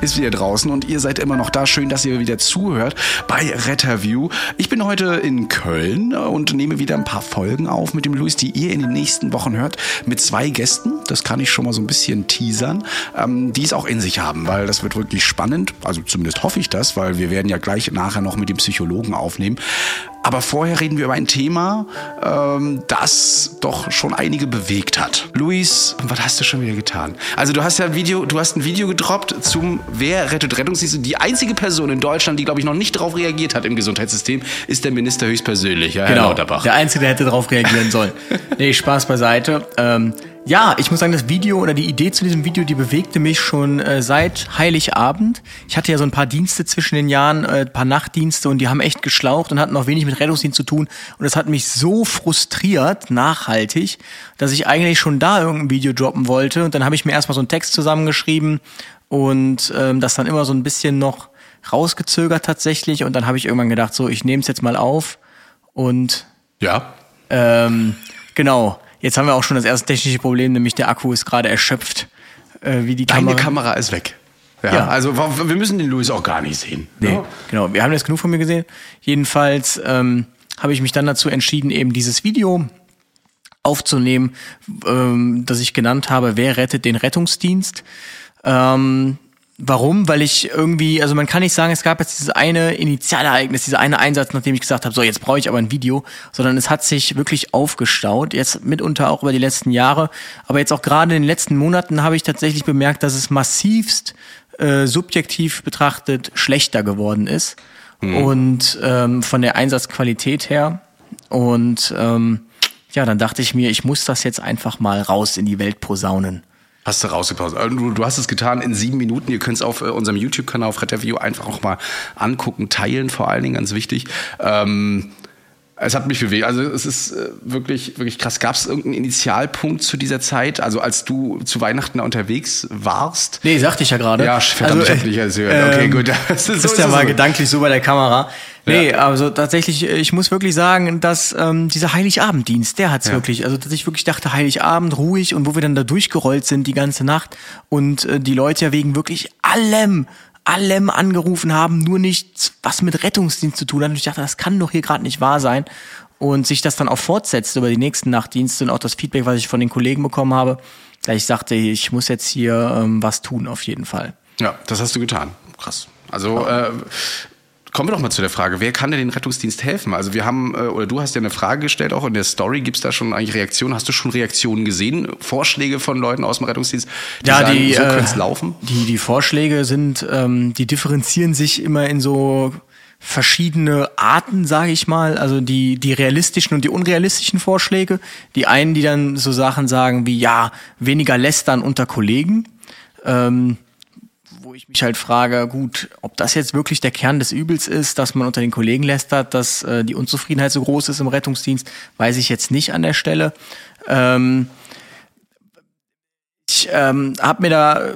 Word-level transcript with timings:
ist 0.00 0.16
wieder 0.16 0.30
draußen 0.30 0.70
und 0.70 0.88
ihr 0.88 1.00
seid 1.00 1.18
immer 1.18 1.36
noch 1.36 1.50
da. 1.50 1.66
Schön, 1.66 1.88
dass 1.88 2.04
ihr 2.04 2.20
wieder 2.20 2.38
zuhört 2.38 2.94
bei 3.26 3.52
Retterview. 3.66 4.28
Ich 4.56 4.68
bin 4.68 4.84
heute 4.84 5.14
in 5.14 5.48
Köln 5.48 6.14
und 6.14 6.54
nehme 6.54 6.78
wieder 6.78 6.94
ein 6.94 7.04
paar 7.04 7.22
Folgen 7.22 7.66
auf 7.66 7.94
mit 7.94 8.04
dem 8.04 8.14
Luis, 8.14 8.36
die 8.36 8.50
ihr 8.50 8.72
in 8.72 8.80
den 8.80 8.92
nächsten 8.92 9.32
Wochen 9.32 9.56
hört, 9.56 9.76
mit 10.06 10.20
zwei 10.20 10.50
Gästen. 10.50 11.00
Das 11.08 11.24
kann 11.24 11.40
ich 11.40 11.50
schon 11.50 11.64
mal 11.64 11.72
so 11.72 11.80
ein 11.80 11.86
bisschen 11.88 12.28
teasern, 12.28 12.84
ähm, 13.16 13.52
die 13.52 13.64
es 13.64 13.72
auch 13.72 13.86
in 13.86 14.00
sich 14.00 14.20
haben, 14.20 14.46
weil 14.46 14.66
das 14.66 14.84
wird 14.84 14.94
wirklich 14.94 15.24
spannend. 15.24 15.74
Also 15.82 16.00
zumindest 16.02 16.44
hoffe 16.44 16.60
ich 16.60 16.68
das, 16.68 16.96
weil 16.96 17.18
wir 17.18 17.30
werden 17.30 17.48
ja 17.48 17.58
gleich 17.58 17.90
nachher 17.90 18.22
noch 18.22 18.36
mit 18.36 18.48
dem 18.48 18.58
Psychologen 18.58 19.14
aufnehmen. 19.14 19.56
Aber 20.22 20.42
vorher 20.42 20.80
reden 20.80 20.98
wir 20.98 21.04
über 21.06 21.14
ein 21.14 21.26
Thema, 21.26 21.86
ähm, 22.22 22.82
das 22.88 23.56
doch 23.60 23.90
schon 23.90 24.12
einige 24.12 24.46
bewegt 24.46 24.98
hat. 24.98 25.28
Luis, 25.34 25.96
was 26.02 26.20
hast 26.20 26.40
du 26.40 26.44
schon 26.44 26.60
wieder 26.60 26.74
getan? 26.74 27.14
Also 27.36 27.52
du 27.52 27.62
hast 27.62 27.78
ja 27.78 27.86
ein 27.86 27.94
Video, 27.94 28.26
du 28.26 28.38
hast 28.38 28.56
ein 28.56 28.64
Video 28.64 28.88
gedroppt 28.88 29.36
zum 29.42 29.80
Wer 29.90 30.32
rettet 30.32 30.58
Rettungsdienste. 30.58 30.98
Die 30.98 31.16
einzige 31.16 31.54
Person 31.54 31.90
in 31.90 32.00
Deutschland, 32.00 32.38
die 32.38 32.44
glaube 32.44 32.60
ich 32.60 32.66
noch 32.66 32.74
nicht 32.74 32.96
darauf 32.96 33.16
reagiert 33.16 33.54
hat 33.54 33.64
im 33.64 33.76
Gesundheitssystem, 33.76 34.42
ist 34.66 34.84
der 34.84 34.92
Minister 34.92 35.26
höchstpersönlich, 35.26 35.94
ja, 35.94 36.04
Herr 36.04 36.14
Genau, 36.14 36.28
Lauterbach. 36.28 36.62
der 36.62 36.74
Einzige, 36.74 37.00
der 37.00 37.10
hätte 37.10 37.24
darauf 37.24 37.50
reagieren 37.50 37.90
sollen. 37.90 38.12
nee, 38.58 38.72
Spaß 38.74 39.06
beiseite. 39.06 39.66
Ähm, 39.76 40.12
ja, 40.44 40.74
ich 40.78 40.90
muss 40.90 41.00
sagen, 41.00 41.12
das 41.12 41.28
Video 41.28 41.58
oder 41.58 41.74
die 41.74 41.86
Idee 41.86 42.10
zu 42.10 42.24
diesem 42.24 42.44
Video, 42.44 42.64
die 42.64 42.74
bewegte 42.74 43.18
mich 43.18 43.38
schon 43.38 43.80
äh, 43.80 44.00
seit 44.02 44.58
Heiligabend. 44.58 45.42
Ich 45.68 45.76
hatte 45.76 45.92
ja 45.92 45.98
so 45.98 46.04
ein 46.04 46.10
paar 46.10 46.24
Dienste 46.24 46.64
zwischen 46.64 46.94
den 46.94 47.08
Jahren, 47.08 47.44
äh, 47.44 47.60
ein 47.66 47.72
paar 47.72 47.84
Nachtdienste 47.84 48.48
und 48.48 48.58
die 48.58 48.68
haben 48.68 48.80
echt 48.80 49.02
geschlaucht 49.02 49.52
und 49.52 49.60
hatten 49.60 49.76
auch 49.76 49.86
wenig 49.86 50.06
mit 50.06 50.18
Rettungsdienst 50.20 50.56
zu 50.56 50.62
tun. 50.62 50.88
Und 51.18 51.24
das 51.24 51.36
hat 51.36 51.48
mich 51.48 51.68
so 51.68 52.04
frustriert, 52.06 53.10
nachhaltig, 53.10 53.98
dass 54.38 54.52
ich 54.52 54.66
eigentlich 54.66 54.98
schon 54.98 55.18
da 55.18 55.42
irgendein 55.42 55.70
Video 55.70 55.92
droppen 55.92 56.28
wollte. 56.28 56.64
Und 56.64 56.74
dann 56.74 56.84
habe 56.84 56.94
ich 56.94 57.04
mir 57.04 57.12
erstmal 57.12 57.34
so 57.34 57.40
einen 57.40 57.48
Text 57.48 57.74
zusammengeschrieben 57.74 58.60
und 59.08 59.72
ähm, 59.76 60.00
das 60.00 60.14
dann 60.14 60.26
immer 60.26 60.46
so 60.46 60.54
ein 60.54 60.62
bisschen 60.62 60.98
noch 60.98 61.28
rausgezögert 61.70 62.44
tatsächlich. 62.44 63.04
Und 63.04 63.12
dann 63.14 63.26
habe 63.26 63.36
ich 63.36 63.44
irgendwann 63.44 63.68
gedacht, 63.68 63.92
so, 63.92 64.08
ich 64.08 64.24
nehme 64.24 64.40
es 64.40 64.46
jetzt 64.46 64.62
mal 64.62 64.76
auf 64.76 65.18
und 65.74 66.26
Ja. 66.60 66.94
ähm, 67.28 67.96
genau. 68.34 68.80
Jetzt 69.00 69.16
haben 69.16 69.26
wir 69.26 69.34
auch 69.34 69.44
schon 69.44 69.54
das 69.56 69.64
erste 69.64 69.86
technische 69.86 70.18
Problem, 70.18 70.52
nämlich 70.52 70.74
der 70.74 70.88
Akku 70.88 71.12
ist 71.12 71.24
gerade 71.24 71.48
erschöpft. 71.48 72.08
Äh, 72.60 72.84
wie 72.84 72.96
die 72.96 73.06
Deine 73.06 73.20
Kamera. 73.36 73.36
Kamera 73.36 73.72
ist 73.74 73.92
weg. 73.92 74.16
Ja, 74.62 74.74
Ja. 74.74 74.88
also 74.88 75.16
wir 75.16 75.54
müssen 75.56 75.78
den 75.78 75.88
Luis 75.88 76.10
auch 76.10 76.22
gar 76.24 76.40
nicht 76.40 76.58
sehen. 76.58 76.88
Nee, 76.98 77.12
Ja. 77.12 77.24
genau. 77.50 77.72
Wir 77.72 77.82
haben 77.84 77.92
jetzt 77.92 78.04
genug 78.04 78.18
von 78.18 78.30
mir 78.30 78.38
gesehen. 78.38 78.64
Jedenfalls 79.00 79.80
ähm, 79.84 80.26
habe 80.58 80.72
ich 80.72 80.80
mich 80.82 80.90
dann 80.90 81.06
dazu 81.06 81.28
entschieden, 81.28 81.70
eben 81.70 81.92
dieses 81.92 82.24
Video 82.24 82.66
aufzunehmen, 83.62 84.34
ähm, 84.86 85.44
das 85.46 85.60
ich 85.60 85.74
genannt 85.74 86.10
habe, 86.10 86.36
wer 86.36 86.56
rettet 86.56 86.84
den 86.84 86.96
Rettungsdienst? 86.96 87.84
Ähm, 88.44 89.18
warum? 89.58 90.06
Weil 90.08 90.22
ich 90.22 90.50
irgendwie, 90.50 91.02
also 91.02 91.14
man 91.14 91.26
kann 91.26 91.42
nicht 91.42 91.52
sagen, 91.52 91.72
es 91.72 91.82
gab 91.82 91.98
jetzt 91.98 92.18
dieses 92.18 92.30
eine 92.30 92.74
Initialereignis, 92.74 93.64
dieser 93.64 93.80
eine 93.80 93.98
Einsatz, 93.98 94.32
nachdem 94.32 94.54
ich 94.54 94.60
gesagt 94.60 94.84
habe, 94.84 94.94
so 94.94 95.02
jetzt 95.02 95.20
brauche 95.20 95.38
ich 95.38 95.48
aber 95.48 95.58
ein 95.58 95.72
Video, 95.72 96.04
sondern 96.32 96.56
es 96.56 96.70
hat 96.70 96.84
sich 96.84 97.16
wirklich 97.16 97.52
aufgestaut, 97.52 98.34
jetzt 98.34 98.64
mitunter 98.64 99.10
auch 99.10 99.22
über 99.22 99.32
die 99.32 99.38
letzten 99.38 99.72
Jahre, 99.72 100.10
aber 100.46 100.60
jetzt 100.60 100.72
auch 100.72 100.82
gerade 100.82 101.14
in 101.14 101.22
den 101.22 101.26
letzten 101.26 101.56
Monaten 101.56 102.02
habe 102.02 102.16
ich 102.16 102.22
tatsächlich 102.22 102.64
bemerkt, 102.64 103.02
dass 103.02 103.14
es 103.14 103.30
massivst 103.30 104.14
äh, 104.58 104.86
subjektiv 104.86 105.62
betrachtet 105.64 106.30
schlechter 106.34 106.82
geworden 106.84 107.26
ist 107.26 107.56
und 108.00 108.78
ähm, 108.80 109.24
von 109.24 109.42
der 109.42 109.56
Einsatzqualität 109.56 110.50
her 110.50 110.82
und 111.28 111.92
ähm, 111.98 112.42
ja, 112.92 113.04
dann 113.04 113.18
dachte 113.18 113.42
ich 113.42 113.54
mir, 113.54 113.70
ich 113.70 113.84
muss 113.84 114.04
das 114.04 114.22
jetzt 114.22 114.40
einfach 114.40 114.78
mal 114.80 115.02
raus 115.02 115.36
in 115.36 115.46
die 115.46 115.58
Welt 115.58 115.80
posaunen. 115.80 116.42
Hast 116.88 117.04
du 117.04 117.08
rausgepasst. 117.08 117.54
Also 117.54 117.76
Du, 117.76 117.90
du 117.90 118.02
hast 118.02 118.16
es 118.16 118.28
getan 118.28 118.62
in 118.62 118.74
sieben 118.74 118.96
Minuten. 118.96 119.30
Ihr 119.30 119.38
könnt 119.38 119.56
es 119.56 119.62
auf 119.62 119.82
äh, 119.82 119.90
unserem 119.90 120.16
YouTube-Kanal 120.16 120.70
auf 120.70 120.80
Retterview 120.80 121.16
einfach 121.16 121.46
auch 121.46 121.60
mal 121.60 121.76
angucken, 122.16 122.70
teilen, 122.70 123.10
vor 123.10 123.28
allen 123.28 123.42
Dingen 123.42 123.56
ganz 123.56 123.74
wichtig. 123.74 124.06
Ähm, 124.40 125.12
es 125.80 125.94
hat 125.94 126.06
mich 126.06 126.20
bewegt. 126.20 126.44
Also 126.44 126.62
es 126.62 126.86
ist 126.86 127.12
äh, 127.12 127.30
wirklich, 127.42 127.98
wirklich 127.98 128.18
krass. 128.18 128.40
Gab 128.40 128.54
es 128.54 128.66
irgendeinen 128.66 128.94
Initialpunkt 128.94 129.82
zu 129.82 129.96
dieser 129.96 130.20
Zeit? 130.20 130.60
Also 130.60 130.80
als 130.80 131.04
du 131.04 131.38
zu 131.44 131.60
Weihnachten 131.60 132.00
unterwegs 132.00 132.66
warst? 132.70 133.40
Nee, 133.42 133.58
sagte 133.58 133.82
ich 133.82 133.90
ja 133.90 133.96
gerade. 133.96 134.24
Ja, 134.24 134.40
verdammt, 134.40 134.82
ich 134.84 134.90
hab 134.90 135.02
dich 135.02 135.20
alles 135.20 135.36
gehört. 135.36 135.74
Okay, 135.74 135.88
gut. 135.88 136.10
Das 136.28 136.48
ist- 136.48 136.62
so 136.62 136.68
ist 136.68 136.78
ja 136.78 136.88
mal 136.88 137.02
so. 137.02 137.06
gedanklich 137.08 137.48
so 137.48 137.60
bei 137.60 137.68
der 137.68 137.80
Kamera. 137.80 138.28
Nee, 138.66 138.90
Ja. 138.90 139.08
also 139.08 139.30
tatsächlich, 139.30 139.82
ich 139.88 140.12
muss 140.12 140.30
wirklich 140.30 140.54
sagen, 140.54 141.00
dass 141.00 141.34
ähm, 141.38 141.68
dieser 141.70 141.94
Heiligabenddienst, 141.94 142.78
der 142.78 142.90
hat's 142.90 143.06
Ja. 143.06 143.14
wirklich, 143.14 143.44
also 143.46 143.56
dass 143.56 143.72
ich 143.72 143.86
wirklich 143.86 144.04
dachte, 144.04 144.34
Heiligabend, 144.34 144.98
ruhig 144.98 145.34
und 145.34 145.46
wo 145.46 145.54
wir 145.54 145.62
dann 145.62 145.74
da 145.74 145.84
durchgerollt 145.84 146.44
sind 146.44 146.66
die 146.66 146.74
ganze 146.74 147.02
Nacht 147.04 147.36
und 147.70 148.04
äh, 148.04 148.20
die 148.20 148.34
Leute 148.34 148.66
ja 148.66 148.72
wegen 148.72 148.94
wirklich 148.94 149.30
allem, 149.40 150.06
allem 150.48 150.88
angerufen 150.88 151.52
haben, 151.52 151.78
nur 151.80 151.98
nichts, 151.98 152.54
was 152.62 152.80
mit 152.82 153.02
Rettungsdienst 153.02 153.56
zu 153.56 153.66
tun 153.66 153.82
hat. 153.84 153.90
Und 153.90 153.96
ich 153.96 154.04
dachte, 154.04 154.22
das 154.22 154.38
kann 154.38 154.58
doch 154.58 154.70
hier 154.70 154.80
gerade 154.80 155.02
nicht 155.02 155.20
wahr 155.20 155.40
sein. 155.40 155.64
Und 156.18 156.46
sich 156.46 156.62
das 156.62 156.74
dann 156.74 156.88
auch 156.88 156.98
fortsetzt 156.98 157.54
über 157.56 157.68
die 157.68 157.76
nächsten 157.76 158.10
Nachtdienste 158.10 158.64
und 158.64 158.70
auch 158.70 158.78
das 158.78 158.94
Feedback, 158.94 159.24
was 159.24 159.36
ich 159.36 159.46
von 159.46 159.60
den 159.60 159.68
Kollegen 159.68 160.02
bekommen 160.02 160.34
habe, 160.34 160.58
da 161.02 161.12
ich 161.12 161.26
sagte, 161.26 161.54
ich 161.54 161.92
muss 161.92 162.08
jetzt 162.08 162.26
hier 162.26 162.76
ähm, 162.76 163.02
was 163.02 163.22
tun 163.22 163.46
auf 163.46 163.62
jeden 163.62 163.84
Fall. 163.84 164.14
Ja, 164.40 164.58
das 164.66 164.80
hast 164.80 164.96
du 164.96 165.00
getan. 165.00 165.30
Krass. 165.58 165.86
Also 166.10 166.46
äh, 166.46 166.70
kommen 167.72 167.88
wir 167.88 167.92
doch 167.92 168.00
mal 168.00 168.10
zu 168.10 168.20
der 168.20 168.30
Frage, 168.30 168.60
wer 168.60 168.72
kann 168.72 168.90
denn 168.90 169.00
den 169.00 169.10
Rettungsdienst 169.10 169.62
helfen? 169.62 169.94
Also 169.94 170.14
wir 170.14 170.24
haben, 170.24 170.54
äh, 170.54 170.58
oder 170.68 170.86
du 170.86 171.00
hast 171.00 171.14
ja 171.14 171.20
eine 171.20 171.30
Frage 171.30 171.62
gestellt, 171.62 171.92
auch 171.92 172.04
in 172.04 172.14
der 172.14 172.24
Story, 172.24 172.60
gibt 172.60 172.76
es 172.76 172.82
da 172.82 172.92
schon 172.92 173.12
eigentlich 173.12 173.34
Reaktionen? 173.34 173.74
Hast 173.74 173.88
du 173.88 173.92
schon 173.92 174.10
Reaktionen 174.10 174.64
gesehen? 174.64 175.08
Vorschläge 175.20 175.80
von 175.80 175.98
Leuten 175.98 176.24
aus 176.24 176.38
dem 176.38 176.46
Rettungsdienst, 176.46 176.88
die 177.24 177.28
Ja, 177.28 177.40
sagen, 177.40 177.56
die, 177.56 177.74
so 177.74 177.82
äh, 177.82 178.16
laufen? 178.16 178.54
Die, 178.62 178.86
die 178.86 178.98
Vorschläge 178.98 179.64
sind, 179.64 180.06
ähm, 180.10 180.54
die 180.54 180.66
differenzieren 180.66 181.34
sich 181.34 181.62
immer 181.62 181.88
in 181.88 182.00
so 182.00 182.54
verschiedene 182.98 183.90
Arten, 183.96 184.44
sage 184.44 184.72
ich 184.72 184.88
mal. 184.88 185.18
Also 185.18 185.40
die, 185.40 185.78
die 185.78 185.92
realistischen 185.92 186.54
und 186.54 186.64
die 186.64 186.68
unrealistischen 186.68 187.38
Vorschläge. 187.38 188.00
Die 188.34 188.46
einen, 188.46 188.74
die 188.74 188.82
dann 188.82 189.16
so 189.16 189.32
Sachen 189.32 189.68
sagen 189.68 190.06
wie, 190.06 190.18
ja, 190.18 190.52
weniger 190.80 191.16
lästern 191.16 191.62
unter 191.62 191.86
Kollegen. 191.86 192.48
Ähm, 193.04 193.56
wo 194.48 194.54
ich 194.54 194.66
mich 194.66 194.82
halt 194.82 194.96
frage, 194.96 195.46
gut, 195.46 195.90
ob 196.00 196.16
das 196.16 196.32
jetzt 196.32 196.54
wirklich 196.54 196.80
der 196.80 196.90
Kern 196.90 197.18
des 197.18 197.32
Übels 197.32 197.68
ist, 197.68 197.98
dass 197.98 198.14
man 198.14 198.26
unter 198.26 198.40
den 198.40 198.50
Kollegen 198.50 198.82
lästert, 198.82 199.34
dass 199.34 199.62
äh, 199.62 199.84
die 199.84 199.94
Unzufriedenheit 199.94 200.52
so 200.52 200.62
groß 200.62 200.88
ist 200.88 201.00
im 201.00 201.08
Rettungsdienst, 201.08 201.70
weiß 201.98 202.16
ich 202.16 202.30
jetzt 202.30 202.50
nicht 202.50 202.72
an 202.72 202.80
der 202.80 202.94
Stelle. 202.94 203.34
Ähm, 203.86 204.48
ich 206.48 206.66
ähm, 206.72 207.12
habe 207.20 207.42
mir 207.42 207.50
da 207.50 207.88
äh, 207.88 207.94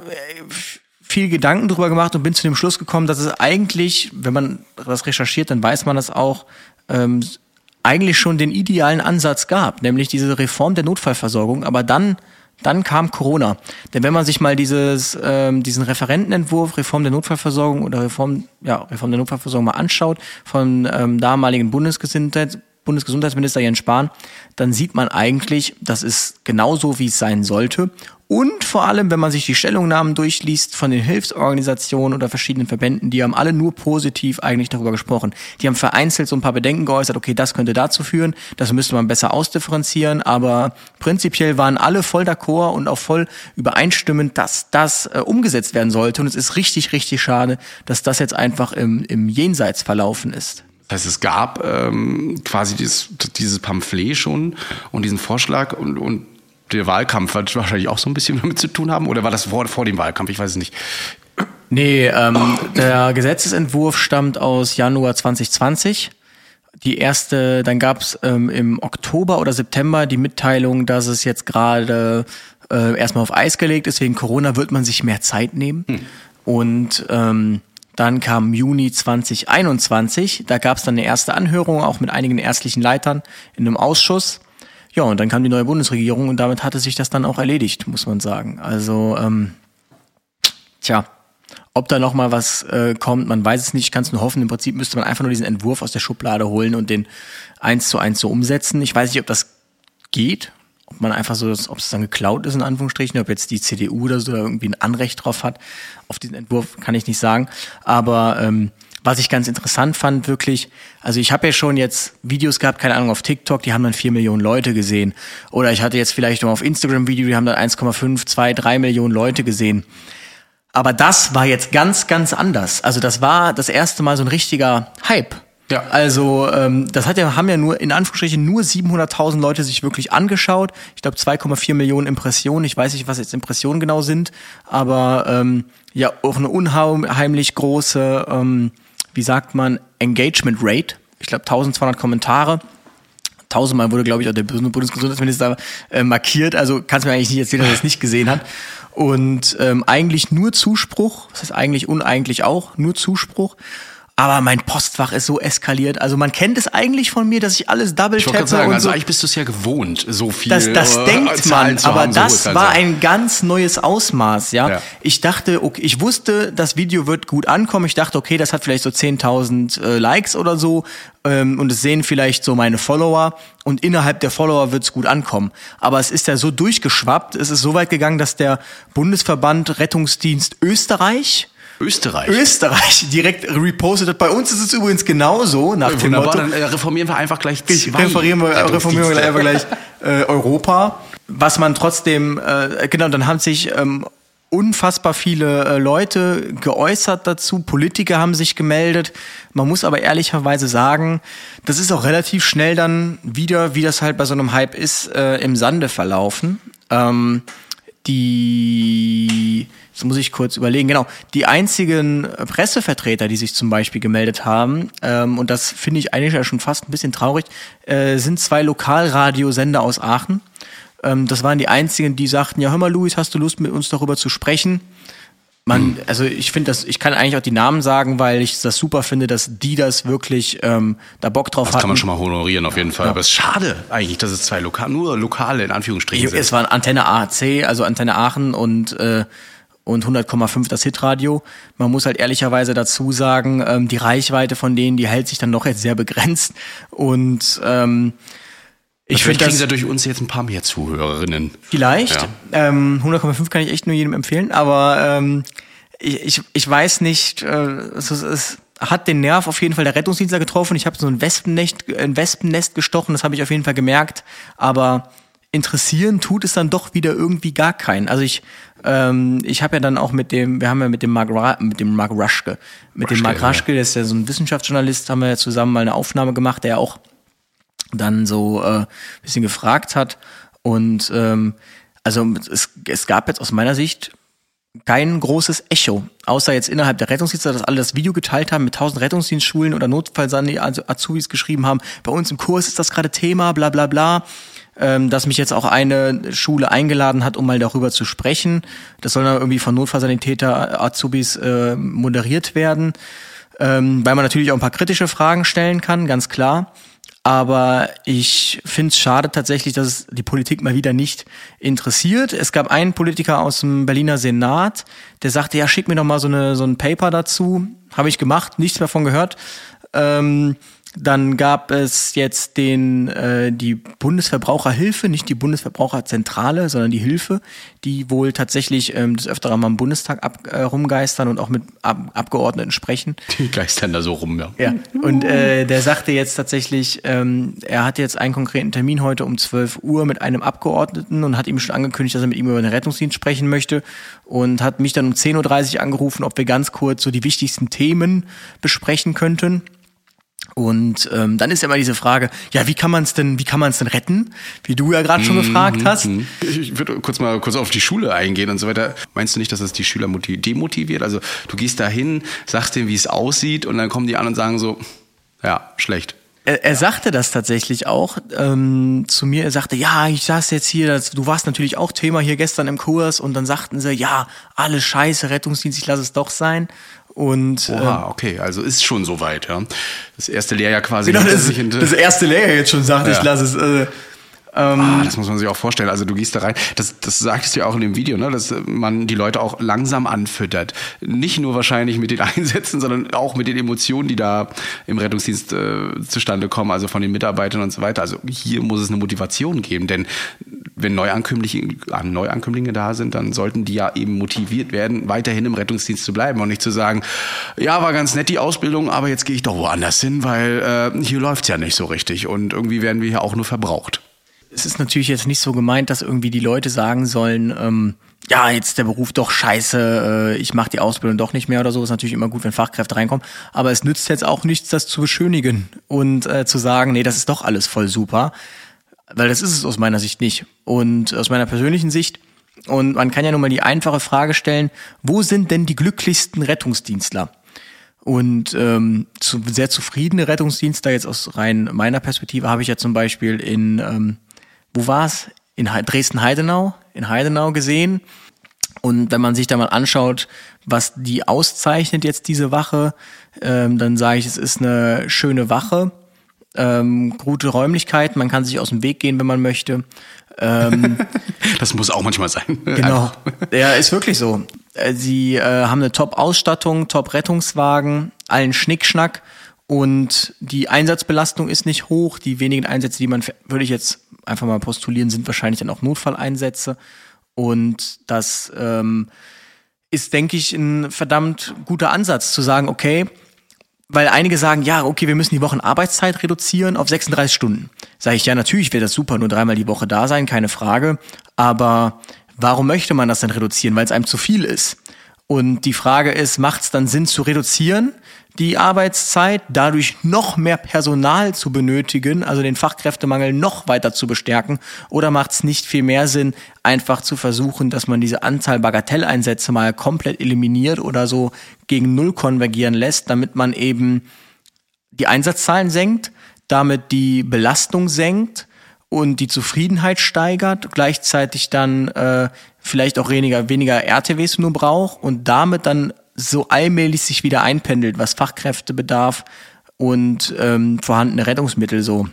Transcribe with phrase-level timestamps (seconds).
[1.01, 4.63] viel Gedanken drüber gemacht und bin zu dem Schluss gekommen, dass es eigentlich, wenn man
[4.75, 6.45] das recherchiert, dann weiß man das auch,
[6.87, 7.21] ähm,
[7.81, 12.15] eigentlich schon den idealen Ansatz gab, nämlich diese Reform der Notfallversorgung, aber dann
[12.61, 13.57] dann kam Corona.
[13.93, 18.77] Denn wenn man sich mal dieses, ähm, diesen Referentenentwurf Reform der Notfallversorgung oder Reform, ja,
[18.83, 24.09] Reform der Notfallversorgung mal anschaut von ähm, damaligen Bundesgesundheits Bundesgesundheitsminister Jens Spahn,
[24.57, 27.89] dann sieht man eigentlich, das ist genauso, wie es sein sollte.
[28.33, 33.11] Und vor allem, wenn man sich die Stellungnahmen durchliest von den Hilfsorganisationen oder verschiedenen Verbänden,
[33.11, 35.35] die haben alle nur positiv eigentlich darüber gesprochen.
[35.61, 38.95] Die haben vereinzelt so ein paar Bedenken geäußert, okay, das könnte dazu führen, das müsste
[38.95, 45.05] man besser ausdifferenzieren, aber prinzipiell waren alle voll d'accord und auch voll übereinstimmend, dass das
[45.05, 46.21] äh, umgesetzt werden sollte.
[46.21, 50.63] Und es ist richtig, richtig schade, dass das jetzt einfach im, im Jenseits verlaufen ist.
[50.87, 54.55] Das heißt, es gab ähm, quasi dieses, dieses Pamphlet schon
[54.91, 56.32] und diesen Vorschlag und, und
[56.77, 59.07] der Wahlkampf wird wahrscheinlich auch so ein bisschen damit zu tun haben.
[59.07, 60.29] Oder war das vor, vor dem Wahlkampf?
[60.29, 60.73] Ich weiß es nicht.
[61.69, 66.11] Nee, ähm, der Gesetzesentwurf stammt aus Januar 2020.
[66.83, 71.45] Die erste, dann gab es ähm, im Oktober oder September die Mitteilung, dass es jetzt
[71.45, 72.25] gerade
[72.71, 74.01] äh, erstmal auf Eis gelegt ist.
[74.01, 75.85] Wegen Corona wird man sich mehr Zeit nehmen.
[76.45, 77.61] Und ähm,
[77.95, 80.45] dann kam Juni 2021.
[80.47, 83.21] Da gab es dann eine erste Anhörung, auch mit einigen ärztlichen Leitern
[83.55, 84.41] in einem Ausschuss.
[84.93, 87.87] Ja, und dann kam die neue Bundesregierung und damit hatte sich das dann auch erledigt,
[87.87, 88.59] muss man sagen.
[88.59, 89.53] Also, ähm,
[90.81, 91.05] tja,
[91.73, 94.21] ob da noch mal was äh, kommt, man weiß es nicht, ich kann es nur
[94.21, 94.43] hoffen.
[94.43, 97.07] Im Prinzip müsste man einfach nur diesen Entwurf aus der Schublade holen und den
[97.59, 98.81] eins zu eins so umsetzen.
[98.83, 99.55] Ich weiß nicht, ob das
[100.11, 100.51] geht,
[100.85, 104.05] ob man einfach so, ob es dann geklaut ist in Anführungsstrichen, ob jetzt die CDU
[104.05, 105.57] oder so irgendwie ein Anrecht drauf hat.
[106.07, 107.49] Auf diesen Entwurf kann ich nicht sagen.
[107.83, 108.71] Aber ähm,
[109.03, 110.69] was ich ganz interessant fand, wirklich,
[111.01, 113.93] also ich habe ja schon jetzt Videos gehabt, keine Ahnung, auf TikTok, die haben dann
[113.93, 115.13] vier Millionen Leute gesehen.
[115.51, 118.79] Oder ich hatte jetzt vielleicht noch auf Instagram Video, die haben dann 1,5, 2, 3
[118.79, 119.83] Millionen Leute gesehen.
[120.71, 122.83] Aber das war jetzt ganz, ganz anders.
[122.83, 125.35] Also das war das erste Mal so ein richtiger Hype.
[125.71, 125.83] Ja.
[125.89, 130.11] Also ähm, das hat ja, haben ja nur in Anführungsstrichen nur 700.000 Leute sich wirklich
[130.11, 130.71] angeschaut.
[130.95, 132.65] Ich glaube 2,4 Millionen Impressionen.
[132.65, 134.31] Ich weiß nicht, was jetzt Impressionen genau sind,
[134.65, 138.71] aber ähm, ja auch eine unheimlich große, ähm,
[139.13, 140.95] wie sagt man, Engagement Rate.
[141.19, 142.59] Ich glaube 1200 Kommentare.
[143.49, 145.57] Tausendmal wurde, glaube ich, auch der Bundesgesundheitsminister
[145.91, 146.55] äh, markiert.
[146.55, 148.41] Also kannst du mir eigentlich nicht erzählen, dass er es nicht gesehen hat.
[148.91, 153.55] Und ähm, eigentlich nur Zuspruch, das heißt eigentlich uneigentlich auch, nur Zuspruch.
[154.15, 155.99] Aber mein Postfach ist so eskaliert.
[155.99, 158.75] Also man kennt es eigentlich von mir, dass ich alles double Ich tappe sagen, und
[158.75, 158.93] also so.
[158.93, 160.51] eigentlich bist du es ja gewohnt, so viel.
[160.51, 162.77] Das, das äh, denkt man, aber haben, so das Uhrzahlen war haben.
[162.77, 164.69] ein ganz neues Ausmaß, ja.
[164.69, 164.81] Ja.
[165.01, 167.87] Ich dachte, okay, ich wusste, das Video wird gut ankommen.
[167.87, 170.83] Ich dachte, okay, das hat vielleicht so 10.000 äh, Likes oder so
[171.23, 175.07] ähm, und es sehen vielleicht so meine Follower und innerhalb der Follower wird es gut
[175.07, 175.51] ankommen.
[175.79, 178.59] Aber es ist ja so durchgeschwappt, es ist so weit gegangen, dass der
[178.93, 181.47] Bundesverband Rettungsdienst Österreich
[181.83, 182.29] Österreich.
[182.29, 184.17] Österreich direkt repostet hat.
[184.17, 186.37] Bei uns ist es übrigens genauso, nach dem Motto.
[186.37, 189.65] dann äh, reformieren wir einfach gleich zwei Referieren wir, reformieren wir einfach gleich
[190.01, 190.99] äh, Europa.
[191.27, 194.05] Was man trotzdem, äh, genau, dann haben sich ähm,
[194.53, 199.11] unfassbar viele äh, Leute geäußert dazu, Politiker haben sich gemeldet.
[199.53, 201.21] Man muss aber ehrlicherweise sagen,
[201.65, 205.07] das ist auch relativ schnell dann wieder, wie das halt bei so einem Hype ist,
[205.15, 206.61] äh, im Sande verlaufen.
[206.91, 207.41] Ähm,
[208.05, 214.43] die, jetzt muss ich kurz überlegen, genau, die einzigen Pressevertreter, die sich zum Beispiel gemeldet
[214.43, 217.45] haben, ähm, und das finde ich eigentlich ja schon fast ein bisschen traurig,
[217.85, 220.41] äh, sind zwei Lokalradiosender aus Aachen.
[221.03, 223.71] Ähm, das waren die einzigen, die sagten, ja hör mal, Luis, hast du Lust mit
[223.71, 224.81] uns darüber zu sprechen?
[225.65, 228.75] Man, also ich finde das, ich kann eigentlich auch die Namen sagen, weil ich das
[228.75, 231.81] super finde, dass die das wirklich ähm, da Bock drauf Das hatten.
[231.83, 233.07] kann man schon mal honorieren, auf jeden Fall.
[233.07, 236.37] Aber es ist schade eigentlich, dass es zwei lokal, nur lokale in Anführungsstrichen sind.
[236.37, 239.23] Es waren Antenne AAC, also Antenne Aachen und äh,
[239.83, 241.43] und 100,5 das Hitradio.
[241.77, 245.51] Man muss halt ehrlicherweise dazu sagen, ähm, die Reichweite von denen, die hält sich dann
[245.51, 246.53] doch jetzt sehr begrenzt.
[246.91, 248.13] Und ähm,
[249.05, 251.51] ich finde kriegen sie durch uns jetzt ein paar mehr Zuhörerinnen.
[251.61, 252.21] vielleicht.
[252.51, 252.69] Ja.
[252.69, 255.43] Ähm, 100,5 kann ich echt nur jedem empfehlen, aber ähm,
[255.99, 257.47] ich, ich, ich weiß nicht, äh,
[257.97, 260.75] es, ist- es hat den Nerv auf jeden Fall der Rettungsdienst da getroffen.
[260.75, 264.23] Ich habe so ein Wespennest, ein Wespennest gestochen, das habe ich auf jeden Fall gemerkt.
[264.57, 265.09] Aber
[265.51, 268.07] interessieren tut es dann doch wieder irgendwie gar keinen.
[268.09, 268.41] Also ich,
[268.83, 271.57] ähm, ich habe ja dann auch mit dem, wir haben ja mit dem Mark, Ra
[271.59, 272.57] mit dem Mark Ruschke,
[272.93, 273.47] mit dem Mark ja.
[273.47, 276.63] Ruschke, der ist ja so ein Wissenschaftsjournalist, haben wir ja zusammen mal eine Aufnahme gemacht,
[276.63, 276.99] der ja auch
[277.91, 278.85] dann so äh,
[279.21, 280.17] bisschen gefragt hat.
[280.61, 281.53] Und ähm,
[282.03, 284.11] also es, es gab jetzt aus meiner Sicht
[284.85, 288.73] kein großes Echo, außer jetzt innerhalb der Rettungsdienste, dass alle das Video geteilt haben mit
[288.73, 293.11] tausend Rettungsdienstschulen oder Notfallsani, also Azubis geschrieben haben, bei uns im Kurs ist das gerade
[293.11, 294.25] Thema, bla bla bla.
[294.79, 298.63] Ähm, dass mich jetzt auch eine Schule eingeladen hat, um mal darüber zu sprechen.
[299.01, 302.93] Das soll dann irgendwie von Notfallsanitäter Azubis äh, moderiert werden,
[303.59, 306.73] ähm, weil man natürlich auch ein paar kritische Fragen stellen kann, ganz klar.
[307.25, 311.23] Aber ich finde es schade tatsächlich, dass es die Politik mal wieder nicht
[311.57, 312.33] interessiert.
[312.33, 314.83] Es gab einen Politiker aus dem Berliner Senat,
[315.21, 317.65] der sagte, ja, schick mir doch mal so, eine, so ein Paper dazu.
[317.95, 319.37] Habe ich gemacht, nichts mehr von gehört.
[319.93, 320.57] Ähm,
[320.95, 327.41] dann gab es jetzt den äh, die Bundesverbraucherhilfe, nicht die Bundesverbraucherzentrale, sondern die Hilfe,
[327.83, 331.63] die wohl tatsächlich ähm, des Öfteren mal im Bundestag ab, äh, rumgeistern und auch mit
[331.81, 333.15] Ab Abgeordneten sprechen.
[333.39, 334.51] Die geistern da so rum, ja.
[334.57, 339.25] Ja, und äh, der sagte jetzt tatsächlich, ähm, er hat jetzt einen konkreten Termin heute
[339.25, 342.47] um 12 Uhr mit einem Abgeordneten und hat ihm schon angekündigt, dass er mit ihm
[342.47, 343.81] über den Rettungsdienst sprechen möchte
[344.25, 347.69] und hat mich dann um 10.30 Uhr angerufen, ob wir ganz kurz so die wichtigsten
[347.69, 348.25] Themen
[348.61, 349.63] besprechen könnten.
[350.55, 353.43] Und ähm, dann ist ja immer diese Frage, ja, wie kann man es denn, wie
[353.43, 354.33] kann man es denn retten?
[354.63, 356.07] Wie du ja gerade schon gefragt hast.
[356.41, 358.93] Ich, ich würde kurz mal kurz auf die Schule eingehen und so weiter.
[359.15, 361.01] Meinst du nicht, dass das die Schüler motiv- demotiviert?
[361.01, 364.27] Also du gehst da hin, sagst denen, wie es aussieht und dann kommen die an
[364.27, 364.79] und sagen so,
[365.41, 366.15] ja, schlecht.
[366.45, 369.45] Er, er sagte das tatsächlich auch ähm, zu mir.
[369.45, 372.67] Er sagte, ja, ich saß jetzt hier, das, du warst natürlich auch Thema hier gestern
[372.67, 376.67] im Kurs und dann sagten sie, ja, alles scheiße, Rettungsdienst, ich lasse es doch sein.
[377.15, 379.61] Und ähm, Oha, okay, also ist schon soweit, ja.
[380.15, 383.13] Das erste Lehrjahr quasi genau, das, das erste Lehrjahr jetzt schon sagt, Ja.
[383.13, 383.55] ich lasse es.
[383.55, 383.87] Äh,
[384.53, 385.89] Ah, das muss man sich auch vorstellen.
[385.89, 386.53] Also du gehst da rein.
[386.75, 388.29] Das, das sagtest du ja auch in dem Video, ne?
[388.29, 390.73] dass man die Leute auch langsam anfüttert.
[391.01, 394.49] Nicht nur wahrscheinlich mit den Einsätzen, sondern auch mit den Emotionen, die da
[394.85, 398.01] im Rettungsdienst äh, zustande kommen, also von den Mitarbeitern und so weiter.
[398.03, 400.05] Also hier muss es eine Motivation geben, denn
[400.75, 406.03] wenn Neuankömmlinge, Neuankömmlinge da sind, dann sollten die ja eben motiviert werden, weiterhin im Rettungsdienst
[406.03, 407.01] zu bleiben und nicht zu sagen,
[407.57, 411.03] ja, war ganz nett die Ausbildung, aber jetzt gehe ich doch woanders hin, weil äh,
[411.03, 414.02] hier läuft's ja nicht so richtig und irgendwie werden wir hier auch nur verbraucht.
[414.53, 417.95] Es ist natürlich jetzt nicht so gemeint, dass irgendwie die Leute sagen sollen, ähm,
[418.29, 421.71] ja, jetzt der Beruf doch scheiße, äh, ich mache die Ausbildung doch nicht mehr oder
[421.71, 421.83] so.
[421.83, 423.25] Ist natürlich immer gut, wenn Fachkräfte reinkommen.
[423.51, 427.17] Aber es nützt jetzt auch nichts, das zu beschönigen und äh, zu sagen, nee, das
[427.17, 428.31] ist doch alles voll super.
[429.13, 430.45] Weil das ist es aus meiner Sicht nicht.
[430.63, 432.19] Und aus meiner persönlichen Sicht.
[432.67, 436.43] Und man kann ja nun mal die einfache Frage stellen, wo sind denn die glücklichsten
[436.43, 437.29] Rettungsdienstler?
[438.05, 442.93] Und ähm, zu, sehr zufriedene Rettungsdienstler, jetzt aus rein meiner Perspektive, habe ich ja zum
[442.93, 444.17] Beispiel in, ähm,
[444.73, 445.27] wo war's?
[445.55, 448.01] In He- Dresden-Heidenau, in Heidenau gesehen.
[448.81, 450.27] Und wenn man sich da mal anschaut,
[450.65, 452.93] was die auszeichnet jetzt diese Wache,
[453.41, 455.91] ähm, dann sage ich, es ist eine schöne Wache,
[456.55, 459.83] ähm, gute Räumlichkeiten, man kann sich aus dem Weg gehen, wenn man möchte.
[461.59, 462.57] Das muss auch manchmal sein.
[462.65, 463.11] Genau.
[463.51, 464.41] Ja, ist wirklich so.
[464.73, 469.21] Äh, Sie äh, haben eine Top-Ausstattung, Top-Rettungswagen, allen Schnickschnack
[469.67, 472.17] und die Einsatzbelastung ist nicht hoch.
[472.17, 475.81] Die wenigen Einsätze, die man, würde ich jetzt einfach mal postulieren, sind wahrscheinlich dann auch
[475.81, 476.77] Notfalleinsätze.
[477.35, 479.09] Und das ähm,
[479.91, 483.07] ist, denke ich, ein verdammt guter Ansatz zu sagen, okay,
[483.89, 487.69] weil einige sagen, ja, okay, wir müssen die Wochenarbeitszeit reduzieren auf 36 Stunden.
[487.99, 490.97] Sage ich, ja, natürlich wäre das super, nur dreimal die Woche da sein, keine Frage.
[491.35, 491.99] Aber
[492.35, 493.75] warum möchte man das denn reduzieren?
[493.75, 494.77] Weil es einem zu viel ist.
[495.27, 497.93] Und die Frage ist, macht es dann Sinn zu reduzieren,
[498.39, 504.59] die Arbeitszeit, dadurch noch mehr Personal zu benötigen, also den Fachkräftemangel noch weiter zu bestärken?
[504.89, 509.51] Oder macht es nicht viel mehr Sinn, einfach zu versuchen, dass man diese Anzahl Bagatelleinsätze
[509.51, 511.31] mal komplett eliminiert oder so
[511.67, 514.01] gegen Null konvergieren lässt, damit man eben
[514.91, 516.11] die Einsatzzahlen senkt,
[516.47, 518.47] damit die Belastung senkt
[518.89, 525.27] und die Zufriedenheit steigert, gleichzeitig dann äh, vielleicht auch weniger, weniger RTWs nur braucht und
[525.27, 529.25] damit dann so allmählich sich wieder einpendelt, was Fachkräftebedarf
[529.77, 532.07] und ähm, vorhandene Rettungsmittel so.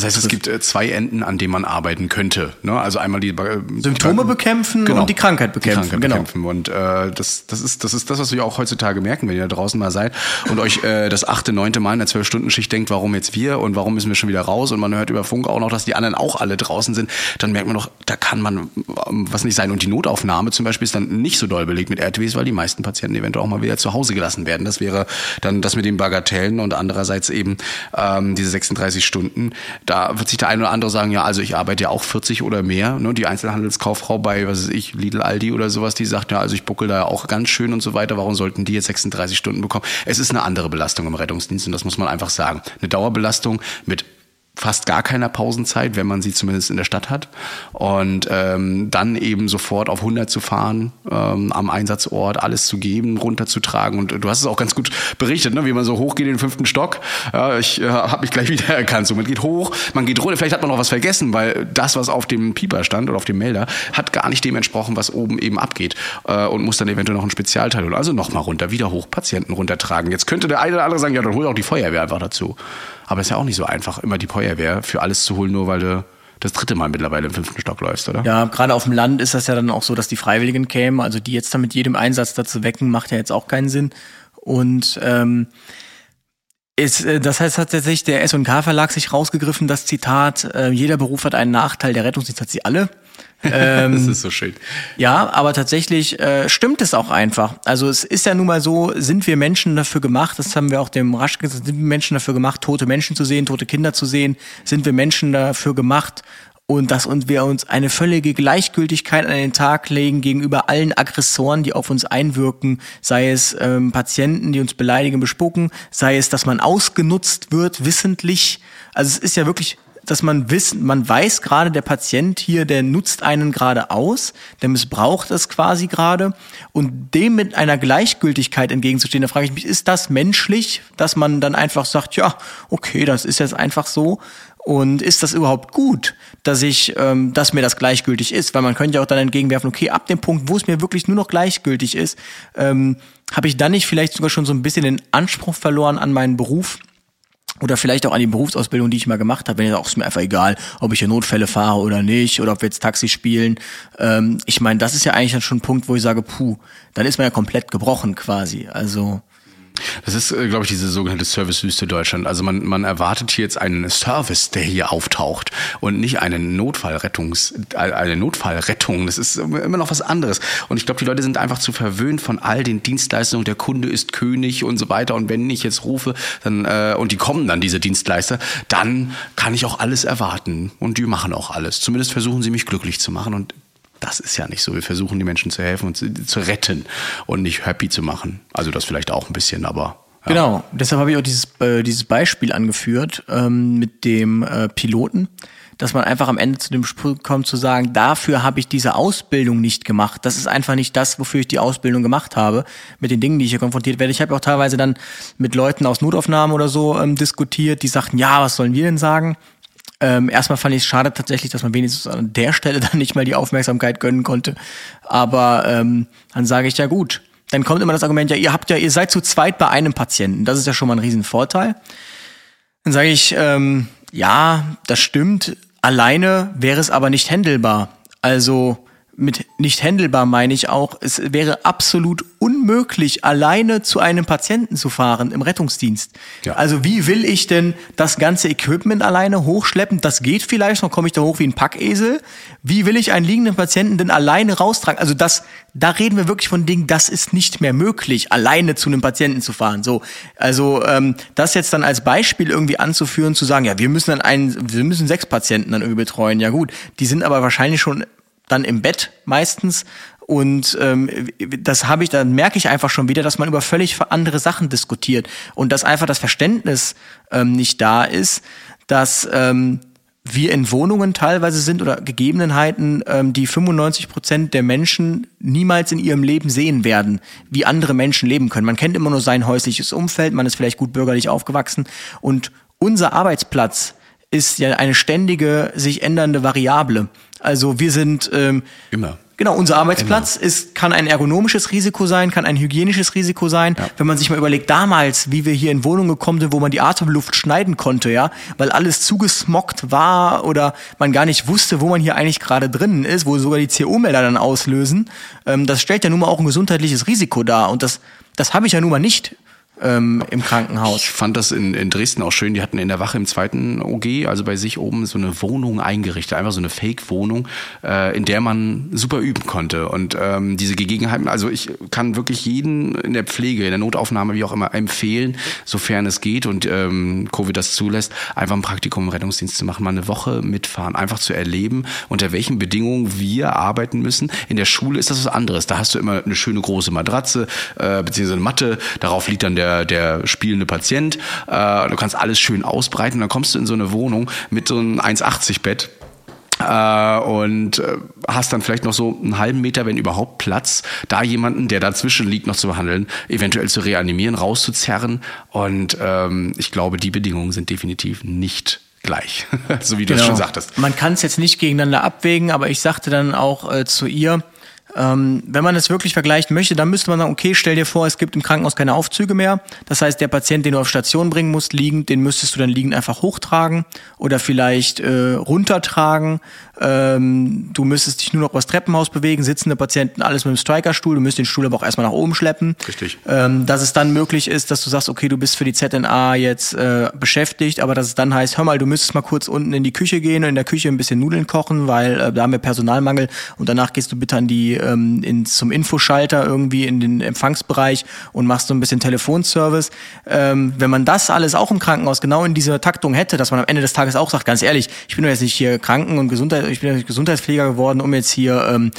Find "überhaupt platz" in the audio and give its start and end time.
349.96-350.82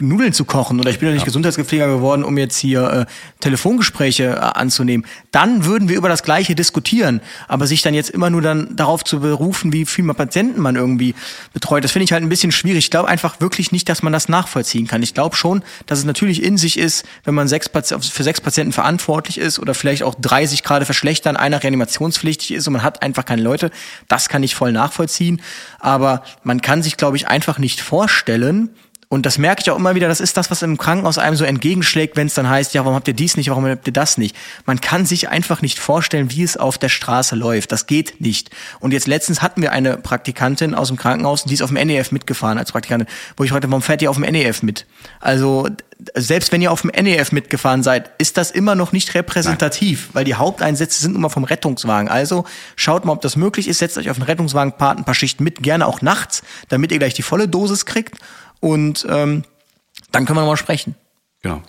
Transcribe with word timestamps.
Nudeln 0.00 0.32
zu 0.32 0.44
kochen 0.44 0.80
oder 0.80 0.90
ich 0.90 0.98
bin 0.98 1.08
ja 1.08 1.14
nicht 1.14 1.24
Gesundheitsgepfleger 1.24 1.86
geworden, 1.86 2.24
um 2.24 2.36
jetzt 2.38 2.56
hier 2.56 2.90
äh, 2.90 3.06
Telefongespräche 3.40 4.24
äh, 4.24 4.38
anzunehmen, 4.38 5.06
dann 5.30 5.64
würden 5.64 5.88
wir 5.88 5.96
über 5.96 6.08
das 6.08 6.22
Gleiche 6.22 6.54
diskutieren. 6.54 7.20
Aber 7.48 7.66
sich 7.66 7.82
dann 7.82 7.94
jetzt 7.94 8.10
immer 8.10 8.30
nur 8.30 8.42
dann 8.42 8.76
darauf 8.76 9.04
zu 9.04 9.20
berufen, 9.20 9.72
wie 9.72 9.86
viel 9.86 10.04
Patienten 10.14 10.60
man 10.60 10.76
irgendwie 10.76 11.14
betreut, 11.52 11.84
das 11.84 11.92
finde 11.92 12.04
ich 12.04 12.12
halt 12.12 12.22
ein 12.22 12.28
bisschen 12.28 12.52
schwierig. 12.52 12.84
Ich 12.84 12.90
glaube 12.90 13.08
einfach 13.08 13.40
wirklich 13.40 13.72
nicht, 13.72 13.88
dass 13.88 14.02
man 14.02 14.12
das 14.12 14.28
nachvollziehen 14.28 14.86
kann. 14.86 15.02
Ich 15.02 15.14
glaube 15.14 15.36
schon, 15.36 15.62
dass 15.86 15.98
es 15.98 16.04
natürlich 16.04 16.42
in 16.42 16.58
sich 16.58 16.78
ist, 16.78 17.04
wenn 17.24 17.34
man 17.34 17.48
sechs 17.48 17.68
für 17.68 18.22
sechs 18.22 18.40
Patienten 18.40 18.72
verantwortlich 18.72 19.38
ist 19.38 19.58
oder 19.58 19.74
vielleicht 19.74 20.02
auch 20.02 20.14
drei 20.14 20.46
sich 20.46 20.62
gerade 20.62 20.84
verschlechtern, 20.84 21.36
einer 21.36 21.62
reanimationspflichtig 21.62 22.52
ist 22.52 22.66
und 22.66 22.74
man 22.74 22.82
hat 22.82 23.02
einfach 23.02 23.24
keine 23.24 23.42
Leute. 23.42 23.70
Das 24.08 24.28
kann 24.28 24.42
ich 24.42 24.54
voll 24.54 24.72
nachvollziehen. 24.72 25.40
Aber 25.78 26.22
man 26.42 26.60
kann 26.60 26.82
sich, 26.82 26.96
glaube 26.96 27.16
ich, 27.16 27.28
einfach 27.28 27.58
nicht 27.58 27.80
vorstellen, 27.80 28.70
und 29.12 29.26
das 29.26 29.38
merke 29.38 29.60
ich 29.60 29.68
auch 29.72 29.76
immer 29.76 29.96
wieder, 29.96 30.06
das 30.06 30.20
ist 30.20 30.36
das, 30.36 30.52
was 30.52 30.62
im 30.62 30.78
Krankenhaus 30.78 31.18
einem 31.18 31.34
so 31.34 31.44
entgegenschlägt, 31.44 32.16
wenn 32.16 32.28
es 32.28 32.34
dann 32.34 32.48
heißt, 32.48 32.74
ja, 32.74 32.84
warum 32.84 32.94
habt 32.94 33.08
ihr 33.08 33.14
dies 33.14 33.36
nicht, 33.36 33.50
warum 33.50 33.66
habt 33.66 33.84
ihr 33.88 33.92
das 33.92 34.18
nicht? 34.18 34.36
Man 34.66 34.80
kann 34.80 35.04
sich 35.04 35.28
einfach 35.28 35.62
nicht 35.62 35.80
vorstellen, 35.80 36.30
wie 36.30 36.44
es 36.44 36.56
auf 36.56 36.78
der 36.78 36.90
Straße 36.90 37.34
läuft. 37.34 37.72
Das 37.72 37.88
geht 37.88 38.20
nicht. 38.20 38.50
Und 38.78 38.92
jetzt 38.92 39.08
letztens 39.08 39.42
hatten 39.42 39.62
wir 39.62 39.72
eine 39.72 39.96
Praktikantin 39.96 40.76
aus 40.76 40.88
dem 40.88 40.96
Krankenhaus, 40.96 41.42
die 41.42 41.54
ist 41.54 41.62
auf 41.62 41.70
dem 41.70 41.84
NEF 41.88 42.12
mitgefahren 42.12 42.56
als 42.56 42.70
Praktikantin, 42.70 43.08
wo 43.36 43.42
ich 43.42 43.50
heute, 43.50 43.68
warum 43.68 43.82
fährt 43.82 44.00
ihr 44.00 44.10
auf 44.10 44.16
dem 44.16 44.30
NEF 44.30 44.62
mit? 44.62 44.86
Also 45.18 45.66
selbst 46.14 46.52
wenn 46.52 46.62
ihr 46.62 46.70
auf 46.70 46.82
dem 46.82 46.90
NEF 46.90 47.32
mitgefahren 47.32 47.82
seid, 47.82 48.12
ist 48.18 48.36
das 48.36 48.52
immer 48.52 48.76
noch 48.76 48.92
nicht 48.92 49.14
repräsentativ, 49.14 50.10
weil 50.12 50.24
die 50.24 50.36
Haupteinsätze 50.36 51.00
sind 51.00 51.16
immer 51.16 51.30
vom 51.30 51.42
Rettungswagen. 51.42 52.08
Also 52.08 52.44
schaut 52.76 53.04
mal, 53.04 53.12
ob 53.12 53.22
das 53.22 53.34
möglich 53.34 53.66
ist, 53.66 53.78
setzt 53.78 53.98
euch 53.98 54.08
auf 54.08 54.18
den 54.18 54.22
Rettungswagen, 54.22 54.74
part 54.74 54.98
ein 54.98 55.04
paar 55.04 55.16
Schichten 55.16 55.42
mit, 55.42 55.64
gerne 55.64 55.88
auch 55.88 56.00
nachts, 56.00 56.42
damit 56.68 56.92
ihr 56.92 57.00
gleich 57.00 57.14
die 57.14 57.22
volle 57.22 57.48
Dosis 57.48 57.86
kriegt. 57.86 58.18
Und 58.60 59.06
ähm, 59.08 59.44
dann 60.12 60.26
können 60.26 60.36
wir 60.36 60.42
nochmal 60.42 60.56
sprechen. 60.56 60.94
Genau. 61.42 61.62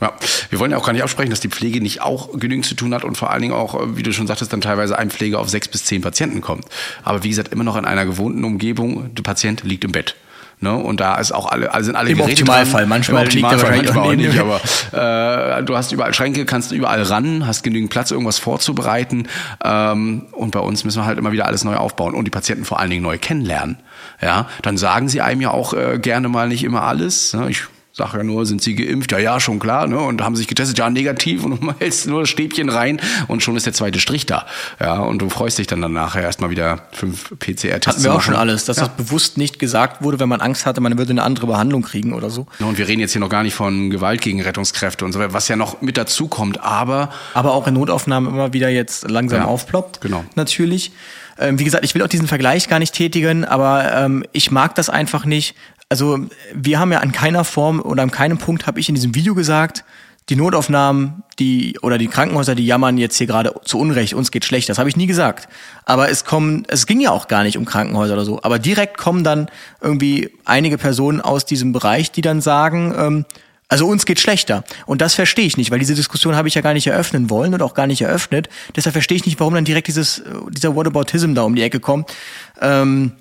Ja, 0.00 0.12
wir 0.50 0.58
wollen 0.58 0.70
ja 0.70 0.76
auch 0.76 0.84
gar 0.84 0.92
nicht 0.92 1.02
absprechen, 1.02 1.30
dass 1.30 1.40
die 1.40 1.48
Pflege 1.48 1.80
nicht 1.80 2.02
auch 2.02 2.38
genügend 2.38 2.66
zu 2.66 2.74
tun 2.74 2.92
hat 2.92 3.02
und 3.02 3.16
vor 3.16 3.30
allen 3.30 3.42
Dingen 3.42 3.54
auch, 3.54 3.74
äh, 3.74 3.96
wie 3.96 4.02
du 4.02 4.12
schon 4.12 4.26
sagtest, 4.26 4.52
dann 4.52 4.60
teilweise 4.60 4.98
ein 4.98 5.10
Pfleger 5.10 5.40
auf 5.40 5.48
sechs 5.48 5.68
bis 5.68 5.84
zehn 5.84 6.02
Patienten 6.02 6.42
kommt. 6.42 6.66
Aber 7.02 7.24
wie 7.24 7.30
gesagt, 7.30 7.52
immer 7.52 7.64
noch 7.64 7.76
in 7.76 7.86
einer 7.86 8.04
gewohnten 8.04 8.44
Umgebung, 8.44 9.14
der 9.14 9.22
Patient 9.22 9.62
liegt 9.62 9.84
im 9.84 9.92
Bett. 9.92 10.14
Ne? 10.58 10.74
Und 10.74 11.00
da 11.00 11.16
ist 11.16 11.32
auch 11.32 11.46
alle, 11.46 11.72
alle 11.74 11.84
sind 11.84 11.96
alle 11.96 12.10
Im 12.10 12.18
Geräte 12.18 12.42
Optimalfall. 12.42 12.82
dran. 12.82 12.88
Manchmal 12.88 13.22
Im 13.22 13.26
Optimalfall, 13.26 13.76
manchmal 13.76 14.08
auch 14.08 14.14
nicht, 14.14 14.38
aber 14.38 15.58
äh, 15.58 15.62
du 15.62 15.76
hast 15.76 15.92
überall 15.92 16.14
Schränke, 16.14 16.46
kannst 16.46 16.72
überall 16.72 17.02
ran, 17.02 17.46
hast 17.46 17.62
genügend 17.62 17.90
Platz, 17.90 18.10
irgendwas 18.10 18.38
vorzubereiten. 18.38 19.28
Ähm, 19.62 20.26
und 20.32 20.52
bei 20.52 20.60
uns 20.60 20.84
müssen 20.84 21.02
wir 21.02 21.06
halt 21.06 21.18
immer 21.18 21.32
wieder 21.32 21.46
alles 21.46 21.64
neu 21.64 21.76
aufbauen 21.76 22.14
und 22.14 22.24
die 22.24 22.30
Patienten 22.30 22.64
vor 22.64 22.80
allen 22.80 22.90
Dingen 22.90 23.02
neu 23.02 23.18
kennenlernen. 23.18 23.78
Ja, 24.22 24.46
dann 24.62 24.78
sagen 24.78 25.10
sie 25.10 25.20
einem 25.20 25.42
ja 25.42 25.50
auch 25.50 25.74
äh, 25.74 25.98
gerne 25.98 26.28
mal 26.28 26.48
nicht 26.48 26.64
immer 26.64 26.82
alles. 26.82 27.34
Ne? 27.34 27.50
Ich 27.50 27.64
sag 27.96 28.12
ja 28.14 28.22
nur, 28.22 28.44
sind 28.44 28.60
sie 28.62 28.74
geimpft? 28.74 29.10
Ja, 29.12 29.18
ja, 29.18 29.40
schon 29.40 29.58
klar, 29.58 29.86
ne? 29.86 29.98
Und 29.98 30.22
haben 30.22 30.36
sich 30.36 30.46
getestet, 30.46 30.78
ja, 30.78 30.90
negativ 30.90 31.44
und 31.44 31.60
du 31.62 31.72
hältst 31.78 32.06
nur 32.06 32.20
das 32.20 32.28
Stäbchen 32.28 32.68
rein 32.68 33.00
und 33.28 33.42
schon 33.42 33.56
ist 33.56 33.64
der 33.66 33.72
zweite 33.72 34.00
Strich 34.00 34.26
da. 34.26 34.46
Ja, 34.78 34.98
und 34.98 35.22
du 35.22 35.30
freust 35.30 35.58
dich 35.58 35.66
dann 35.66 35.80
dann 35.80 35.92
nachher 35.94 36.22
erstmal 36.22 36.50
wieder 36.50 36.88
fünf 36.92 37.30
PCR-Tests 37.38 37.86
Hatten 37.86 38.04
wir 38.04 38.14
auch 38.14 38.20
schon 38.20 38.34
alles, 38.36 38.66
dass 38.66 38.76
ja. 38.76 38.84
das 38.86 38.96
bewusst 38.96 39.38
nicht 39.38 39.58
gesagt 39.58 40.02
wurde, 40.02 40.20
wenn 40.20 40.28
man 40.28 40.40
Angst 40.40 40.66
hatte, 40.66 40.80
man 40.80 40.98
würde 40.98 41.10
eine 41.12 41.22
andere 41.22 41.46
Behandlung 41.46 41.82
kriegen 41.82 42.12
oder 42.12 42.28
so. 42.28 42.46
Ja, 42.58 42.66
Und 42.66 42.76
wir 42.76 42.86
reden 42.86 43.00
jetzt 43.00 43.12
hier 43.12 43.20
noch 43.20 43.30
gar 43.30 43.42
nicht 43.42 43.54
von 43.54 43.88
Gewalt 43.90 44.20
gegen 44.20 44.42
Rettungskräfte 44.42 45.04
und 45.04 45.12
so 45.12 45.18
weiter, 45.18 45.32
was 45.32 45.48
ja 45.48 45.56
noch 45.56 45.80
mit 45.80 45.96
dazu 45.96 46.28
kommt, 46.28 46.62
aber 46.62 47.10
aber 47.32 47.54
auch 47.54 47.66
in 47.66 47.74
Notaufnahmen 47.74 48.28
immer 48.32 48.52
wieder 48.52 48.68
jetzt 48.68 49.10
langsam 49.10 49.40
Ja, 49.40 49.44
aufploppt. 49.46 50.00
genau. 50.02 50.24
Natürlich. 50.34 50.92
Ähm, 51.38 51.58
wie 51.58 51.64
gesagt, 51.64 51.84
ich 51.84 51.94
will 51.94 52.02
auch 52.02 52.08
diesen 52.08 52.28
Vergleich 52.28 52.68
gar 52.68 52.78
nicht 52.78 52.94
tätigen, 52.94 53.44
aber 53.44 53.92
ähm, 53.92 54.24
ich 54.32 54.50
mag 54.50 54.74
das 54.74 54.88
einfach 54.88 55.26
nicht. 55.26 55.54
Also 55.88 56.18
wir 56.52 56.80
haben 56.80 56.92
ja 56.92 56.98
an 56.98 57.12
keiner 57.12 57.44
Form 57.44 57.80
oder 57.80 58.02
an 58.02 58.10
keinem 58.10 58.38
Punkt 58.38 58.66
habe 58.66 58.80
ich 58.80 58.88
in 58.88 58.94
diesem 58.94 59.14
Video 59.14 59.34
gesagt, 59.34 59.84
die 60.28 60.34
Notaufnahmen, 60.34 61.22
die 61.38 61.78
oder 61.82 61.98
die 61.98 62.08
Krankenhäuser, 62.08 62.56
die 62.56 62.66
jammern 62.66 62.98
jetzt 62.98 63.16
hier 63.16 63.28
gerade 63.28 63.54
zu 63.64 63.78
Unrecht, 63.78 64.14
uns 64.14 64.32
geht 64.32 64.44
schlecht. 64.44 64.68
Das 64.68 64.78
habe 64.78 64.88
ich 64.88 64.96
nie 64.96 65.06
gesagt. 65.06 65.48
Aber 65.84 66.10
es 66.10 66.24
kommen, 66.24 66.64
es 66.66 66.86
ging 66.86 67.00
ja 67.00 67.12
auch 67.12 67.28
gar 67.28 67.44
nicht 67.44 67.56
um 67.56 67.64
Krankenhäuser 67.64 68.14
oder 68.14 68.24
so. 68.24 68.40
Aber 68.42 68.58
direkt 68.58 68.98
kommen 68.98 69.22
dann 69.22 69.48
irgendwie 69.80 70.30
einige 70.44 70.78
Personen 70.78 71.20
aus 71.20 71.44
diesem 71.44 71.72
Bereich, 71.72 72.10
die 72.10 72.22
dann 72.22 72.40
sagen, 72.40 72.92
ähm, 72.98 73.24
also 73.68 73.86
uns 73.86 74.04
geht 74.04 74.18
schlechter. 74.18 74.64
Und 74.86 75.00
das 75.00 75.14
verstehe 75.14 75.46
ich 75.46 75.56
nicht, 75.56 75.70
weil 75.70 75.78
diese 75.78 75.94
Diskussion 75.94 76.34
habe 76.34 76.48
ich 76.48 76.54
ja 76.54 76.60
gar 76.60 76.72
nicht 76.72 76.86
eröffnen 76.88 77.30
wollen 77.30 77.54
und 77.54 77.62
auch 77.62 77.74
gar 77.74 77.86
nicht 77.86 78.02
eröffnet. 78.02 78.48
Deshalb 78.74 78.94
verstehe 78.94 79.16
ich 79.16 79.26
nicht, 79.26 79.38
warum 79.38 79.54
dann 79.54 79.64
direkt 79.64 79.86
dieses, 79.86 80.18
äh, 80.18 80.24
dieser 80.50 80.74
Whataboutism 80.74 81.34
da 81.34 81.42
um 81.42 81.54
die 81.54 81.62
Ecke 81.62 81.78
kommt. 81.78 82.12
Ähm, 82.60 83.12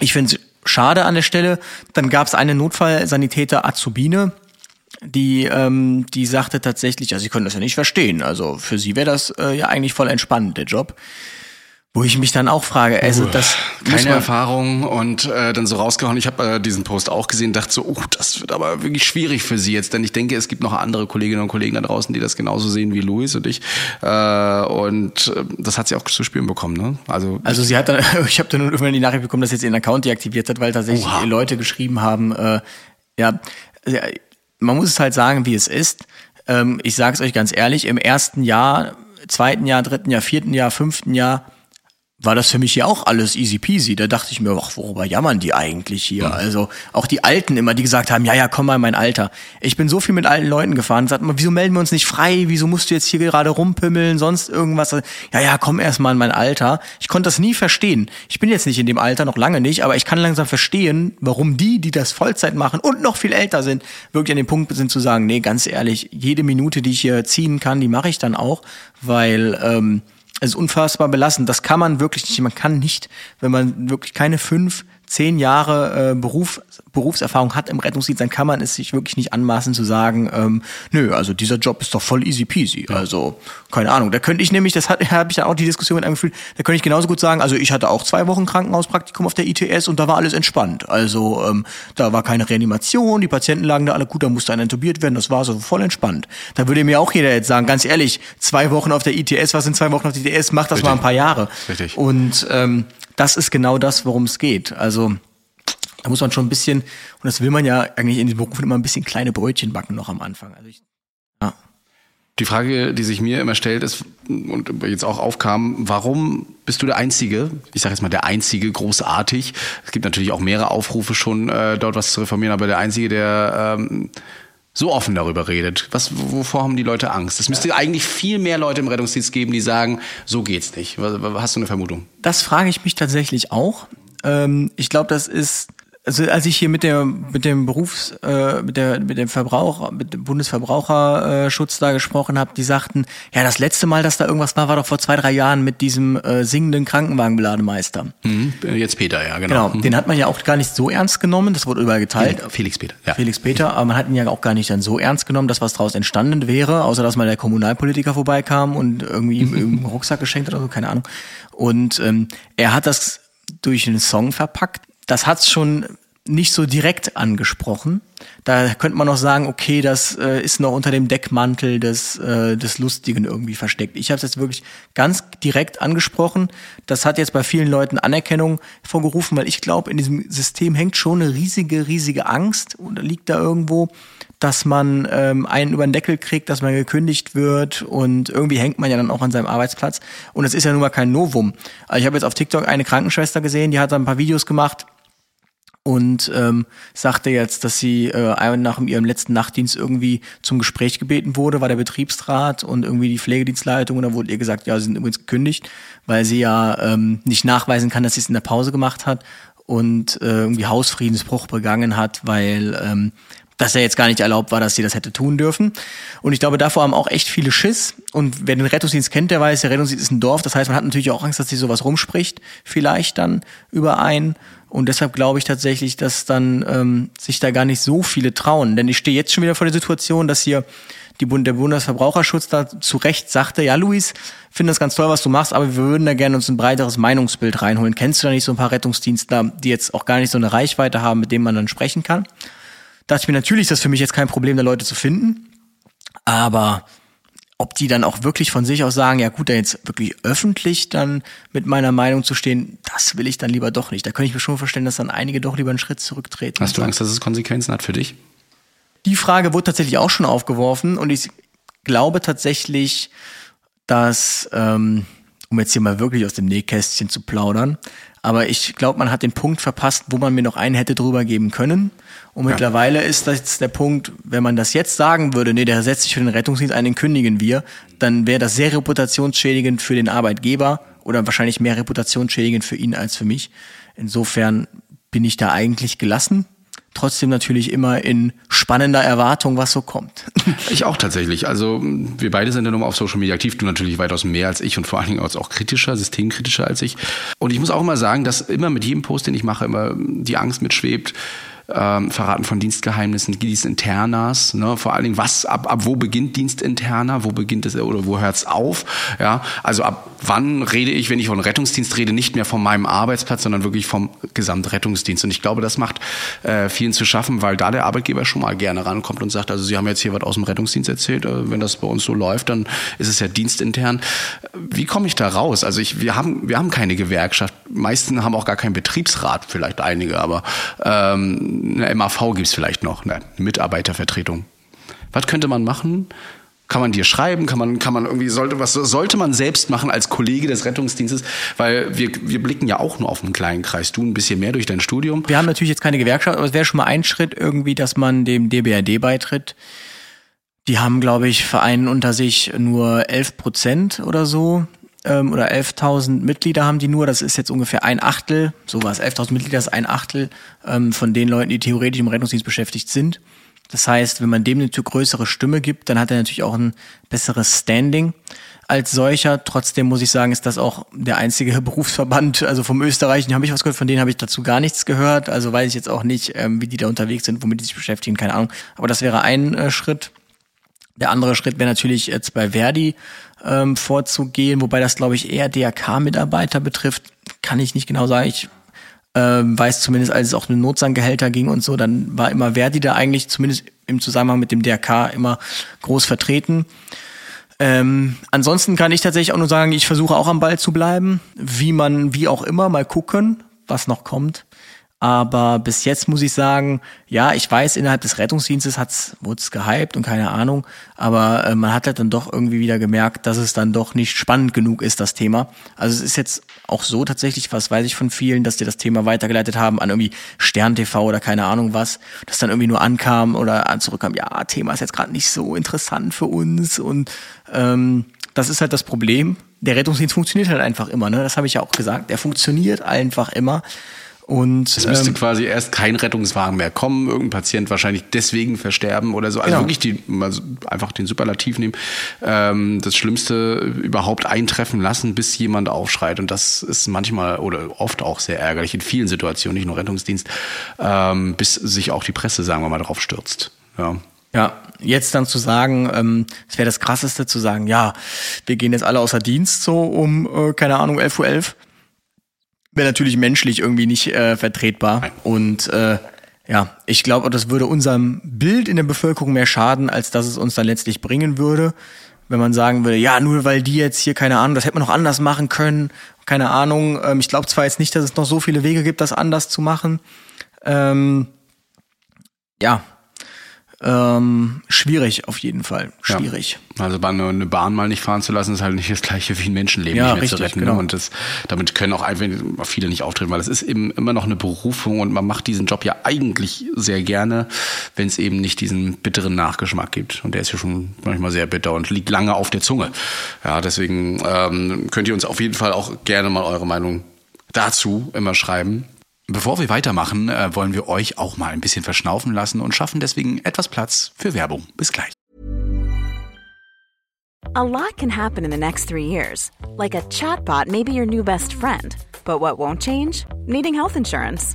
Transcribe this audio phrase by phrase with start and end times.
[0.00, 1.58] ich finde schade an der Stelle.
[1.92, 4.32] Dann gab es eine Notfallsanitäter Azubine,
[5.00, 8.22] die, ähm, die sagte tatsächlich, also sie können das ja nicht verstehen.
[8.22, 10.94] Also für sie wäre das äh, ja eigentlich voll entspannt, der Job.
[11.94, 16.16] Wo ich mich dann auch frage, also das keine Erfahrung und äh, dann so rausgehauen.
[16.16, 19.42] Ich habe äh, diesen Post auch gesehen, dachte so, oh, das wird aber wirklich schwierig
[19.42, 22.14] für sie jetzt, denn ich denke, es gibt noch andere Kolleginnen und Kollegen da draußen,
[22.14, 23.60] die das genauso sehen wie Luis und ich.
[24.00, 26.96] Äh, und äh, das hat sie auch zu spüren bekommen, ne?
[27.08, 29.62] Also, Also sie hat dann, ich habe dann irgendwann die Nachricht bekommen, dass sie jetzt
[29.64, 31.24] ihren Account deaktiviert hat, weil tatsächlich Oha.
[31.24, 32.60] Leute geschrieben haben, äh,
[33.18, 33.38] ja,
[33.86, 34.00] ja,
[34.60, 36.06] man muss es halt sagen, wie es ist.
[36.46, 38.96] Ähm, ich sage es euch ganz ehrlich, im ersten Jahr,
[39.28, 41.44] zweiten Jahr, dritten Jahr, vierten Jahr, fünften Jahr
[42.22, 43.96] war das für mich ja auch alles easy peasy.
[43.96, 46.32] Da dachte ich mir, ach, worüber jammern die eigentlich hier?
[46.32, 49.32] Also auch die Alten immer, die gesagt haben, ja, ja, komm mal in mein Alter.
[49.60, 52.06] Ich bin so viel mit alten Leuten gefahren, sagt mal, wieso melden wir uns nicht
[52.06, 52.44] frei?
[52.46, 54.92] Wieso musst du jetzt hier gerade rumpimmeln, sonst irgendwas?
[55.32, 56.80] Ja, ja, komm erst mal in mein Alter.
[57.00, 58.08] Ich konnte das nie verstehen.
[58.28, 61.16] Ich bin jetzt nicht in dem Alter, noch lange nicht, aber ich kann langsam verstehen,
[61.20, 63.82] warum die, die das Vollzeit machen und noch viel älter sind,
[64.12, 67.24] wirklich an dem Punkt sind zu sagen, nee, ganz ehrlich, jede Minute, die ich hier
[67.24, 68.62] ziehen kann, die mache ich dann auch,
[69.00, 70.02] weil ähm,
[70.42, 71.48] es ist unfassbar belastend.
[71.48, 72.40] Das kann man wirklich nicht.
[72.40, 77.80] Man kann nicht, wenn man wirklich keine fünf, zehn Jahre äh, Beruf, Berufserfahrung hat im
[77.80, 81.56] Rettungsdienst, dann kann man es sich wirklich nicht anmaßen zu sagen, ähm, nö, also dieser
[81.56, 82.86] Job ist doch voll easy peasy.
[82.88, 83.38] Also,
[83.70, 84.10] keine Ahnung.
[84.10, 86.32] Da könnte ich nämlich, das hat- habe ich dann auch die Diskussion mit einem Gefühl,
[86.56, 89.46] da könnte ich genauso gut sagen, also ich hatte auch zwei Wochen Krankenhauspraktikum auf der
[89.46, 90.88] ITS und da war alles entspannt.
[90.88, 94.62] Also ähm, da war keine Reanimation, die Patienten lagen da alle gut, da musste einer
[94.62, 96.26] intubiert werden, das war so voll entspannt.
[96.54, 99.64] Da würde mir auch jeder jetzt sagen, ganz ehrlich, zwei Wochen auf der ITS, was
[99.64, 100.84] sind zwei Wochen auf der ITS, mach das Richtig.
[100.88, 101.48] mal ein paar Jahre.
[101.68, 101.98] Richtig.
[101.98, 104.72] Und ähm, das ist genau das, worum es geht.
[104.72, 105.14] Also
[106.02, 108.64] da muss man schon ein bisschen, und das will man ja eigentlich in den Berufen
[108.64, 110.54] immer ein bisschen kleine Brötchen backen noch am Anfang.
[110.54, 110.82] Also ich,
[111.40, 111.54] ja.
[112.38, 116.86] Die Frage, die sich mir immer stellt, ist und jetzt auch aufkam, warum bist du
[116.86, 119.52] der Einzige, ich sage jetzt mal der Einzige, großartig.
[119.84, 123.08] Es gibt natürlich auch mehrere Aufrufe schon, äh, dort was zu reformieren, aber der Einzige,
[123.08, 124.10] der ähm,
[124.74, 125.88] so offen darüber redet.
[125.90, 127.40] Was, wovor haben die Leute Angst?
[127.40, 130.98] Es müsste eigentlich viel mehr Leute im Rettungsdienst geben, die sagen, so geht's nicht.
[130.98, 132.06] Hast du eine Vermutung?
[132.22, 133.86] Das frage ich mich tatsächlich auch.
[134.24, 135.68] Ähm, ich glaube, das ist
[136.04, 139.92] also als ich hier mit der mit dem Berufs äh, mit der mit dem Verbraucher
[139.92, 144.56] mit dem Bundesverbraucherschutz da gesprochen habe, die sagten, ja das letzte Mal, dass da irgendwas
[144.56, 148.06] war, war doch vor zwei drei Jahren mit diesem äh, singenden Krankenwagenbelademeister.
[148.24, 148.52] Mhm.
[148.74, 149.70] Jetzt Peter, ja genau.
[149.70, 151.54] Genau, den hat man ja auch gar nicht so ernst genommen.
[151.54, 152.38] Das wurde überall geteilt.
[152.38, 153.14] Felix, Felix Peter, ja.
[153.14, 155.60] Felix Peter, aber man hat ihn ja auch gar nicht dann so ernst genommen, dass
[155.60, 160.18] was daraus entstanden wäre, außer dass mal der Kommunalpolitiker vorbeikam und irgendwie ihm einen Rucksack
[160.18, 161.04] geschenkt hat oder so, keine Ahnung.
[161.52, 163.20] Und ähm, er hat das
[163.60, 164.86] durch einen Song verpackt.
[165.06, 165.86] Das hat's schon
[166.26, 168.00] nicht so direkt angesprochen.
[168.44, 172.56] Da könnte man noch sagen, okay, das äh, ist noch unter dem Deckmantel des, äh,
[172.56, 173.96] des Lustigen irgendwie versteckt.
[173.96, 174.62] Ich habe es jetzt wirklich
[174.94, 176.48] ganz direkt angesprochen.
[176.86, 180.96] Das hat jetzt bei vielen Leuten Anerkennung vorgerufen, weil ich glaube, in diesem System hängt
[180.96, 183.88] schon eine riesige, riesige Angst oder liegt da irgendwo,
[184.38, 188.78] dass man ähm, einen über den Deckel kriegt, dass man gekündigt wird und irgendwie hängt
[188.78, 189.98] man ja dann auch an seinem Arbeitsplatz.
[190.34, 191.54] Und es ist ja nun mal kein Novum.
[191.88, 194.46] Also ich habe jetzt auf TikTok eine Krankenschwester gesehen, die hat da ein paar Videos
[194.46, 194.86] gemacht
[195.84, 201.36] und ähm, sagte jetzt, dass sie äh, nach ihrem letzten Nachtdienst irgendwie zum Gespräch gebeten
[201.36, 204.84] wurde, war der Betriebsrat und irgendwie die Pflegedienstleitung und da wurde ihr gesagt, ja, sie
[204.84, 205.68] sind übrigens gekündigt,
[206.06, 209.24] weil sie ja ähm, nicht nachweisen kann, dass sie es in der Pause gemacht hat
[209.66, 213.12] und äh, irgendwie Hausfriedensbruch begangen hat, weil ähm,
[213.62, 215.72] dass er jetzt gar nicht erlaubt war, dass sie das hätte tun dürfen.
[216.20, 217.94] Und ich glaube, davor haben auch echt viele Schiss.
[218.12, 220.42] Und wer den Rettungsdienst kennt, der weiß, der Rettungsdienst ist ein Dorf.
[220.42, 224.34] Das heißt, man hat natürlich auch Angst, dass sie sowas rumspricht, vielleicht dann überein.
[224.72, 228.74] Und deshalb glaube ich tatsächlich, dass dann ähm, sich da gar nicht so viele trauen.
[228.74, 230.64] Denn ich stehe jetzt schon wieder vor der Situation, dass hier
[231.20, 234.14] die Bund der Bundesverbraucherschutz da zu Recht sagte, ja Luis,
[234.50, 236.96] finde das ganz toll, was du machst, aber wir würden da gerne uns ein breiteres
[236.96, 237.94] Meinungsbild reinholen.
[237.94, 240.54] Kennst du da nicht so ein paar Rettungsdienstler, die jetzt auch gar nicht so eine
[240.54, 242.24] Reichweite haben, mit denen man dann sprechen kann?
[243.06, 244.94] Da dachte ich mir, natürlich ist das für mich jetzt kein Problem, da Leute zu
[244.94, 245.50] finden.
[246.24, 246.86] Aber
[247.58, 250.88] ob die dann auch wirklich von sich aus sagen, ja gut, da jetzt wirklich öffentlich
[250.88, 254.04] dann mit meiner Meinung zu stehen, das will ich dann lieber doch nicht.
[254.04, 256.62] Da könnte ich mir schon vorstellen, dass dann einige doch lieber einen Schritt zurücktreten.
[256.62, 258.16] Hast du Angst, dass es Konsequenzen hat für dich?
[259.06, 261.28] Die Frage wurde tatsächlich auch schon aufgeworfen und ich
[261.84, 263.10] glaube tatsächlich,
[263.86, 265.06] dass, ähm,
[265.48, 267.78] um jetzt hier mal wirklich aus dem Nähkästchen zu plaudern,
[268.22, 271.24] aber ich glaube, man hat den Punkt verpasst, wo man mir noch einen hätte drüber
[271.24, 271.90] geben können.
[272.34, 272.50] Und ja.
[272.50, 276.14] mittlerweile ist das der Punkt, wenn man das jetzt sagen würde, nee, der setzt sich
[276.14, 277.64] für den Rettungsdienst ein, den kündigen wir,
[277.98, 283.16] dann wäre das sehr reputationsschädigend für den Arbeitgeber oder wahrscheinlich mehr reputationsschädigend für ihn als
[283.16, 283.50] für mich.
[283.96, 284.68] Insofern
[285.10, 286.46] bin ich da eigentlich gelassen
[286.94, 290.24] trotzdem natürlich immer in spannender Erwartung, was so kommt.
[290.70, 291.46] Ich auch tatsächlich.
[291.46, 293.58] Also wir beide sind ja nun auf Social Media aktiv.
[293.58, 296.96] Du natürlich weitaus mehr als ich und vor allen Dingen auch kritischer, systemkritischer als ich.
[297.38, 299.94] Und ich muss auch immer sagen, dass immer mit jedem Post, den ich mache, immer
[299.96, 301.12] die Angst mitschwebt,
[301.74, 304.76] ähm, Verraten von Dienstgeheimnissen, Dienstinternas, ne?
[304.76, 308.36] vor allen Dingen, was, ab, ab wo beginnt Dienstinterner, wo beginnt es oder wo hört
[308.36, 308.84] es auf,
[309.18, 312.86] ja, also ab wann rede ich, wenn ich von Rettungsdienst rede, nicht mehr von meinem
[312.86, 316.00] Arbeitsplatz, sondern wirklich vom Gesamtrettungsdienst und ich glaube, das macht
[316.42, 319.64] äh, vielen zu schaffen, weil da der Arbeitgeber schon mal gerne rankommt und sagt, also
[319.64, 322.14] Sie haben jetzt hier was aus dem Rettungsdienst erzählt, äh, wenn das bei uns so
[322.14, 322.66] läuft, dann
[322.98, 324.00] ist es ja dienstintern.
[324.54, 325.64] Wie komme ich da raus?
[325.64, 329.80] Also ich, wir haben, wir haben keine Gewerkschaft, meisten haben auch gar keinen Betriebsrat, vielleicht
[329.80, 330.42] einige, aber
[330.84, 334.44] ähm, eine MAV gibt es vielleicht noch, eine Mitarbeitervertretung.
[335.12, 336.08] Was könnte man machen?
[336.68, 337.44] Kann man dir schreiben?
[337.44, 341.22] Kann man, kann man irgendwie, sollte, was sollte man selbst machen als Kollege des Rettungsdienstes?
[341.58, 343.92] Weil wir, wir blicken ja auch nur auf einen kleinen Kreis.
[343.92, 345.22] Du ein bisschen mehr durch dein Studium.
[345.28, 347.96] Wir haben natürlich jetzt keine Gewerkschaft, aber es wäre schon mal ein Schritt irgendwie, dass
[347.98, 349.54] man dem DBRD beitritt.
[350.66, 354.66] Die haben, glaube ich, Vereinen unter sich nur 11 Prozent oder so
[355.04, 357.06] ähm, oder 11.000 Mitglieder haben die nur.
[357.06, 359.00] Das ist jetzt ungefähr ein Achtel, sowas.
[359.00, 360.30] 11.000 Mitglieder ist ein Achtel
[360.64, 363.20] ähm, von den Leuten, die theoretisch im Rettungsdienst beschäftigt sind.
[363.70, 366.74] Das heißt, wenn man dem eine größere Stimme gibt, dann hat er natürlich auch ein
[367.08, 368.12] besseres Standing
[368.68, 369.44] als solcher.
[369.44, 373.52] Trotzdem muss ich sagen, ist das auch der einzige Berufsverband, also vom Österreichischen habe ich
[373.52, 375.28] was gehört, von denen habe ich dazu gar nichts gehört.
[375.28, 377.74] Also weiß ich jetzt auch nicht, ähm, wie die da unterwegs sind, womit die sich
[377.74, 378.52] beschäftigen, keine Ahnung.
[378.76, 380.12] Aber das wäre ein äh, Schritt.
[380.96, 382.94] Der andere Schritt wäre natürlich jetzt bei Verdi
[383.44, 387.04] ähm, vorzugehen, wobei das, glaube ich, eher DRK-Mitarbeiter betrifft.
[387.42, 388.28] Kann ich nicht genau sagen.
[388.28, 388.48] Ich
[389.14, 392.80] ähm, weiß zumindest, als es auch um Notsanggehälter ging und so, dann war immer Verdi
[392.80, 395.38] da eigentlich, zumindest im Zusammenhang mit dem DRK, immer
[395.82, 396.66] groß vertreten.
[397.58, 401.20] Ähm, ansonsten kann ich tatsächlich auch nur sagen, ich versuche auch am Ball zu bleiben,
[401.34, 404.44] wie man, wie auch immer, mal gucken, was noch kommt.
[405.02, 409.50] Aber bis jetzt muss ich sagen, ja, ich weiß, innerhalb des Rettungsdienstes hat's, wurde es
[409.50, 413.36] gehypt und keine Ahnung, aber äh, man hat halt dann doch irgendwie wieder gemerkt, dass
[413.36, 415.48] es dann doch nicht spannend genug ist, das Thema.
[415.74, 418.76] Also es ist jetzt auch so tatsächlich, was weiß ich von vielen, dass die das
[418.76, 422.80] Thema weitergeleitet haben an irgendwie Stern TV oder keine Ahnung was, das dann irgendwie nur
[422.80, 427.10] ankam oder zurückkam, ja, Thema ist jetzt gerade nicht so interessant für uns und
[427.52, 429.36] ähm, das ist halt das Problem.
[429.62, 431.24] Der Rettungsdienst funktioniert halt einfach immer, ne?
[431.24, 432.08] Das habe ich ja auch gesagt.
[432.08, 433.62] Der funktioniert einfach immer.
[434.26, 439.14] Und Es müsste ähm, quasi erst kein Rettungswagen mehr kommen, irgendein Patient wahrscheinlich deswegen versterben
[439.14, 439.40] oder so.
[439.40, 439.62] Also Genau.
[439.68, 440.02] wirklich die,
[440.66, 441.72] einfach den Superlativ nehmen,
[442.22, 446.20] ähm, das Schlimmste überhaupt eintreffen lassen, bis jemand aufschreit.
[446.20, 450.28] Und das ist manchmal oder oft auch sehr ärgerlich in vielen Situationen, nicht nur Rettungsdienst,
[450.78, 453.50] ähm, bis sich auch die Presse, sagen wir mal, drauf stürzt.
[453.76, 453.96] Ja.
[454.34, 457.92] Ja, jetzt dann zu sagen, ähm, es wäre das Krasseste zu sagen, ja,
[458.46, 461.18] wir gehen jetzt alle außer Dienst so um, äh, keine Ahnung, 11.11
[461.50, 461.54] Uhr,
[462.72, 465.10] wäre natürlich menschlich irgendwie nicht äh, vertretbar.
[465.22, 465.98] Und äh,
[466.48, 470.38] ja, ich glaube, das würde unserem Bild in der Bevölkerung mehr schaden, als dass es
[470.38, 471.74] uns dann letztlich bringen würde.
[472.28, 474.82] Wenn man sagen würde, ja, nur weil die jetzt hier, keine Ahnung, das hätte man
[474.86, 475.90] noch anders machen können,
[476.24, 476.98] keine Ahnung.
[477.04, 479.48] Ähm, ich glaube zwar jetzt nicht, dass es noch so viele Wege gibt, das anders
[479.48, 480.00] zu machen.
[480.64, 481.28] Ähm,
[482.60, 482.82] ja,
[483.84, 485.92] ähm, schwierig auf jeden Fall.
[486.02, 486.58] Schwierig.
[486.78, 486.84] Ja.
[486.84, 489.52] Also eine Bahn mal nicht fahren zu lassen, ist halt nicht das gleiche wie ein
[489.52, 490.60] Menschenleben Ja, nicht mehr richtig, zu retten.
[490.60, 490.74] genau.
[490.74, 490.78] Ne?
[490.78, 491.10] Und das,
[491.48, 492.26] damit können auch einfach
[492.64, 495.66] viele nicht auftreten, weil es ist eben immer noch eine Berufung und man macht diesen
[495.66, 497.46] Job ja eigentlich sehr gerne,
[497.96, 500.24] wenn es eben nicht diesen bitteren Nachgeschmack gibt.
[500.24, 502.90] Und der ist ja schon manchmal sehr bitter und liegt lange auf der Zunge.
[503.44, 507.04] Ja, deswegen ähm, könnt ihr uns auf jeden Fall auch gerne mal eure Meinung
[507.52, 508.84] dazu immer schreiben.
[509.28, 513.00] Bevor wir weitermachen, äh, wollen wir euch auch mal ein bisschen verschnaufen lassen und schaffen
[513.00, 514.66] deswegen etwas Platz für Werbung.
[514.76, 515.12] Bis gleich.
[517.54, 519.50] A lot can happen in the next three years.
[519.76, 521.94] Like a chatbot may be your new best friend.
[522.24, 523.26] But what won't change?
[523.46, 524.54] Needing health insurance.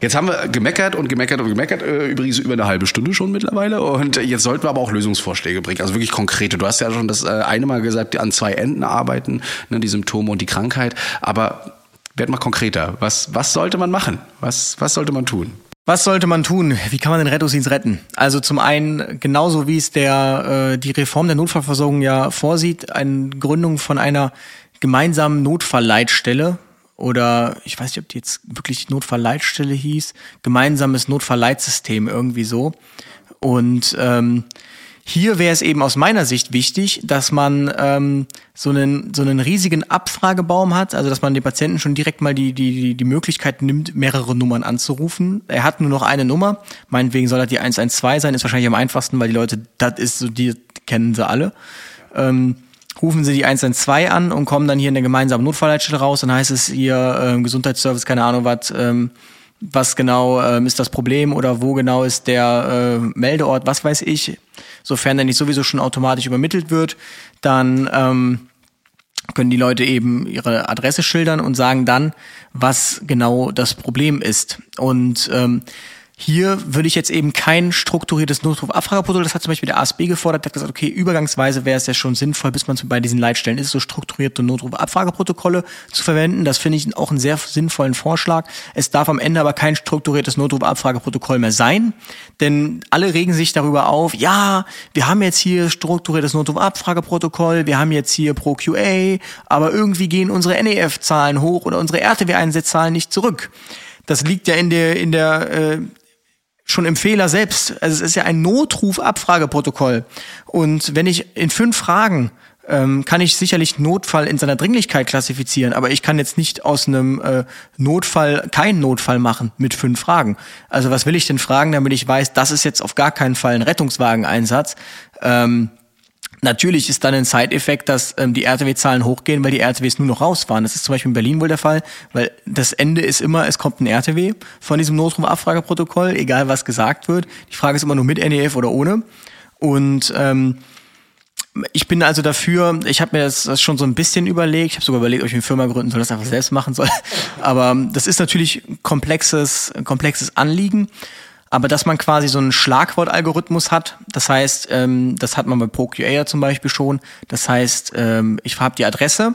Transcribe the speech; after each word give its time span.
Jetzt 0.00 0.14
haben 0.14 0.28
wir 0.28 0.48
gemeckert 0.48 0.94
und 0.94 1.08
gemeckert 1.08 1.40
und 1.40 1.48
gemeckert, 1.48 1.82
äh, 1.82 2.06
übrigens 2.06 2.38
über 2.38 2.54
eine 2.54 2.66
halbe 2.66 2.86
Stunde 2.86 3.12
schon 3.12 3.32
mittlerweile. 3.32 3.82
Und 3.82 4.16
jetzt 4.16 4.42
sollten 4.42 4.62
wir 4.62 4.70
aber 4.70 4.80
auch 4.80 4.92
Lösungsvorschläge 4.92 5.60
bringen, 5.60 5.82
also 5.82 5.94
wirklich 5.94 6.10
konkrete. 6.10 6.56
Du 6.56 6.66
hast 6.66 6.80
ja 6.80 6.90
schon 6.90 7.06
das 7.06 7.22
äh, 7.22 7.28
eine 7.28 7.66
Mal 7.66 7.82
gesagt, 7.82 8.16
an 8.16 8.32
zwei 8.32 8.52
Enden 8.52 8.82
arbeiten, 8.82 9.42
ne, 9.68 9.78
die 9.78 9.88
Symptome 9.88 10.30
und 10.30 10.40
die 10.40 10.46
Krankheit. 10.46 10.94
Aber 11.20 11.72
werd 12.16 12.30
mal 12.30 12.38
konkreter. 12.38 12.96
Was, 13.00 13.34
was 13.34 13.52
sollte 13.52 13.76
man 13.76 13.90
machen? 13.90 14.18
Was, 14.40 14.76
was 14.78 14.94
sollte 14.94 15.12
man 15.12 15.26
tun? 15.26 15.52
Was 15.84 16.04
sollte 16.04 16.26
man 16.26 16.44
tun? 16.44 16.78
Wie 16.90 16.98
kann 16.98 17.10
man 17.10 17.18
den 17.18 17.26
Rettungsdienst 17.26 17.70
retten? 17.70 18.00
Also 18.16 18.40
zum 18.40 18.58
einen, 18.58 19.18
genauso 19.20 19.66
wie 19.66 19.76
es 19.76 19.90
der, 19.90 20.72
äh, 20.74 20.78
die 20.78 20.92
Reform 20.92 21.26
der 21.26 21.36
Notfallversorgung 21.36 22.00
ja 22.00 22.30
vorsieht, 22.30 22.92
eine 22.92 23.30
Gründung 23.30 23.76
von 23.76 23.98
einer 23.98 24.32
gemeinsamen 24.80 25.42
Notfallleitstelle 25.42 26.58
oder 27.00 27.56
ich 27.64 27.78
weiß 27.78 27.90
nicht, 27.90 27.98
ob 27.98 28.08
die 28.08 28.18
jetzt 28.18 28.40
wirklich 28.44 28.90
Notfallleitstelle 28.90 29.74
hieß, 29.74 30.14
gemeinsames 30.42 31.08
Notfallleitsystem 31.08 32.08
irgendwie 32.08 32.44
so. 32.44 32.72
Und 33.40 33.96
ähm, 33.98 34.44
hier 35.02 35.38
wäre 35.38 35.52
es 35.52 35.62
eben 35.62 35.82
aus 35.82 35.96
meiner 35.96 36.24
Sicht 36.24 36.52
wichtig, 36.52 37.00
dass 37.02 37.32
man 37.32 37.72
ähm, 37.76 38.26
so 38.54 38.70
einen 38.70 39.12
so 39.14 39.22
einen 39.22 39.40
riesigen 39.40 39.82
Abfragebaum 39.82 40.74
hat, 40.74 40.94
also 40.94 41.08
dass 41.08 41.22
man 41.22 41.34
den 41.34 41.42
Patienten 41.42 41.78
schon 41.78 41.94
direkt 41.94 42.20
mal 42.20 42.34
die 42.34 42.52
die 42.52 42.94
die, 42.94 43.04
Möglichkeit 43.04 43.62
nimmt, 43.62 43.96
mehrere 43.96 44.36
Nummern 44.36 44.62
anzurufen. 44.62 45.42
Er 45.48 45.64
hat 45.64 45.80
nur 45.80 45.90
noch 45.90 46.02
eine 46.02 46.24
Nummer, 46.24 46.62
meinetwegen 46.88 47.28
soll 47.28 47.40
das 47.40 47.48
die 47.48 47.58
112 47.58 48.22
sein, 48.22 48.34
ist 48.34 48.44
wahrscheinlich 48.44 48.68
am 48.68 48.74
einfachsten, 48.74 49.18
weil 49.18 49.28
die 49.28 49.34
Leute, 49.34 49.62
das 49.78 49.98
ist 49.98 50.18
so, 50.18 50.28
die 50.28 50.54
kennen 50.86 51.14
sie 51.14 51.26
alle. 51.26 51.54
Ähm, 52.14 52.56
rufen 53.02 53.24
sie 53.24 53.34
die 53.34 53.44
112 53.44 54.10
an 54.10 54.32
und 54.32 54.44
kommen 54.44 54.68
dann 54.68 54.78
hier 54.78 54.88
in 54.88 54.94
der 54.94 55.02
gemeinsamen 55.02 55.44
Notfallleitstelle 55.44 55.98
raus. 55.98 56.20
Dann 56.20 56.32
heißt 56.32 56.50
es 56.50 56.66
hier 56.66 57.20
ähm, 57.22 57.44
Gesundheitsservice, 57.44 58.06
keine 58.06 58.24
Ahnung 58.24 58.44
was, 58.44 58.72
ähm, 58.76 59.10
was 59.60 59.96
genau 59.96 60.42
ähm, 60.42 60.66
ist 60.66 60.78
das 60.78 60.90
Problem 60.90 61.32
oder 61.32 61.60
wo 61.60 61.74
genau 61.74 62.04
ist 62.04 62.26
der 62.26 63.00
äh, 63.00 63.10
Meldeort, 63.14 63.66
was 63.66 63.84
weiß 63.84 64.02
ich. 64.02 64.38
Sofern 64.82 65.16
der 65.16 65.26
nicht 65.26 65.36
sowieso 65.36 65.62
schon 65.62 65.80
automatisch 65.80 66.26
übermittelt 66.26 66.70
wird, 66.70 66.96
dann 67.42 67.88
ähm, 67.92 68.48
können 69.34 69.50
die 69.50 69.56
Leute 69.56 69.84
eben 69.84 70.26
ihre 70.26 70.68
Adresse 70.68 71.02
schildern 71.02 71.40
und 71.40 71.54
sagen 71.54 71.84
dann, 71.84 72.12
was 72.52 73.02
genau 73.06 73.50
das 73.50 73.74
Problem 73.74 74.20
ist. 74.22 74.58
Und 74.78 75.30
ähm, 75.32 75.62
hier 76.20 76.58
würde 76.66 76.86
ich 76.86 76.94
jetzt 76.94 77.10
eben 77.10 77.32
kein 77.32 77.72
strukturiertes 77.72 78.42
Notruf-Abfrageprotokoll, 78.42 79.24
das 79.24 79.34
hat 79.34 79.42
zum 79.42 79.50
Beispiel 79.50 79.68
der 79.68 79.78
ASB 79.78 80.06
gefordert, 80.06 80.44
der 80.44 80.50
hat 80.50 80.52
gesagt, 80.52 80.70
okay, 80.70 80.86
übergangsweise 80.86 81.64
wäre 81.64 81.78
es 81.78 81.86
ja 81.86 81.94
schon 81.94 82.14
sinnvoll, 82.14 82.52
bis 82.52 82.66
man 82.66 82.78
bei 82.84 83.00
diesen 83.00 83.18
Leitstellen 83.18 83.56
ist, 83.56 83.70
so 83.70 83.80
strukturierte 83.80 84.42
Notruf-Abfrageprotokolle 84.42 85.64
zu 85.90 86.02
verwenden. 86.02 86.44
Das 86.44 86.58
finde 86.58 86.76
ich 86.76 86.94
auch 86.94 87.10
einen 87.10 87.18
sehr 87.18 87.38
sinnvollen 87.38 87.94
Vorschlag. 87.94 88.46
Es 88.74 88.90
darf 88.90 89.08
am 89.08 89.18
Ende 89.18 89.40
aber 89.40 89.54
kein 89.54 89.76
strukturiertes 89.76 90.36
Notruf-Abfrageprotokoll 90.36 91.38
mehr 91.38 91.52
sein, 91.52 91.94
denn 92.40 92.84
alle 92.90 93.14
regen 93.14 93.32
sich 93.32 93.54
darüber 93.54 93.88
auf, 93.88 94.14
ja, 94.14 94.66
wir 94.92 95.08
haben 95.08 95.22
jetzt 95.22 95.38
hier 95.38 95.70
strukturiertes 95.70 96.34
Notruf-Abfrageprotokoll, 96.34 97.66
wir 97.66 97.78
haben 97.78 97.92
jetzt 97.92 98.12
hier 98.12 98.34
Pro 98.34 98.56
QA, 98.56 99.16
aber 99.46 99.72
irgendwie 99.72 100.08
gehen 100.10 100.30
unsere 100.30 100.62
NEF-Zahlen 100.62 101.40
hoch 101.40 101.64
oder 101.64 101.78
unsere 101.78 102.00
RTW-Einsatzzahlen 102.02 102.92
nicht 102.92 103.10
zurück. 103.10 103.50
Das 104.06 104.22
liegt 104.22 104.48
ja 104.48 104.56
in 104.56 104.70
der, 104.70 104.96
in 104.96 105.12
der, 105.12 105.50
äh, 105.50 105.78
schon 106.70 106.86
im 106.86 106.96
Fehler 106.96 107.28
selbst. 107.28 107.82
Also 107.82 107.96
es 107.96 108.00
ist 108.00 108.14
ja 108.14 108.24
ein 108.24 108.42
Notruf-Abfrageprotokoll. 108.42 110.04
Und 110.46 110.94
wenn 110.94 111.06
ich 111.06 111.36
in 111.36 111.50
fünf 111.50 111.76
Fragen 111.76 112.30
ähm, 112.70 113.04
kann 113.04 113.20
ich 113.20 113.36
sicherlich 113.36 113.78
Notfall 113.78 114.26
in 114.26 114.38
seiner 114.38 114.56
Dringlichkeit 114.56 115.06
klassifizieren, 115.06 115.72
aber 115.72 115.90
ich 115.90 116.02
kann 116.02 116.18
jetzt 116.18 116.38
nicht 116.38 116.64
aus 116.64 116.86
einem 116.86 117.20
äh, 117.20 117.44
Notfall 117.76 118.48
keinen 118.52 118.80
Notfall 118.80 119.18
machen 119.18 119.52
mit 119.58 119.74
fünf 119.74 120.00
Fragen. 120.00 120.36
Also 120.68 120.90
was 120.90 121.04
will 121.04 121.16
ich 121.16 121.26
denn 121.26 121.38
fragen, 121.38 121.72
damit 121.72 121.92
ich 121.92 122.06
weiß, 122.06 122.32
das 122.32 122.50
ist 122.50 122.64
jetzt 122.64 122.80
auf 122.80 122.94
gar 122.94 123.10
keinen 123.10 123.34
Fall 123.34 123.54
ein 123.54 123.62
Rettungswageneinsatz. 123.62 124.76
Ähm, 125.20 125.70
Natürlich 126.42 126.88
ist 126.88 127.04
dann 127.04 127.14
ein 127.14 127.24
Side-Effekt, 127.24 127.88
dass 127.88 128.14
ähm, 128.16 128.32
die 128.32 128.44
RTW-Zahlen 128.44 129.04
hochgehen, 129.04 129.44
weil 129.44 129.50
die 129.50 129.60
RTWs 129.60 129.98
nur 129.98 130.08
noch 130.08 130.20
rausfahren. 130.20 130.64
Das 130.64 130.74
ist 130.74 130.84
zum 130.84 130.94
Beispiel 130.94 131.10
in 131.10 131.14
Berlin 131.14 131.40
wohl 131.40 131.48
der 131.48 131.58
Fall, 131.58 131.82
weil 132.12 132.30
das 132.46 132.72
Ende 132.72 133.02
ist 133.02 133.20
immer, 133.20 133.46
es 133.46 133.58
kommt 133.58 133.80
ein 133.80 133.86
RTW 133.86 134.32
von 134.60 134.78
diesem 134.78 134.96
Notruf-Abfrageprotokoll, 134.96 136.16
egal 136.16 136.48
was 136.48 136.64
gesagt 136.64 137.08
wird. 137.08 137.26
Die 137.50 137.56
Frage 137.56 137.76
ist 137.76 137.82
immer 137.82 137.94
nur 137.94 138.04
mit 138.04 138.18
NEF 138.18 138.56
oder 138.56 138.70
ohne. 138.70 139.02
Und 139.58 140.12
ähm, 140.16 140.58
ich 141.72 141.88
bin 141.88 142.02
also 142.02 142.22
dafür, 142.22 142.78
ich 142.86 143.00
habe 143.00 143.16
mir 143.16 143.24
das, 143.24 143.44
das 143.44 143.60
schon 143.60 143.76
so 143.76 143.84
ein 143.84 143.94
bisschen 143.94 144.26
überlegt, 144.26 144.72
ich 144.72 144.76
habe 144.76 144.84
sogar 144.84 145.00
überlegt, 145.00 145.22
ob 145.22 145.26
ich 145.26 145.34
eine 145.34 145.42
Firma 145.42 145.66
gründen 145.66 145.90
soll, 145.90 145.98
das 145.98 146.12
einfach 146.12 146.24
selbst 146.24 146.52
machen 146.52 146.74
soll. 146.74 146.88
Aber 147.40 147.72
ähm, 147.72 147.92
das 147.92 148.06
ist 148.06 148.20
natürlich 148.20 148.62
ein 148.68 148.78
komplexes, 148.82 149.72
ein 149.72 149.84
komplexes 149.84 150.36
Anliegen. 150.36 150.88
Aber 151.50 151.66
dass 151.66 151.84
man 151.84 151.98
quasi 151.98 152.28
so 152.28 152.38
einen 152.38 152.52
Schlagwortalgorithmus 152.52 153.72
hat, 153.72 153.98
das 154.12 154.28
heißt, 154.28 154.68
ähm, 154.70 155.16
das 155.18 155.36
hat 155.36 155.46
man 155.46 155.58
bei 155.58 155.66
ProQA 155.66 156.24
zum 156.24 156.40
Beispiel 156.40 156.70
schon. 156.70 157.00
Das 157.26 157.48
heißt, 157.48 157.92
ähm, 157.96 158.38
ich 158.44 158.58
habe 158.60 158.76
die 158.76 158.84
Adresse 158.84 159.34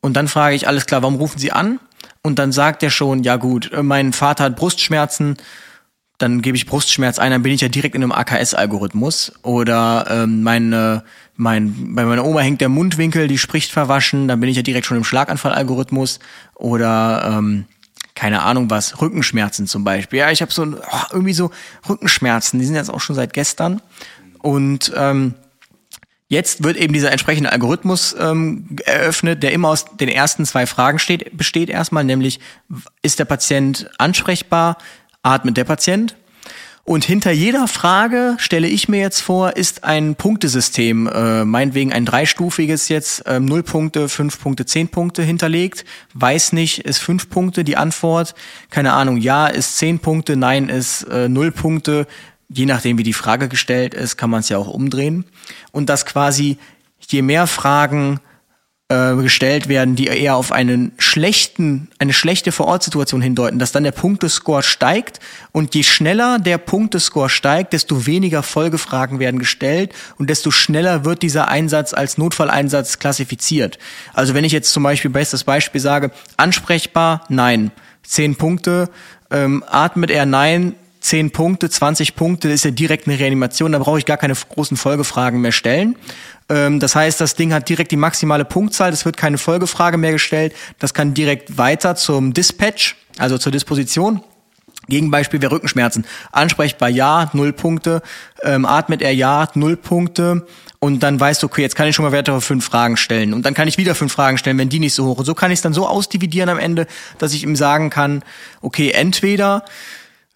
und 0.00 0.16
dann 0.16 0.28
frage 0.28 0.54
ich, 0.54 0.68
alles 0.68 0.84
klar, 0.84 1.02
warum 1.02 1.16
rufen 1.16 1.38
Sie 1.38 1.50
an? 1.50 1.80
Und 2.22 2.38
dann 2.38 2.52
sagt 2.52 2.82
er 2.82 2.90
schon, 2.90 3.22
ja 3.22 3.36
gut, 3.36 3.72
äh, 3.72 3.82
mein 3.82 4.12
Vater 4.12 4.44
hat 4.44 4.56
Brustschmerzen, 4.56 5.38
dann 6.18 6.42
gebe 6.42 6.56
ich 6.56 6.66
Brustschmerz 6.66 7.18
ein, 7.18 7.30
dann 7.30 7.42
bin 7.42 7.52
ich 7.52 7.60
ja 7.60 7.68
direkt 7.68 7.94
in 7.94 8.02
einem 8.02 8.12
AKS-Algorithmus. 8.12 9.32
Oder 9.42 10.06
ähm, 10.10 10.42
meine, 10.42 11.04
mein, 11.36 11.94
bei 11.94 12.04
meiner 12.04 12.24
Oma 12.24 12.40
hängt 12.40 12.60
der 12.60 12.68
Mundwinkel, 12.68 13.28
die 13.28 13.38
spricht 13.38 13.70
verwaschen, 13.70 14.26
dann 14.26 14.40
bin 14.40 14.50
ich 14.50 14.56
ja 14.56 14.62
direkt 14.62 14.86
schon 14.86 14.96
im 14.96 15.04
Schlaganfall-Algorithmus. 15.04 16.18
Oder 16.56 17.38
ähm, 17.38 17.66
keine 18.18 18.42
Ahnung 18.42 18.68
was, 18.68 19.00
Rückenschmerzen 19.00 19.68
zum 19.68 19.84
Beispiel. 19.84 20.18
Ja, 20.18 20.32
ich 20.32 20.42
habe 20.42 20.52
so 20.52 20.64
oh, 20.64 20.96
irgendwie 21.12 21.32
so 21.32 21.52
Rückenschmerzen, 21.88 22.58
die 22.58 22.66
sind 22.66 22.74
jetzt 22.74 22.90
auch 22.90 23.00
schon 23.00 23.14
seit 23.14 23.32
gestern. 23.32 23.80
Und 24.40 24.92
ähm, 24.96 25.34
Jetzt 26.30 26.62
wird 26.62 26.76
eben 26.76 26.92
dieser 26.92 27.10
entsprechende 27.10 27.50
Algorithmus 27.50 28.14
ähm, 28.20 28.76
eröffnet, 28.84 29.42
der 29.42 29.52
immer 29.52 29.68
aus 29.68 29.86
den 29.96 30.10
ersten 30.10 30.44
zwei 30.44 30.66
Fragen 30.66 30.98
steht, 30.98 31.34
besteht 31.34 31.70
erstmal, 31.70 32.04
nämlich 32.04 32.38
ist 33.00 33.18
der 33.18 33.24
Patient 33.24 33.88
ansprechbar, 33.96 34.76
atmet 35.22 35.56
der 35.56 35.64
Patient? 35.64 36.16
Und 36.88 37.04
hinter 37.04 37.32
jeder 37.32 37.68
Frage, 37.68 38.36
stelle 38.38 38.66
ich 38.66 38.88
mir 38.88 39.00
jetzt 39.00 39.20
vor, 39.20 39.56
ist 39.56 39.84
ein 39.84 40.14
Punktesystem, 40.14 41.06
äh, 41.06 41.44
meinetwegen 41.44 41.92
ein 41.92 42.06
dreistufiges 42.06 42.88
jetzt, 42.88 43.26
äh, 43.26 43.40
0 43.40 43.62
Punkte, 43.62 44.08
5 44.08 44.40
Punkte, 44.40 44.64
10 44.64 44.88
Punkte 44.88 45.22
hinterlegt. 45.22 45.84
Weiß 46.14 46.54
nicht, 46.54 46.78
ist 46.86 46.96
5 47.00 47.28
Punkte 47.28 47.62
die 47.62 47.76
Antwort. 47.76 48.34
Keine 48.70 48.94
Ahnung, 48.94 49.18
ja 49.18 49.48
ist 49.48 49.76
10 49.76 49.98
Punkte, 49.98 50.36
nein 50.36 50.70
ist 50.70 51.02
äh, 51.10 51.28
0 51.28 51.50
Punkte 51.50 52.06
je 52.48 52.64
nachdem, 52.64 52.96
wie 52.96 53.02
die 53.02 53.12
Frage 53.12 53.48
gestellt 53.48 53.92
ist, 53.92 54.16
kann 54.16 54.30
man 54.30 54.40
es 54.40 54.48
ja 54.48 54.56
auch 54.56 54.68
umdrehen. 54.68 55.26
Und 55.70 55.90
dass 55.90 56.06
quasi 56.06 56.56
je 57.06 57.20
mehr 57.20 57.46
Fragen 57.46 58.20
äh, 58.90 59.14
gestellt 59.16 59.68
werden, 59.68 59.96
die 59.96 60.06
eher 60.06 60.36
auf 60.36 60.50
einen 60.50 60.92
schlechten, 60.96 61.88
eine 61.98 62.14
schlechte 62.14 62.52
Vorortsituation 62.52 63.20
hindeuten, 63.20 63.58
dass 63.58 63.70
dann 63.70 63.84
der 63.84 63.92
Punktescore 63.92 64.62
steigt 64.62 65.20
und 65.52 65.74
je 65.74 65.82
schneller 65.82 66.38
der 66.38 66.56
Punktescore 66.56 67.28
steigt, 67.28 67.74
desto 67.74 68.06
weniger 68.06 68.42
Folgefragen 68.42 69.18
werden 69.18 69.38
gestellt 69.38 69.92
und 70.16 70.30
desto 70.30 70.50
schneller 70.50 71.04
wird 71.04 71.20
dieser 71.20 71.48
Einsatz 71.48 71.92
als 71.92 72.16
Notfalleinsatz 72.16 72.98
klassifiziert. 72.98 73.78
Also 74.14 74.32
wenn 74.32 74.44
ich 74.44 74.52
jetzt 74.52 74.72
zum 74.72 74.84
Beispiel 74.84 75.10
bestes 75.10 75.44
Beispiel 75.44 75.82
sage, 75.82 76.10
ansprechbar, 76.38 77.26
nein, 77.28 77.72
zehn 78.04 78.36
Punkte, 78.36 78.88
ähm, 79.30 79.62
atmet 79.68 80.10
er 80.10 80.24
nein, 80.24 80.74
10 81.00 81.30
Punkte, 81.30 81.70
20 81.70 82.16
Punkte, 82.16 82.48
ist 82.48 82.64
ja 82.64 82.70
direkt 82.70 83.06
eine 83.06 83.18
Reanimation, 83.18 83.72
da 83.72 83.78
brauche 83.78 83.98
ich 83.98 84.04
gar 84.04 84.16
keine 84.16 84.34
großen 84.34 84.76
Folgefragen 84.76 85.40
mehr 85.40 85.52
stellen. 85.52 85.96
Ähm, 86.48 86.80
das 86.80 86.94
heißt, 86.94 87.20
das 87.20 87.34
Ding 87.34 87.52
hat 87.52 87.68
direkt 87.68 87.90
die 87.90 87.96
maximale 87.96 88.44
Punktzahl, 88.44 88.92
es 88.92 89.04
wird 89.04 89.16
keine 89.16 89.38
Folgefrage 89.38 89.98
mehr 89.98 90.12
gestellt, 90.12 90.54
das 90.78 90.94
kann 90.94 91.14
direkt 91.14 91.58
weiter 91.58 91.94
zum 91.94 92.32
Dispatch, 92.32 92.96
also 93.18 93.38
zur 93.38 93.52
Disposition. 93.52 94.22
Gegenbeispiel 94.88 95.42
wäre 95.42 95.52
Rückenschmerzen. 95.52 96.06
Ansprechbar 96.32 96.88
ja, 96.88 97.30
null 97.34 97.52
Punkte. 97.52 98.02
Ähm, 98.42 98.64
atmet 98.64 99.02
er 99.02 99.12
ja, 99.12 99.46
null 99.54 99.76
Punkte. 99.76 100.46
Und 100.80 101.02
dann 101.02 101.18
weißt 101.18 101.42
du, 101.42 101.46
okay, 101.46 101.62
jetzt 101.62 101.76
kann 101.76 101.88
ich 101.88 101.96
schon 101.96 102.04
mal 102.04 102.12
weitere 102.12 102.40
fünf 102.40 102.64
Fragen 102.64 102.96
stellen. 102.96 103.34
Und 103.34 103.44
dann 103.44 103.52
kann 103.52 103.68
ich 103.68 103.78
wieder 103.78 103.94
fünf 103.94 104.12
Fragen 104.12 104.38
stellen, 104.38 104.58
wenn 104.58 104.68
die 104.68 104.78
nicht 104.78 104.94
so 104.94 105.06
hoch. 105.06 105.18
Und 105.18 105.24
so 105.24 105.34
kann 105.34 105.50
ich 105.50 105.58
es 105.58 105.62
dann 105.62 105.74
so 105.74 105.86
ausdividieren 105.86 106.48
am 106.48 106.58
Ende, 106.58 106.86
dass 107.18 107.34
ich 107.34 107.42
ihm 107.42 107.56
sagen 107.56 107.90
kann, 107.90 108.22
okay, 108.62 108.92
entweder 108.92 109.64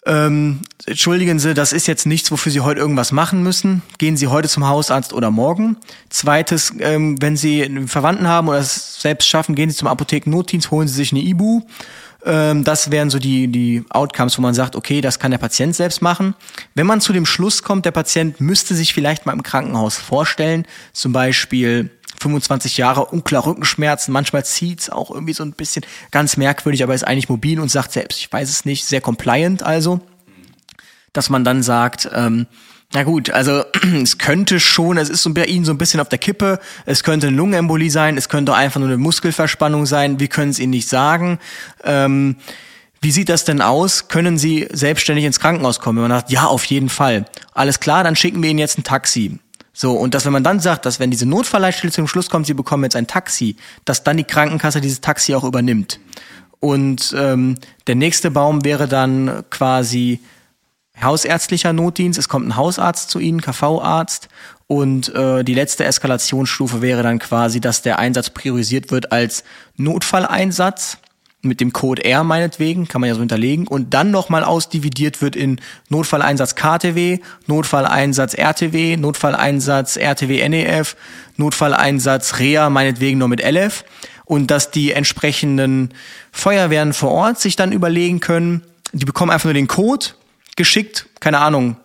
ähm, 0.05 0.61
entschuldigen 0.85 1.39
Sie, 1.39 1.53
das 1.53 1.71
ist 1.71 1.87
jetzt 1.87 2.05
nichts, 2.05 2.31
wofür 2.31 2.51
Sie 2.51 2.59
heute 2.59 2.79
irgendwas 2.79 3.11
machen 3.11 3.41
müssen. 3.43 3.81
Gehen 3.97 4.17
Sie 4.17 4.27
heute 4.27 4.49
zum 4.49 4.67
Hausarzt 4.67 5.13
oder 5.13 5.31
morgen. 5.31 5.77
Zweites, 6.09 6.73
ähm, 6.79 7.21
wenn 7.21 7.37
Sie 7.37 7.63
einen 7.63 7.87
Verwandten 7.87 8.27
haben 8.27 8.49
oder 8.49 8.59
es 8.59 9.01
selbst 9.01 9.27
schaffen, 9.27 9.55
gehen 9.55 9.69
Sie 9.69 9.75
zum 9.75 9.87
Apothekennotdienst, 9.87 10.71
holen 10.71 10.87
Sie 10.87 10.95
sich 10.95 11.11
eine 11.11 11.21
Ibu. 11.21 11.61
Ähm, 12.25 12.63
das 12.63 12.91
wären 12.91 13.09
so 13.09 13.19
die, 13.19 13.47
die 13.47 13.83
Outcomes, 13.89 14.37
wo 14.37 14.41
man 14.41 14.53
sagt, 14.53 14.75
okay, 14.75 15.01
das 15.01 15.19
kann 15.19 15.31
der 15.31 15.37
Patient 15.37 15.75
selbst 15.75 16.01
machen. 16.01 16.35
Wenn 16.75 16.87
man 16.87 17.01
zu 17.01 17.13
dem 17.13 17.25
Schluss 17.25 17.63
kommt, 17.63 17.85
der 17.85 17.91
Patient 17.91 18.39
müsste 18.39 18.75
sich 18.75 18.93
vielleicht 18.93 19.25
mal 19.25 19.33
im 19.33 19.43
Krankenhaus 19.43 19.97
vorstellen, 19.97 20.65
zum 20.93 21.13
Beispiel 21.13 21.91
25 22.23 22.77
Jahre, 22.77 23.05
unklar 23.05 23.45
Rückenschmerzen, 23.45 24.11
manchmal 24.11 24.43
zieht's 24.43 24.89
auch 24.89 25.11
irgendwie 25.11 25.33
so 25.33 25.43
ein 25.43 25.53
bisschen 25.53 25.85
ganz 26.11 26.37
merkwürdig, 26.37 26.83
aber 26.83 26.95
ist 26.95 27.05
eigentlich 27.05 27.29
mobil 27.29 27.59
und 27.59 27.69
sagt 27.69 27.91
selbst, 27.91 28.19
ich 28.19 28.31
weiß 28.31 28.49
es 28.49 28.65
nicht, 28.65 28.85
sehr 28.85 29.01
compliant 29.01 29.63
also, 29.63 29.99
dass 31.13 31.29
man 31.29 31.43
dann 31.43 31.61
sagt, 31.61 32.09
ähm, 32.13 32.47
na 32.93 33.03
gut, 33.03 33.31
also 33.31 33.63
es 34.01 34.17
könnte 34.17 34.59
schon, 34.59 34.97
es 34.97 35.09
ist 35.09 35.23
so 35.23 35.33
bei 35.33 35.45
Ihnen 35.45 35.65
so 35.65 35.71
ein 35.71 35.77
bisschen 35.77 35.99
auf 35.99 36.09
der 36.09 36.19
Kippe, 36.19 36.59
es 36.85 37.03
könnte 37.03 37.27
eine 37.27 37.35
Lungenembolie 37.35 37.89
sein, 37.89 38.17
es 38.17 38.29
könnte 38.29 38.53
einfach 38.53 38.79
nur 38.79 38.89
eine 38.89 38.97
Muskelverspannung 38.97 39.85
sein, 39.85 40.19
wir 40.19 40.27
können 40.27 40.51
es 40.51 40.59
Ihnen 40.59 40.71
nicht 40.71 40.87
sagen. 40.87 41.39
Ähm, 41.83 42.37
wie 43.01 43.11
sieht 43.11 43.29
das 43.29 43.43
denn 43.43 43.61
aus? 43.61 44.07
Können 44.07 44.37
Sie 44.37 44.67
selbstständig 44.71 45.25
ins 45.25 45.39
Krankenhaus 45.39 45.79
kommen? 45.79 45.97
Wenn 46.01 46.09
man 46.09 46.19
sagt, 46.19 46.31
ja, 46.31 46.45
auf 46.45 46.63
jeden 46.65 46.87
Fall. 46.87 47.25
Alles 47.53 47.81
klar, 47.81 48.03
dann 48.03 48.15
schicken 48.15 48.41
wir 48.41 48.49
Ihnen 48.49 48.59
jetzt 48.59 48.77
ein 48.77 48.83
Taxi. 48.83 49.39
So, 49.73 49.93
und 49.93 50.13
dass 50.13 50.25
wenn 50.25 50.33
man 50.33 50.43
dann 50.43 50.59
sagt, 50.59 50.85
dass 50.85 50.99
wenn 50.99 51.09
diese 51.09 51.25
Notfallleitstelle 51.25 51.91
zum 51.91 52.07
Schluss 52.07 52.29
kommt, 52.29 52.45
sie 52.45 52.53
bekommen 52.53 52.83
jetzt 52.83 52.95
ein 52.95 53.07
Taxi, 53.07 53.55
dass 53.85 54.03
dann 54.03 54.17
die 54.17 54.23
Krankenkasse 54.23 54.81
dieses 54.81 55.01
Taxi 55.01 55.33
auch 55.33 55.43
übernimmt. 55.43 55.99
Und 56.59 57.13
ähm, 57.17 57.57
der 57.87 57.95
nächste 57.95 58.31
Baum 58.31 58.63
wäre 58.63 58.87
dann 58.87 59.43
quasi 59.49 60.21
hausärztlicher 61.01 61.73
Notdienst. 61.73 62.19
Es 62.19 62.29
kommt 62.29 62.47
ein 62.47 62.55
Hausarzt 62.55 63.09
zu 63.09 63.19
Ihnen, 63.19 63.41
KV-Arzt. 63.41 64.29
Und 64.67 65.13
äh, 65.13 65.43
die 65.43 65.55
letzte 65.55 65.85
Eskalationsstufe 65.85 66.81
wäre 66.81 67.03
dann 67.03 67.19
quasi, 67.19 67.59
dass 67.59 67.81
der 67.81 67.99
Einsatz 67.99 68.29
priorisiert 68.29 68.91
wird 68.91 69.11
als 69.11 69.43
Notfalleinsatz 69.75 70.99
mit 71.43 71.59
dem 71.59 71.73
Code 71.73 72.03
R 72.03 72.23
meinetwegen, 72.23 72.87
kann 72.87 73.01
man 73.01 73.09
ja 73.09 73.15
so 73.15 73.19
hinterlegen, 73.19 73.67
und 73.67 73.93
dann 73.93 74.11
nochmal 74.11 74.43
ausdividiert 74.43 75.21
wird 75.21 75.35
in 75.35 75.59
Notfalleinsatz 75.89 76.55
KTW, 76.55 77.19
Notfalleinsatz 77.47 78.33
RTW, 78.33 78.97
Notfalleinsatz 78.97 79.97
RTW 79.97 80.47
NEF, 80.49 80.95
Notfalleinsatz 81.37 82.39
REA 82.39 82.69
meinetwegen 82.69 83.19
nur 83.19 83.27
mit 83.27 83.43
LF 83.43 83.83
und 84.25 84.51
dass 84.51 84.71
die 84.71 84.93
entsprechenden 84.93 85.89
Feuerwehren 86.31 86.93
vor 86.93 87.11
Ort 87.11 87.39
sich 87.39 87.55
dann 87.55 87.71
überlegen 87.71 88.19
können, 88.19 88.61
die 88.93 89.05
bekommen 89.05 89.31
einfach 89.31 89.45
nur 89.45 89.53
den 89.53 89.67
Code 89.67 90.07
geschickt, 90.55 91.07
keine 91.19 91.39
Ahnung, 91.39 91.77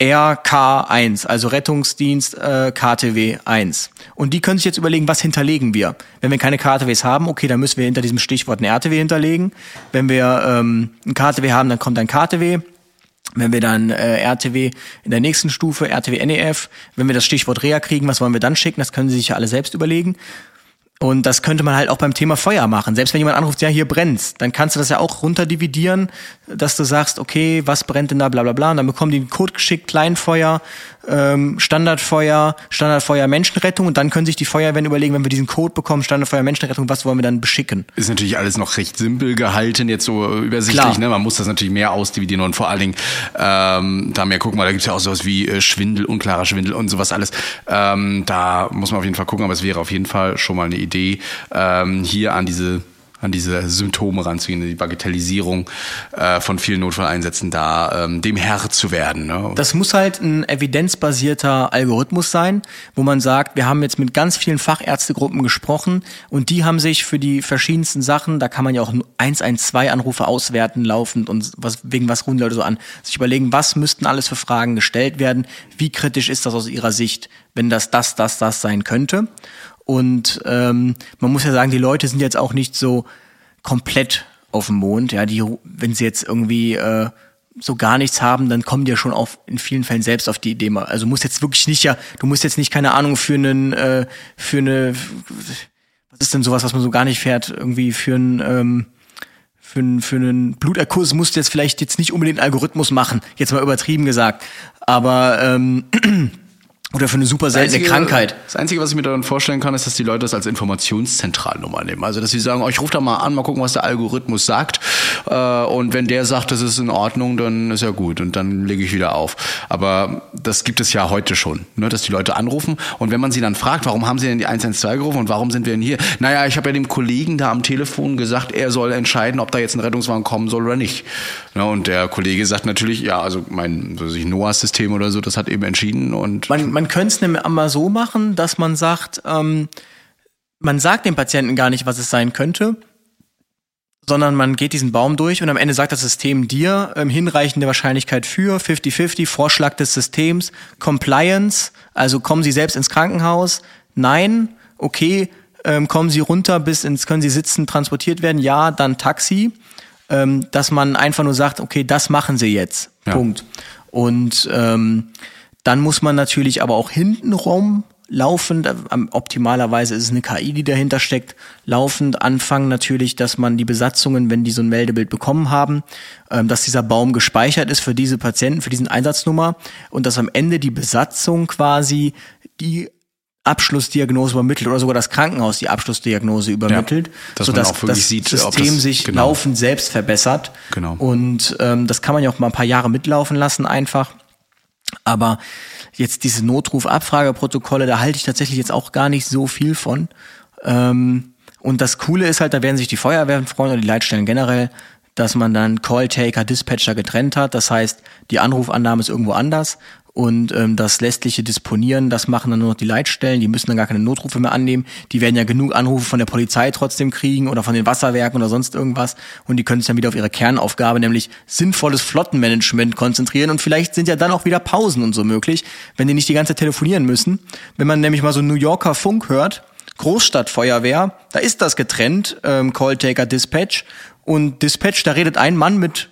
RK1, 0.00 1.26
also 1.26 1.48
Rettungsdienst 1.48 2.36
äh, 2.36 2.70
KTW 2.74 3.38
1. 3.44 3.90
Und 4.14 4.34
die 4.34 4.40
können 4.40 4.58
sich 4.58 4.66
jetzt 4.66 4.76
überlegen, 4.76 5.08
was 5.08 5.22
hinterlegen 5.22 5.72
wir. 5.72 5.96
Wenn 6.20 6.30
wir 6.30 6.38
keine 6.38 6.58
KTWs 6.58 7.02
haben, 7.02 7.28
okay, 7.28 7.46
dann 7.46 7.60
müssen 7.60 7.78
wir 7.78 7.86
hinter 7.86 8.02
diesem 8.02 8.18
Stichwort 8.18 8.60
ein 8.60 8.64
RTW 8.64 8.96
hinterlegen. 8.98 9.52
Wenn 9.92 10.08
wir 10.10 10.42
ähm, 10.46 10.90
ein 11.06 11.14
KTW 11.14 11.52
haben, 11.52 11.70
dann 11.70 11.78
kommt 11.78 11.98
ein 11.98 12.06
KTW. 12.06 12.58
Wenn 13.34 13.52
wir 13.52 13.60
dann 13.60 13.90
äh, 13.90 14.18
RTW 14.22 14.70
in 15.02 15.10
der 15.10 15.20
nächsten 15.20 15.48
Stufe, 15.48 15.88
RTW 15.88 16.24
NEF, 16.24 16.68
wenn 16.94 17.06
wir 17.06 17.14
das 17.14 17.24
Stichwort 17.24 17.62
REA 17.62 17.80
kriegen, 17.80 18.06
was 18.06 18.20
wollen 18.20 18.32
wir 18.32 18.40
dann 18.40 18.56
schicken? 18.56 18.80
Das 18.80 18.92
können 18.92 19.08
Sie 19.08 19.16
sich 19.16 19.28
ja 19.28 19.36
alle 19.36 19.48
selbst 19.48 19.74
überlegen. 19.74 20.16
Und 20.98 21.26
das 21.26 21.42
könnte 21.42 21.62
man 21.62 21.76
halt 21.76 21.90
auch 21.90 21.98
beim 21.98 22.14
Thema 22.14 22.36
Feuer 22.36 22.66
machen. 22.68 22.94
Selbst 22.94 23.12
wenn 23.12 23.18
jemand 23.18 23.36
anruft, 23.36 23.60
ja, 23.60 23.68
hier 23.68 23.86
brennt's, 23.86 24.34
dann 24.34 24.52
kannst 24.52 24.76
du 24.76 24.80
das 24.80 24.88
ja 24.88 24.98
auch 24.98 25.22
runterdividieren, 25.22 26.10
dass 26.46 26.76
du 26.76 26.84
sagst, 26.84 27.18
okay, 27.18 27.62
was 27.64 27.84
brennt 27.84 28.10
denn 28.10 28.18
da, 28.18 28.28
bla 28.28 28.42
bla 28.42 28.52
bla. 28.52 28.70
Und 28.70 28.76
dann 28.78 28.86
bekommen 28.86 29.10
die 29.12 29.18
einen 29.18 29.30
Code 29.30 29.52
geschickt, 29.52 29.88
Kleinfeuer, 29.88 30.60
ähm, 31.08 31.58
Standardfeuer, 31.58 32.56
Standardfeuer 32.70 33.26
Menschenrettung 33.26 33.86
und 33.86 33.96
dann 33.96 34.10
können 34.10 34.26
sich 34.26 34.36
die 34.36 34.44
Feuerwehren 34.44 34.84
überlegen, 34.84 35.14
wenn 35.14 35.24
wir 35.24 35.28
diesen 35.28 35.46
Code 35.46 35.74
bekommen, 35.74 36.02
Standardfeuer 36.02 36.42
Menschenrettung, 36.42 36.88
was 36.88 37.04
wollen 37.04 37.18
wir 37.18 37.22
dann 37.22 37.40
beschicken? 37.40 37.84
Ist 37.96 38.08
natürlich 38.08 38.38
alles 38.38 38.56
noch 38.58 38.76
recht 38.76 38.96
simpel 38.96 39.34
gehalten, 39.34 39.88
jetzt 39.88 40.04
so 40.04 40.38
übersichtlich. 40.38 40.82
Klar. 40.82 40.98
Ne? 40.98 41.08
Man 41.08 41.22
muss 41.22 41.36
das 41.36 41.46
natürlich 41.46 41.72
mehr 41.72 41.92
ausdividieren 41.92 42.42
und 42.42 42.56
vor 42.56 42.68
allen 42.68 42.80
Dingen 42.80 42.94
ähm, 43.36 44.12
da 44.14 44.24
mehr 44.24 44.38
gucken, 44.38 44.58
weil 44.58 44.66
da 44.66 44.72
gibt's 44.72 44.86
ja 44.86 44.92
auch 44.92 45.00
sowas 45.00 45.24
wie 45.24 45.48
äh, 45.48 45.60
Schwindel, 45.60 46.04
unklarer 46.04 46.44
Schwindel 46.44 46.74
und 46.74 46.88
sowas 46.88 47.12
alles. 47.12 47.30
Ähm, 47.66 48.24
da 48.26 48.68
muss 48.72 48.90
man 48.90 48.98
auf 48.98 49.04
jeden 49.04 49.16
Fall 49.16 49.26
gucken, 49.26 49.44
aber 49.44 49.52
es 49.52 49.62
wäre 49.62 49.80
auf 49.80 49.90
jeden 49.90 50.06
Fall 50.06 50.38
schon 50.38 50.56
mal 50.56 50.64
eine 50.64 50.76
Idee, 50.76 51.18
ähm, 51.52 52.04
hier 52.04 52.34
an 52.34 52.46
diese 52.46 52.82
an 53.20 53.32
diese 53.32 53.68
Symptome 53.68 54.24
ranzugehen, 54.24 54.60
die 54.60 54.74
Bagatellisierung 54.74 55.70
äh, 56.12 56.40
von 56.40 56.58
vielen 56.58 56.80
Notfalleinsätzen 56.80 57.50
da, 57.50 58.04
ähm, 58.04 58.22
dem 58.22 58.36
Herr 58.36 58.68
zu 58.68 58.90
werden. 58.90 59.26
Ne? 59.26 59.52
Das 59.54 59.74
muss 59.74 59.94
halt 59.94 60.20
ein 60.20 60.48
evidenzbasierter 60.48 61.72
Algorithmus 61.72 62.30
sein, 62.30 62.62
wo 62.94 63.02
man 63.02 63.20
sagt, 63.20 63.56
wir 63.56 63.66
haben 63.66 63.82
jetzt 63.82 63.98
mit 63.98 64.14
ganz 64.14 64.36
vielen 64.36 64.58
Fachärztegruppen 64.58 65.42
gesprochen 65.42 66.02
und 66.28 66.50
die 66.50 66.64
haben 66.64 66.78
sich 66.78 67.04
für 67.04 67.18
die 67.18 67.42
verschiedensten 67.42 68.02
Sachen, 68.02 68.38
da 68.38 68.48
kann 68.48 68.64
man 68.64 68.74
ja 68.74 68.82
auch 68.82 68.92
112 69.18 69.90
Anrufe 69.90 70.26
auswerten 70.26 70.84
laufend 70.84 71.28
und 71.28 71.52
was, 71.56 71.78
wegen 71.82 72.08
was 72.08 72.26
runden 72.26 72.40
Leute 72.40 72.54
so 72.54 72.62
an, 72.62 72.78
sich 73.02 73.16
überlegen, 73.16 73.52
was 73.52 73.76
müssten 73.76 74.06
alles 74.06 74.28
für 74.28 74.36
Fragen 74.36 74.74
gestellt 74.74 75.18
werden, 75.18 75.46
wie 75.76 75.90
kritisch 75.90 76.28
ist 76.28 76.46
das 76.46 76.54
aus 76.54 76.68
ihrer 76.68 76.92
Sicht, 76.92 77.28
wenn 77.54 77.70
das 77.70 77.90
das, 77.90 78.14
das, 78.14 78.38
das 78.38 78.60
sein 78.60 78.84
könnte. 78.84 79.28
Und 79.86 80.42
ähm, 80.44 80.96
man 81.20 81.32
muss 81.32 81.44
ja 81.44 81.52
sagen, 81.52 81.70
die 81.70 81.78
Leute 81.78 82.08
sind 82.08 82.20
jetzt 82.20 82.36
auch 82.36 82.52
nicht 82.52 82.74
so 82.74 83.06
komplett 83.62 84.26
auf 84.50 84.66
dem 84.66 84.76
Mond. 84.76 85.12
Ja, 85.12 85.26
die, 85.26 85.42
wenn 85.62 85.94
sie 85.94 86.04
jetzt 86.04 86.24
irgendwie 86.24 86.74
äh, 86.74 87.08
so 87.58 87.76
gar 87.76 87.96
nichts 87.96 88.20
haben, 88.20 88.48
dann 88.48 88.62
kommen 88.62 88.84
die 88.84 88.90
ja 88.90 88.96
schon 88.96 89.12
auf 89.12 89.38
in 89.46 89.58
vielen 89.58 89.84
Fällen 89.84 90.02
selbst 90.02 90.28
auf 90.28 90.38
die 90.40 90.50
Idee. 90.50 90.70
Also 90.76 91.06
muss 91.06 91.22
jetzt 91.22 91.40
wirklich 91.40 91.68
nicht 91.68 91.84
ja, 91.84 91.96
du 92.18 92.26
musst 92.26 92.44
jetzt 92.44 92.58
nicht 92.58 92.72
keine 92.72 92.94
Ahnung 92.94 93.16
für 93.16 93.34
einen 93.34 93.72
äh, 93.72 94.06
für 94.36 94.58
eine 94.58 94.94
was 96.10 96.20
ist 96.20 96.34
denn 96.34 96.42
sowas, 96.42 96.64
was 96.64 96.72
man 96.72 96.82
so 96.82 96.90
gar 96.90 97.04
nicht 97.04 97.20
fährt, 97.20 97.50
irgendwie 97.50 97.92
für 97.92 98.16
einen 98.16 98.40
ähm, 98.40 98.86
für 99.60 99.80
einen, 99.80 100.00
für 100.00 100.16
einen 100.16 100.54
Bluterkurs 100.54 101.12
musst 101.12 101.36
du 101.36 101.40
jetzt 101.40 101.50
vielleicht 101.50 101.80
jetzt 101.80 101.98
nicht 101.98 102.12
unbedingt 102.12 102.38
einen 102.38 102.44
Algorithmus 102.44 102.90
machen, 102.90 103.20
jetzt 103.36 103.52
mal 103.52 103.62
übertrieben 103.62 104.04
gesagt. 104.04 104.44
Aber 104.80 105.42
ähm, 105.42 105.84
Oder 106.96 107.08
für 107.08 107.16
eine 107.16 107.26
super 107.26 107.50
seltene 107.50 107.76
Einzige- 107.76 107.90
Krankheit. 107.90 108.34
Das 108.46 108.56
Einzige, 108.56 108.80
was 108.80 108.88
ich 108.88 108.96
mir 108.96 109.02
daran 109.02 109.22
vorstellen 109.22 109.60
kann, 109.60 109.74
ist, 109.74 109.86
dass 109.86 109.94
die 109.96 110.02
Leute 110.02 110.20
das 110.20 110.32
als 110.32 110.46
Informationszentralnummer 110.46 111.84
nehmen. 111.84 112.02
Also, 112.04 112.22
dass 112.22 112.30
sie 112.30 112.40
sagen, 112.40 112.62
oh, 112.62 112.68
ich 112.70 112.80
rufe 112.80 112.92
da 112.92 113.00
mal 113.02 113.16
an, 113.18 113.34
mal 113.34 113.42
gucken, 113.42 113.62
was 113.62 113.74
der 113.74 113.84
Algorithmus 113.84 114.46
sagt. 114.46 114.80
Äh, 115.26 115.34
und 115.64 115.92
wenn 115.92 116.06
der 116.06 116.24
sagt, 116.24 116.50
das 116.52 116.62
ist 116.62 116.78
in 116.78 116.88
Ordnung, 116.88 117.36
dann 117.36 117.70
ist 117.70 117.82
ja 117.82 117.90
gut. 117.90 118.22
Und 118.22 118.34
dann 118.34 118.64
lege 118.64 118.82
ich 118.82 118.94
wieder 118.94 119.14
auf. 119.14 119.36
Aber 119.68 120.22
das 120.32 120.64
gibt 120.64 120.80
es 120.80 120.94
ja 120.94 121.10
heute 121.10 121.36
schon, 121.36 121.66
ne, 121.76 121.90
dass 121.90 122.00
die 122.00 122.12
Leute 122.12 122.34
anrufen. 122.34 122.78
Und 122.98 123.10
wenn 123.10 123.20
man 123.20 123.30
sie 123.30 123.42
dann 123.42 123.54
fragt, 123.54 123.84
warum 123.84 124.06
haben 124.06 124.18
sie 124.18 124.28
denn 124.28 124.38
die 124.38 124.46
112 124.46 124.98
gerufen 124.98 125.18
und 125.18 125.28
warum 125.28 125.50
sind 125.50 125.66
wir 125.66 125.74
denn 125.74 125.82
hier? 125.82 125.98
Naja, 126.18 126.46
ich 126.46 126.56
habe 126.56 126.70
ja 126.70 126.72
dem 126.72 126.88
Kollegen 126.88 127.36
da 127.36 127.50
am 127.50 127.62
Telefon 127.62 128.16
gesagt, 128.16 128.52
er 128.52 128.70
soll 128.70 128.92
entscheiden, 128.92 129.38
ob 129.38 129.50
da 129.50 129.58
jetzt 129.58 129.74
ein 129.74 129.80
Rettungswagen 129.80 130.24
kommen 130.24 130.48
soll 130.48 130.64
oder 130.64 130.76
nicht. 130.76 131.04
Ja, 131.54 131.64
und 131.64 131.88
der 131.88 132.08
Kollege 132.08 132.46
sagt 132.46 132.64
natürlich, 132.64 133.00
ja, 133.02 133.20
also 133.20 133.44
mein 133.50 133.98
so 133.98 134.06
NOAA-System 134.06 134.92
oder 134.92 135.10
so, 135.10 135.20
das 135.20 135.36
hat 135.36 135.48
eben 135.48 135.62
entschieden 135.62 136.14
und 136.14 136.48
Man, 136.48 136.70
man 136.70 136.85
könnte 136.86 137.08
es 137.08 137.20
nämlich 137.20 137.44
einmal 137.44 137.68
so 137.68 137.88
machen, 137.88 138.36
dass 138.36 138.58
man 138.58 138.76
sagt, 138.76 139.22
ähm, 139.24 139.68
man 140.58 140.78
sagt 140.78 141.06
dem 141.06 141.14
Patienten 141.14 141.56
gar 141.56 141.70
nicht, 141.70 141.86
was 141.86 141.98
es 141.98 142.10
sein 142.10 142.32
könnte, 142.32 142.76
sondern 144.08 144.34
man 144.34 144.56
geht 144.56 144.72
diesen 144.72 144.92
Baum 144.92 145.16
durch 145.16 145.42
und 145.42 145.48
am 145.48 145.56
Ende 145.56 145.74
sagt 145.74 145.92
das 145.92 146.00
System 146.00 146.48
dir 146.48 146.92
ähm, 146.96 147.08
hinreichende 147.08 147.66
Wahrscheinlichkeit 147.66 148.24
für 148.24 148.58
50-50, 148.58 149.26
Vorschlag 149.26 149.74
des 149.74 149.94
Systems, 149.94 150.52
Compliance, 150.78 151.72
also 151.92 152.20
kommen 152.20 152.42
Sie 152.42 152.52
selbst 152.52 152.76
ins 152.76 152.88
Krankenhaus, 152.88 153.62
nein, 153.94 154.50
okay, 154.78 155.28
ähm, 155.64 155.88
kommen 155.88 156.10
Sie 156.10 156.20
runter 156.20 156.60
bis 156.60 156.84
ins, 156.84 157.06
können 157.06 157.22
Sie 157.22 157.30
sitzen, 157.30 157.66
transportiert 157.66 158.22
werden, 158.22 158.38
ja, 158.38 158.70
dann 158.70 158.96
Taxi, 158.96 159.52
ähm, 160.08 160.46
dass 160.52 160.70
man 160.70 160.94
einfach 160.94 161.24
nur 161.24 161.34
sagt, 161.34 161.60
okay, 161.60 161.82
das 161.82 162.08
machen 162.08 162.38
Sie 162.38 162.54
jetzt, 162.54 162.90
Ja. 163.06 163.12
Punkt. 163.12 163.44
Und 163.90 164.48
ähm, 164.52 165.08
dann 165.66 165.80
muss 165.80 166.02
man 166.02 166.14
natürlich 166.16 166.62
aber 166.62 166.74
auch 166.74 166.90
hintenrum 166.90 167.84
laufend, 168.08 168.68
am- 168.90 169.08
optimalerweise 169.10 169.96
ist 169.96 170.04
es 170.04 170.10
eine 170.10 170.22
KI, 170.22 170.52
die 170.52 170.62
dahinter 170.62 171.00
steckt, 171.00 171.34
laufend 171.64 172.22
anfangen 172.22 172.68
natürlich, 172.68 173.16
dass 173.16 173.36
man 173.36 173.56
die 173.56 173.64
Besatzungen, 173.64 174.30
wenn 174.30 174.44
die 174.44 174.52
so 174.52 174.62
ein 174.62 174.68
Meldebild 174.68 175.10
bekommen 175.10 175.50
haben, 175.50 175.82
ähm, 176.30 176.46
dass 176.46 176.62
dieser 176.62 176.84
Baum 176.84 177.12
gespeichert 177.12 177.68
ist 177.68 177.80
für 177.80 177.96
diese 177.96 178.16
Patienten, 178.16 178.60
für 178.62 178.70
diesen 178.70 178.86
Einsatznummer 178.86 179.56
und 179.90 180.06
dass 180.06 180.18
am 180.18 180.30
Ende 180.32 180.60
die 180.60 180.70
Besatzung 180.70 181.48
quasi 181.48 182.12
die 182.60 182.90
Abschlussdiagnose 183.42 184.32
übermittelt 184.34 184.68
oder 184.68 184.78
sogar 184.78 184.94
das 184.94 185.10
Krankenhaus 185.10 185.58
die 185.58 185.68
Abschlussdiagnose 185.68 186.50
übermittelt, 186.52 187.10
dass 187.36 187.46
man 187.48 187.56
sodass 187.56 187.80
das 187.80 188.08
sieht, 188.08 188.28
System 188.28 188.66
das- 188.74 188.82
sich 188.82 189.04
genau. 189.04 189.26
laufend 189.28 189.56
selbst 189.58 189.88
verbessert. 189.90 190.50
Genau. 190.72 190.94
Und 190.98 191.56
ähm, 191.60 191.86
das 191.86 192.02
kann 192.02 192.14
man 192.14 192.22
ja 192.24 192.30
auch 192.30 192.38
mal 192.38 192.48
ein 192.48 192.52
paar 192.52 192.64
Jahre 192.64 192.90
mitlaufen 192.90 193.36
lassen 193.36 193.64
einfach. 193.66 194.14
Aber 195.04 195.38
jetzt 195.94 196.24
diese 196.24 196.44
Notruf-Abfrageprotokolle, 196.44 197.86
da 197.86 197.98
halte 197.98 198.16
ich 198.16 198.24
tatsächlich 198.24 198.58
jetzt 198.58 198.72
auch 198.72 198.92
gar 198.92 199.08
nicht 199.08 199.26
so 199.26 199.46
viel 199.46 199.74
von. 199.74 200.08
Ähm, 200.62 201.34
und 201.60 201.80
das 201.80 201.98
Coole 201.98 202.28
ist 202.28 202.40
halt, 202.40 202.54
da 202.54 202.62
werden 202.62 202.76
sich 202.76 202.88
die 202.88 202.96
Feuerwehren 202.96 203.46
freuen 203.46 203.72
oder 203.72 203.80
die 203.80 203.86
Leitstellen 203.86 204.26
generell, 204.26 204.70
dass 205.14 205.34
man 205.34 205.54
dann 205.54 205.82
Call-Taker, 205.82 206.44
Dispatcher 206.44 206.94
getrennt 206.94 207.36
hat. 207.36 207.54
Das 207.54 207.70
heißt, 207.70 208.02
die 208.30 208.38
Anrufannahme 208.38 209.00
ist 209.00 209.08
irgendwo 209.08 209.32
anders 209.32 209.78
und 210.16 210.50
ähm, 210.52 210.76
das 210.76 211.02
lästliche 211.02 211.42
Disponieren, 211.42 212.08
das 212.08 212.26
machen 212.26 212.50
dann 212.50 212.60
nur 212.60 212.70
noch 212.70 212.74
die 212.74 212.86
Leitstellen. 212.86 213.38
Die 213.38 213.48
müssen 213.48 213.66
dann 213.66 213.76
gar 213.76 213.86
keine 213.86 213.98
Notrufe 213.98 214.40
mehr 214.40 214.50
annehmen. 214.50 214.86
Die 215.12 215.20
werden 215.20 215.36
ja 215.36 215.44
genug 215.44 215.74
Anrufe 215.74 216.06
von 216.06 216.18
der 216.18 216.24
Polizei 216.24 216.70
trotzdem 216.70 217.10
kriegen 217.10 217.48
oder 217.48 217.62
von 217.62 217.74
den 217.74 217.84
Wasserwerken 217.84 218.38
oder 218.38 218.48
sonst 218.48 218.74
irgendwas 218.74 219.16
und 219.44 219.58
die 219.58 219.64
können 219.64 219.82
sich 219.82 219.88
dann 219.88 219.98
wieder 219.98 220.08
auf 220.08 220.14
ihre 220.14 220.30
Kernaufgabe, 220.30 221.00
nämlich 221.00 221.28
sinnvolles 221.44 222.00
Flottenmanagement 222.00 222.96
konzentrieren 222.96 223.50
und 223.50 223.60
vielleicht 223.60 223.94
sind 223.94 224.08
ja 224.08 224.16
dann 224.16 224.30
auch 224.30 224.46
wieder 224.46 224.58
Pausen 224.58 225.02
und 225.02 225.14
so 225.14 225.22
möglich, 225.22 225.64
wenn 225.98 226.08
die 226.08 226.14
nicht 226.14 226.30
die 226.30 226.34
ganze 226.34 226.54
Zeit 226.54 226.60
telefonieren 226.60 227.04
müssen. 227.04 227.38
Wenn 227.76 227.86
man 227.86 228.00
nämlich 228.00 228.22
mal 228.22 228.32
so 228.32 228.40
New 228.40 228.54
Yorker 228.54 228.94
Funk 228.94 229.28
hört, 229.28 229.64
Großstadtfeuerwehr, 229.98 231.12
da 231.30 231.38
ist 231.40 231.60
das 231.60 231.76
getrennt, 231.76 232.38
ähm, 232.42 232.72
Call-Taker, 232.72 233.26
Dispatch. 233.26 233.84
Und 234.24 234.62
Dispatch, 234.62 235.02
da 235.02 235.12
redet 235.12 235.36
ein 235.36 235.56
Mann 235.56 235.76
mit 235.76 236.08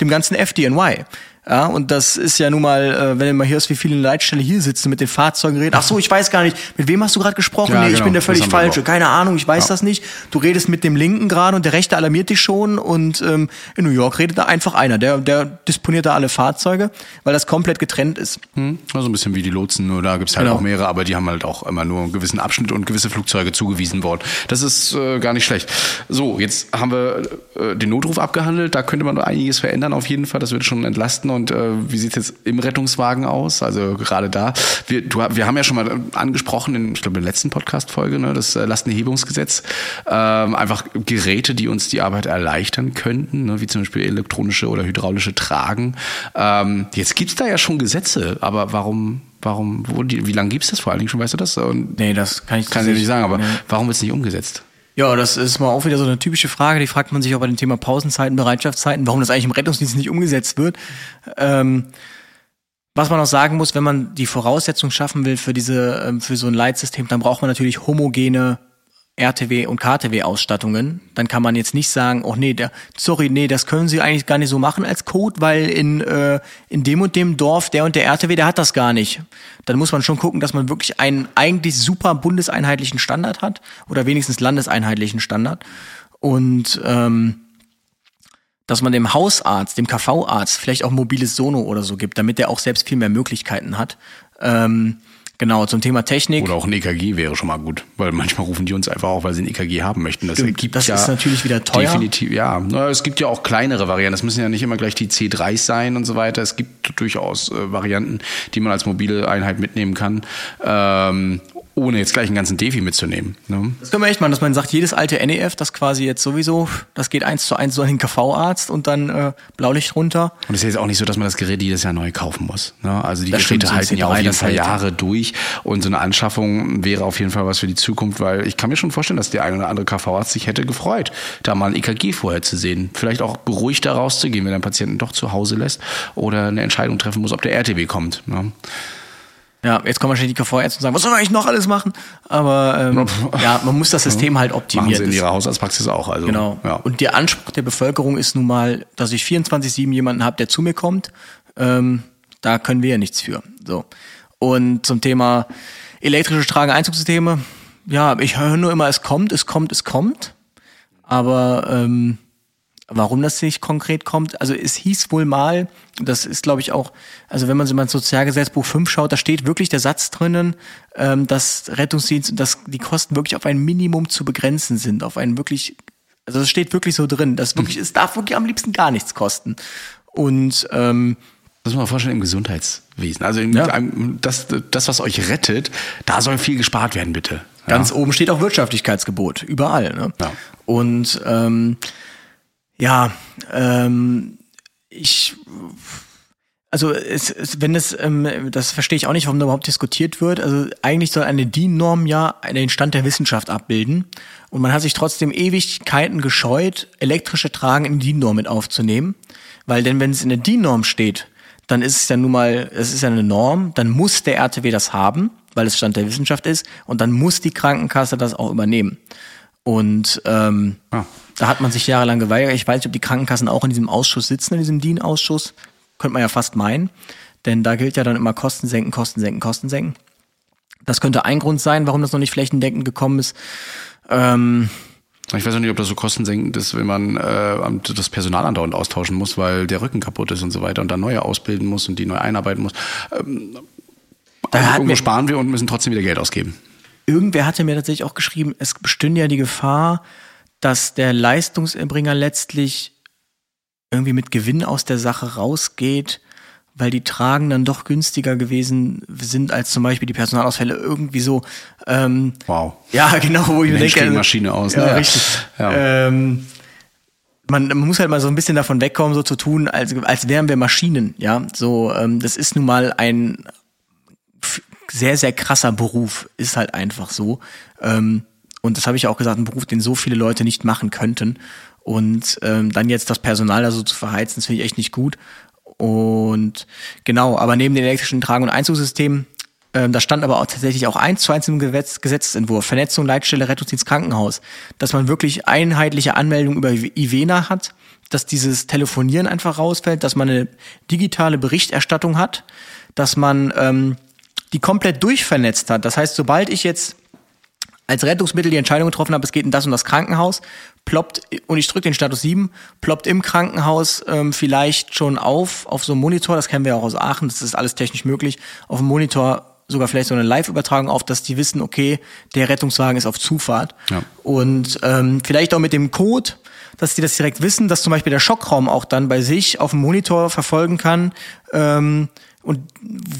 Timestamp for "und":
1.66-1.90, 11.56-11.64, 12.78-13.20, 22.70-22.86, 31.34-31.50, 51.58-51.98, 69.66-69.78, 77.02-77.14, 77.84-77.94, 86.20-86.80, 105.96-106.04, 118.70-118.86, 120.48-120.54, 125.64-125.82, 140.78-140.82, 146.76-147.00, 154.40-154.84, 180.06-180.68, 190.66-191.20, 204.50-204.62, 216.86-217.00, 219.64-220.20, 240.42-240.50, 240.82-240.90, 241.88-241.98, 245.38-245.48, 278.60-278.76, 281.80-282.38, 285.78-286.66, 288.44-288.50, 309.66-309.72, 311.46-311.58, 324.22-324.78, 332.42-332.60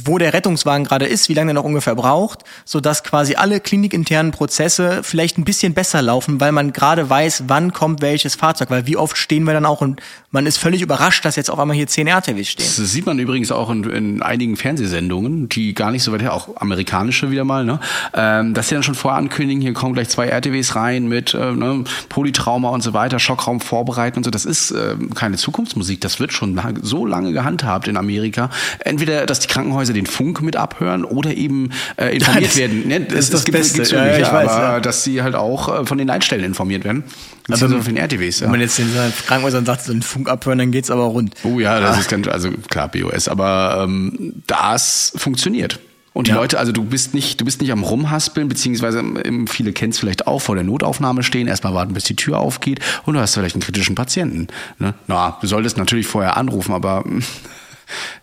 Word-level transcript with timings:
wo 0.05 0.19
der 0.19 0.33
Rettungswagen 0.33 0.85
gerade 0.85 1.07
ist, 1.07 1.29
wie 1.29 1.35
lange 1.35 1.53
er 1.53 1.55
noch 1.55 1.65
ungefähr 1.65 1.95
braucht, 1.95 2.45
so 2.65 2.81
dass 2.81 3.05
quasi 3.05 3.35
alle 3.35 3.61
klinikinternen 3.61 4.33
Prozesse 4.33 5.03
vielleicht 5.03 5.39
ein 5.39 5.45
bisschen 5.45 5.75
besser 5.75 6.03
laufen, 6.03 6.41
weil 6.41 6.53
man 6.53 6.73
gerade 6.73 7.09
weiß, 7.09 7.45
wann 7.47 7.73
kommt 7.73 8.03
welches 8.03 8.35
Fahrzeug, 8.35 8.71
weil 8.71 8.87
wie 8.87 8.97
oft 8.97 9.17
stehen 9.17 9.45
wir 9.45 9.53
dann 9.53 9.67
auch 9.67 9.81
und 9.81 10.01
man 10.33 10.47
ist 10.47 10.57
völlig 10.57 10.81
überrascht, 10.81 11.25
dass 11.25 11.37
jetzt 11.37 11.51
auf 11.51 11.59
einmal 11.59 11.77
hier 11.77 11.87
zehn 11.87 12.07
RTWs 12.07 12.49
stehen. 12.49 12.65
Das 12.65 12.77
sieht 12.77 13.05
man 13.05 13.19
übrigens 13.19 13.53
auch 13.53 13.71
in, 13.71 13.85
in 13.85 14.23
einigen 14.23 14.57
Fernsehsendungen, 14.57 15.49
die 15.49 15.75
gar 15.75 15.91
nicht 15.91 16.03
so 16.03 16.11
weit 16.11 16.23
her, 16.23 16.33
auch 16.33 16.57
amerikanische 16.57 17.31
wieder 17.31 17.45
mal, 17.45 17.65
ne? 17.65 17.79
ähm, 18.15 18.55
dass 18.55 18.69
sie 18.69 18.75
dann 18.75 18.83
schon 18.83 18.95
vorher 18.95 19.19
ankündigen, 19.19 19.61
hier 19.61 19.75
kommen 19.75 19.93
gleich 19.93 20.09
zwei 20.09 20.29
RTWs 20.29 20.75
rein 20.75 21.07
mit 21.07 21.35
äh, 21.35 21.53
ne, 21.53 21.85
Polytrauma 22.09 22.71
und 22.71 22.83
so 22.83 22.95
weiter, 22.95 23.19
Schockraum 23.19 23.61
vorbereiten 23.61 24.19
und 24.19 24.25
so. 24.25 24.31
Das 24.31 24.47
ist 24.47 24.71
ähm, 24.71 25.13
keine 25.15 25.37
Zukunftsmusik, 25.37 26.01
das 26.01 26.19
wird 26.19 26.33
schon 26.33 26.59
so 26.81 27.05
lange 27.05 27.33
gehandhabt 27.33 27.87
in 27.87 27.99
Amerika. 27.99 28.49
Entweder, 28.79 29.12
dass 29.27 29.41
die 29.41 29.49
Krankenhäuser 29.49 29.93
den 29.93 30.07
Funk 30.07 30.43
mit 30.43 30.57
abhören 30.57 31.05
oder 31.05 31.35
eben 31.35 31.71
äh, 31.97 32.17
informiert 32.17 32.51
Das- 32.51 32.57
werden. 32.57 32.89
Ne? 32.89 33.01
das 33.01 33.19
ist 33.19 33.35
das 33.35 33.45
gibt- 33.45 33.59
Beste. 33.59 33.77
gibt's 33.77 33.91
Ja, 33.93 34.07
ja, 34.07 34.19
ich 34.19 34.33
weiß, 34.33 34.49
aber 34.51 34.63
ja. 34.75 34.81
dass 34.81 35.05
sie 35.05 35.23
halt 35.23 35.35
auch 35.35 35.83
äh, 35.83 35.87
von 35.87 35.99
den 35.99 36.07
Leitstellen 36.09 36.45
informiert 36.45 36.85
werden. 36.85 37.05
Also 37.51 37.69
von 37.69 37.83
den 37.85 37.97
RTWs. 37.97 38.41
Ja. 38.41 38.45
Wenn 38.47 38.53
man 38.53 38.61
jetzt 38.61 38.79
den 38.79 38.89
Krankenhäusern 39.27 39.67
sagt, 39.67 39.85
so 39.85 39.93
einen 39.93 40.03
Funk 40.03 40.29
abhören, 40.29 40.59
dann 40.59 40.71
geht's 40.73 40.91
aber 40.91 41.05
rund. 41.05 41.35
Oh 41.45 41.61
ja, 41.61 41.81
das 41.81 41.99
ist 41.99 42.09
ganz, 42.11 42.29
also 42.29 42.51
klar, 42.71 42.89
BOS, 42.89 43.29
aber 43.29 43.83
ähm, 43.85 44.43
das 44.47 45.13
funktioniert. 45.17 45.81
Und 46.15 46.27
die 46.27 46.33
Ja. 46.33 46.37
Leute, 46.37 46.59
also 46.59 46.73
du 46.73 46.85
bist 46.85 47.15
nicht, 47.15 47.41
du 47.41 47.47
bist 47.47 47.63
nicht 47.63 47.73
am 47.73 47.83
Rumhaspeln, 47.83 48.47
beziehungsweise 48.47 49.03
viele 49.49 49.73
kennen 49.73 49.93
es 49.93 49.99
vielleicht 49.99 50.27
auch, 50.27 50.41
vor 50.43 50.55
der 50.57 50.63
Notaufnahme 50.63 51.23
stehen, 51.23 51.49
erstmal 51.49 51.73
warten, 51.73 51.95
bis 51.95 52.05
die 52.05 52.17
Tür 52.17 52.39
aufgeht 52.39 52.81
und 53.07 53.15
du 53.15 53.21
hast 53.21 53.33
vielleicht 53.33 53.55
einen 53.55 53.63
kritischen 53.63 53.95
Patienten. 53.95 54.49
Ne? 54.79 54.93
Na, 55.07 55.39
du 55.41 55.47
solltest 55.47 55.79
natürlich 55.79 56.07
vorher 56.07 56.37
anrufen, 56.37 56.75
aber 56.75 57.03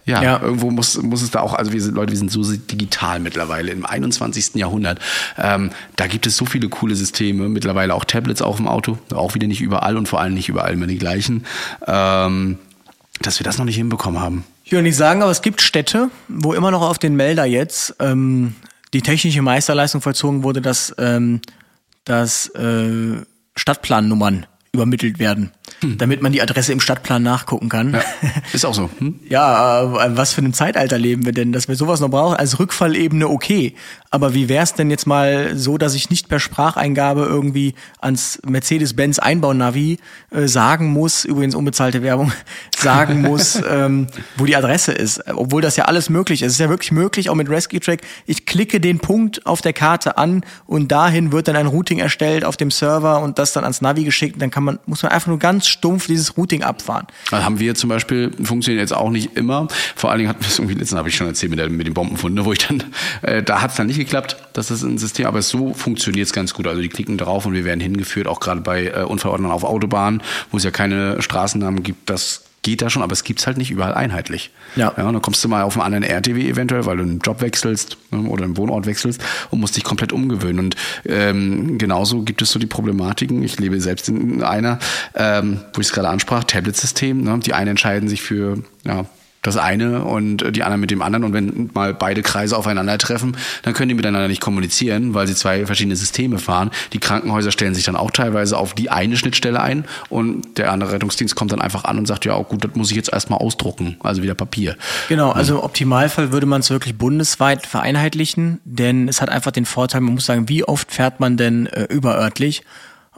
ja, 0.05 0.21
Ja. 0.23 0.41
irgendwo 0.41 0.71
muss, 0.71 1.01
muss 1.01 1.21
es 1.21 1.31
da 1.31 1.41
auch, 1.41 1.53
also 1.53 1.71
wir 1.73 1.81
sind 1.81 1.95
Leute, 1.95 2.11
wir 2.11 2.17
sind 2.17 2.31
so 2.31 2.41
digital 2.43 3.19
mittlerweile 3.19 3.71
im 3.71 3.85
21. 3.85 4.55
Jahrhundert. 4.55 4.99
Ähm, 5.37 5.71
da 5.95 6.07
gibt 6.07 6.25
es 6.27 6.37
so 6.37 6.45
viele 6.45 6.69
coole 6.69 6.95
Systeme, 6.95 7.49
mittlerweile 7.49 7.93
auch 7.93 8.05
Tablets 8.05 8.41
auf 8.41 8.57
dem 8.57 8.67
Auto, 8.67 8.97
auch 9.13 9.35
wieder 9.35 9.47
nicht 9.47 9.61
überall 9.61 9.97
und 9.97 10.07
vor 10.07 10.19
allem 10.21 10.33
nicht 10.33 10.49
überall 10.49 10.73
immer 10.73 10.87
die 10.87 10.97
gleichen, 10.97 11.45
ähm, 11.87 12.57
dass 13.21 13.39
wir 13.39 13.43
das 13.43 13.57
noch 13.57 13.65
nicht 13.65 13.75
hinbekommen 13.75 14.21
haben. 14.21 14.43
Ich 14.63 14.71
will 14.71 14.81
nicht 14.83 14.95
sagen, 14.97 15.21
aber 15.23 15.31
es 15.31 15.41
gibt 15.41 15.61
Städte, 15.61 16.09
wo 16.27 16.53
immer 16.53 16.71
noch 16.71 16.81
auf 16.81 16.99
den 16.99 17.15
Melder 17.15 17.43
jetzt 17.45 17.95
ähm, 17.99 18.55
die 18.93 19.01
technische 19.01 19.41
Meisterleistung 19.41 20.01
vollzogen 20.01 20.43
wurde, 20.43 20.61
dass, 20.61 20.93
ähm, 20.99 21.41
dass 22.05 22.47
äh, 22.49 23.17
Stadtplannummern 23.55 24.45
übermittelt 24.71 25.19
werden, 25.19 25.51
damit 25.81 26.21
man 26.21 26.31
die 26.31 26.41
Adresse 26.41 26.73
im 26.73 26.79
Stadtplan 26.79 27.23
nachgucken 27.23 27.69
kann. 27.69 27.93
Ja, 27.93 28.01
ist 28.53 28.65
auch 28.65 28.73
so. 28.73 28.89
Hm? 28.99 29.19
Ja, 29.29 29.83
äh, 29.83 30.17
was 30.17 30.33
für 30.33 30.41
ein 30.41 30.53
Zeitalter 30.53 30.97
leben 30.97 31.25
wir 31.25 31.31
denn, 31.31 31.53
dass 31.53 31.67
wir 31.67 31.75
sowas 31.75 31.99
noch 31.99 32.09
brauchen? 32.09 32.35
Als 32.35 32.59
Rückfallebene 32.59 33.29
okay. 33.29 33.75
Aber 34.11 34.33
wie 34.33 34.49
wär's 34.49 34.73
denn 34.73 34.89
jetzt 34.89 35.05
mal 35.05 35.55
so, 35.55 35.77
dass 35.77 35.93
ich 35.93 36.09
nicht 36.09 36.27
per 36.27 36.39
Spracheingabe 36.39 37.23
irgendwie 37.23 37.75
ans 38.01 38.39
Mercedes-Benz 38.45 39.19
Einbaunavi 39.19 39.99
äh, 40.31 40.47
sagen 40.47 40.87
muss, 40.87 41.23
übrigens 41.23 41.55
unbezahlte 41.55 42.01
Werbung, 42.01 42.31
sagen 42.75 43.21
muss, 43.29 43.61
ähm, 43.69 44.07
wo 44.37 44.45
die 44.45 44.55
Adresse 44.55 44.91
ist. 44.91 45.23
Obwohl 45.27 45.61
das 45.61 45.75
ja 45.75 45.85
alles 45.85 46.09
möglich 46.09 46.41
ist. 46.41 46.47
Es 46.47 46.53
ist 46.53 46.59
ja 46.59 46.69
wirklich 46.69 46.91
möglich, 46.91 47.29
auch 47.29 47.35
mit 47.35 47.49
Rescue 47.49 47.79
Track. 47.79 48.01
Ich 48.25 48.45
klicke 48.45 48.79
den 48.79 48.99
Punkt 48.99 49.45
auf 49.45 49.61
der 49.61 49.73
Karte 49.73 50.17
an 50.17 50.43
und 50.65 50.91
dahin 50.91 51.31
wird 51.31 51.47
dann 51.47 51.55
ein 51.55 51.67
Routing 51.67 51.99
erstellt 51.99 52.43
auf 52.43 52.57
dem 52.57 52.71
Server 52.71 53.21
und 53.21 53.37
das 53.37 53.53
dann 53.53 53.63
ans 53.63 53.81
Navi 53.81 54.03
geschickt. 54.03 54.41
Dann 54.41 54.49
kann 54.49 54.63
man, 54.63 54.79
muss 54.85 55.03
man 55.03 55.11
einfach 55.11 55.27
nur 55.27 55.39
ganz 55.39 55.67
stumpf 55.69 56.07
dieses 56.07 56.37
Routing 56.37 56.63
abfahren. 56.63 57.07
Also 57.31 57.45
haben 57.45 57.59
wir 57.59 57.75
zum 57.75 57.89
Beispiel, 57.89 58.31
funktioniert 58.43 58.81
jetzt 58.81 58.93
auch 58.93 59.09
nicht 59.09 59.37
immer. 59.37 59.67
Vor 59.95 60.11
allen 60.11 60.19
Dingen 60.19 60.29
hat 60.29 60.41
es 60.41 60.59
irgendwie 60.59 60.75
letztens 60.75 60.97
habe 60.97 61.09
ich 61.09 61.15
schon 61.15 61.27
erzählt 61.27 61.49
mit, 61.49 61.59
der, 61.59 61.69
mit 61.69 61.87
dem 61.87 61.93
Bombenfund, 61.93 62.35
ne, 62.35 62.45
wo 62.45 62.51
ich 62.51 62.59
dann, 62.59 62.83
äh, 63.21 63.43
da 63.43 63.61
hat 63.61 63.71
es 63.71 63.77
dann 63.77 63.87
nicht 63.87 63.97
geklappt, 63.97 64.37
dass 64.53 64.67
das 64.67 64.83
ein 64.83 64.97
System, 64.97 65.25
aber 65.25 65.41
so 65.41 65.73
funktioniert 65.73 66.27
es 66.27 66.33
ganz 66.33 66.53
gut. 66.53 66.67
Also 66.67 66.81
die 66.81 66.89
klicken 66.89 67.17
drauf 67.17 67.45
und 67.45 67.53
wir 67.53 67.65
werden 67.65 67.79
hingeführt, 67.79 68.27
auch 68.27 68.39
gerade 68.39 68.61
bei 68.61 68.87
äh, 68.87 69.03
Unfallordnern 69.03 69.51
auf 69.51 69.63
Autobahnen, 69.63 70.21
wo 70.51 70.57
es 70.57 70.63
ja 70.63 70.71
keine 70.71 71.21
Straßennamen 71.21 71.83
gibt, 71.83 72.09
das 72.09 72.43
geht 72.61 72.81
da 72.81 72.89
schon, 72.89 73.03
aber 73.03 73.13
es 73.13 73.23
gibt's 73.23 73.47
halt 73.47 73.57
nicht 73.57 73.71
überall 73.71 73.93
einheitlich. 73.93 74.51
Ja. 74.75 74.93
ja 74.97 75.11
dann 75.11 75.21
kommst 75.21 75.43
du 75.43 75.47
mal 75.47 75.63
auf 75.63 75.75
einen 75.75 75.93
anderen 75.93 76.03
RTW 76.03 76.47
eventuell, 76.47 76.85
weil 76.85 76.97
du 76.97 77.03
einen 77.03 77.19
Job 77.19 77.41
wechselst 77.41 77.97
ne, 78.11 78.27
oder 78.27 78.43
einen 78.43 78.57
Wohnort 78.57 78.85
wechselst 78.85 79.21
und 79.49 79.59
musst 79.59 79.75
dich 79.75 79.83
komplett 79.83 80.11
umgewöhnen. 80.11 80.59
Und 80.59 80.75
ähm, 81.05 81.77
genauso 81.77 82.21
gibt 82.23 82.41
es 82.41 82.51
so 82.51 82.59
die 82.59 82.67
Problematiken. 82.67 83.43
Ich 83.43 83.59
lebe 83.59 83.79
selbst 83.79 84.09
in 84.09 84.43
einer, 84.43 84.79
ähm, 85.15 85.61
wo 85.73 85.81
ich 85.81 85.87
es 85.87 85.93
gerade 85.93 86.09
ansprach, 86.09 86.43
Tablet-System. 86.43 87.21
Ne? 87.23 87.39
Die 87.39 87.53
einen 87.53 87.71
entscheiden 87.71 88.09
sich 88.09 88.21
für 88.21 88.63
ja, 88.83 89.05
das 89.41 89.57
eine 89.57 90.03
und 90.03 90.55
die 90.55 90.63
anderen 90.63 90.81
mit 90.81 90.91
dem 90.91 91.01
anderen. 91.01 91.23
Und 91.23 91.33
wenn 91.33 91.69
mal 91.73 91.93
beide 91.93 92.21
Kreise 92.21 92.57
aufeinandertreffen, 92.57 93.37
dann 93.63 93.73
können 93.73 93.89
die 93.89 93.95
miteinander 93.95 94.27
nicht 94.27 94.41
kommunizieren, 94.41 95.13
weil 95.13 95.27
sie 95.27 95.35
zwei 95.35 95.65
verschiedene 95.65 95.95
Systeme 95.95 96.39
fahren. 96.39 96.71
Die 96.93 96.99
Krankenhäuser 96.99 97.51
stellen 97.51 97.73
sich 97.73 97.85
dann 97.85 97.95
auch 97.95 98.11
teilweise 98.11 98.57
auf 98.57 98.73
die 98.73 98.89
eine 98.89 99.15
Schnittstelle 99.15 99.61
ein 99.61 99.85
und 100.09 100.57
der 100.57 100.71
andere 100.71 100.91
Rettungsdienst 100.91 101.35
kommt 101.35 101.51
dann 101.51 101.61
einfach 101.61 101.85
an 101.85 101.97
und 101.97 102.05
sagt, 102.05 102.25
ja, 102.25 102.33
auch 102.33 102.49
gut, 102.49 102.63
das 102.63 102.75
muss 102.75 102.89
ich 102.89 102.97
jetzt 102.97 103.13
erstmal 103.13 103.39
ausdrucken, 103.39 103.97
also 104.01 104.21
wieder 104.21 104.35
Papier. 104.35 104.75
Genau, 105.07 105.31
also 105.31 105.57
im 105.57 105.63
Optimalfall 105.63 106.31
würde 106.31 106.45
man 106.45 106.61
es 106.61 106.69
wirklich 106.69 106.97
bundesweit 106.97 107.65
vereinheitlichen, 107.65 108.59
denn 108.65 109.07
es 109.07 109.21
hat 109.21 109.29
einfach 109.29 109.51
den 109.51 109.65
Vorteil, 109.65 110.01
man 110.01 110.15
muss 110.15 110.25
sagen, 110.25 110.49
wie 110.49 110.63
oft 110.63 110.91
fährt 110.91 111.19
man 111.19 111.37
denn 111.37 111.67
äh, 111.67 111.83
überörtlich? 111.83 112.63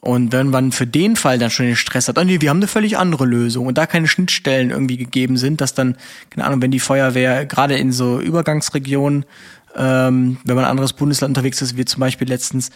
Und 0.02 0.32
wenn 0.32 0.50
man 0.50 0.72
für 0.72 0.88
den 0.88 1.16
Fall 1.16 1.38
dann 1.38 1.52
schon 1.52 1.68
den 1.68 1.76
Stress 1.76 2.08
hat, 2.08 2.18
oh 2.18 2.24
nee, 2.24 2.42
wir 2.42 2.50
haben 2.50 2.58
eine 2.58 2.68
völlig 2.68 2.98
andere 2.98 3.26
Lösung 3.26 3.68
und 3.68 3.78
da 3.78 3.86
keine 3.86 4.08
Schnittstellen 4.08 4.72
irgendwie 4.72 4.98
gegeben 4.98 5.38
sind, 5.38 5.62
dass 5.62 5.76
dann, 5.76 5.96
keine 6.32 6.48
Ahnung, 6.48 6.62
wenn 6.64 6.72
die 6.72 6.80
Feuerwehr 6.80 7.46
gerade 7.46 7.78
in 7.78 7.92
so 7.92 8.20
Übergangsregionen 8.20 9.26
ähm, 9.76 10.38
wenn 10.44 10.56
man 10.56 10.66
ein 10.66 10.72
anderes 10.72 10.94
Bundesland 10.94 11.32
unterwegs 11.32 11.62
ist, 11.62 11.78
wie 11.78 11.86
zum 11.86 12.00
Beispiel 12.00 12.28
letztens, 12.28 12.72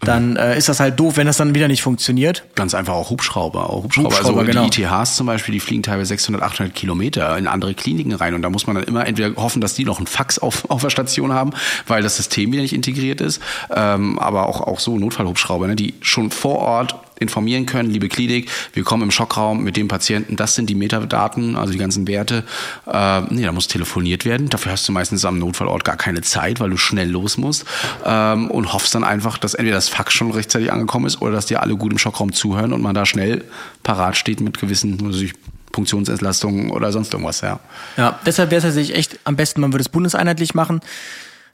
dann 0.00 0.36
äh, 0.36 0.56
ist 0.56 0.68
das 0.68 0.80
halt 0.80 0.98
doof, 0.98 1.16
wenn 1.16 1.26
das 1.26 1.36
dann 1.36 1.54
wieder 1.54 1.68
nicht 1.68 1.82
funktioniert. 1.82 2.44
Ganz 2.54 2.74
einfach 2.74 2.94
auch 2.94 3.10
Hubschrauber. 3.10 3.70
Auch 3.70 3.84
Hubschrauber, 3.84 4.08
Hubschrauber, 4.10 4.40
also 4.40 4.52
genau. 4.52 4.68
die 4.68 4.82
ITHs 4.82 5.16
zum 5.16 5.26
Beispiel, 5.26 5.52
die 5.52 5.60
fliegen 5.60 5.82
teilweise 5.82 6.08
600, 6.08 6.42
800 6.42 6.74
Kilometer 6.74 7.36
in 7.36 7.46
andere 7.46 7.74
Kliniken 7.74 8.12
rein 8.12 8.34
und 8.34 8.42
da 8.42 8.50
muss 8.50 8.66
man 8.66 8.76
dann 8.76 8.84
immer 8.84 9.06
entweder 9.06 9.34
hoffen, 9.36 9.60
dass 9.60 9.74
die 9.74 9.84
noch 9.84 9.98
einen 9.98 10.06
Fax 10.06 10.38
auf, 10.38 10.64
auf 10.70 10.82
der 10.82 10.90
Station 10.90 11.32
haben, 11.32 11.50
weil 11.86 12.02
das 12.02 12.16
System 12.16 12.52
wieder 12.52 12.62
nicht 12.62 12.74
integriert 12.74 13.20
ist, 13.20 13.40
ähm, 13.74 14.18
aber 14.18 14.48
auch, 14.48 14.60
auch 14.60 14.80
so 14.80 14.98
Notfallhubschrauber, 14.98 15.66
ne, 15.66 15.76
die 15.76 15.94
schon 16.00 16.30
vor 16.30 16.58
Ort 16.58 16.96
informieren 17.20 17.66
können, 17.66 17.90
liebe 17.90 18.08
Klinik, 18.08 18.50
wir 18.72 18.84
kommen 18.84 19.04
im 19.04 19.10
Schockraum 19.10 19.62
mit 19.62 19.76
dem 19.76 19.88
Patienten, 19.88 20.36
das 20.36 20.54
sind 20.54 20.70
die 20.70 20.74
Metadaten, 20.74 21.56
also 21.56 21.72
die 21.72 21.78
ganzen 21.78 22.06
Werte. 22.06 22.44
Äh, 22.86 23.22
nee, 23.30 23.42
da 23.42 23.52
muss 23.52 23.68
telefoniert 23.68 24.24
werden. 24.24 24.48
Dafür 24.48 24.72
hast 24.72 24.88
du 24.88 24.92
meistens 24.92 25.24
am 25.24 25.38
Notfallort 25.38 25.84
gar 25.84 25.96
keine 25.96 26.22
Zeit, 26.22 26.60
weil 26.60 26.70
du 26.70 26.76
schnell 26.76 27.10
los 27.10 27.36
musst 27.36 27.64
ähm, 28.04 28.50
und 28.50 28.72
hoffst 28.72 28.94
dann 28.94 29.04
einfach, 29.04 29.38
dass 29.38 29.54
entweder 29.54 29.76
das 29.76 29.87
Fax 29.88 30.14
schon 30.14 30.30
rechtzeitig 30.30 30.72
angekommen 30.72 31.06
ist 31.06 31.20
oder 31.20 31.32
dass 31.32 31.46
dir 31.46 31.62
alle 31.62 31.76
gut 31.76 31.92
im 31.92 31.98
Schockraum 31.98 32.32
zuhören 32.32 32.72
und 32.72 32.82
man 32.82 32.94
da 32.94 33.06
schnell 33.06 33.44
parat 33.82 34.16
steht 34.16 34.40
mit 34.40 34.58
gewissen 34.58 35.04
also 35.04 35.24
Funktionsentlastungen 35.72 36.70
oder 36.70 36.92
sonst 36.92 37.12
irgendwas, 37.12 37.40
ja. 37.40 37.60
Ja, 37.96 38.18
deshalb 38.24 38.50
wäre 38.50 38.58
es 38.58 38.64
tatsächlich 38.64 38.96
echt 38.96 39.18
am 39.24 39.36
besten, 39.36 39.60
man 39.60 39.72
würde 39.72 39.82
es 39.82 39.88
bundeseinheitlich 39.88 40.54
machen. 40.54 40.80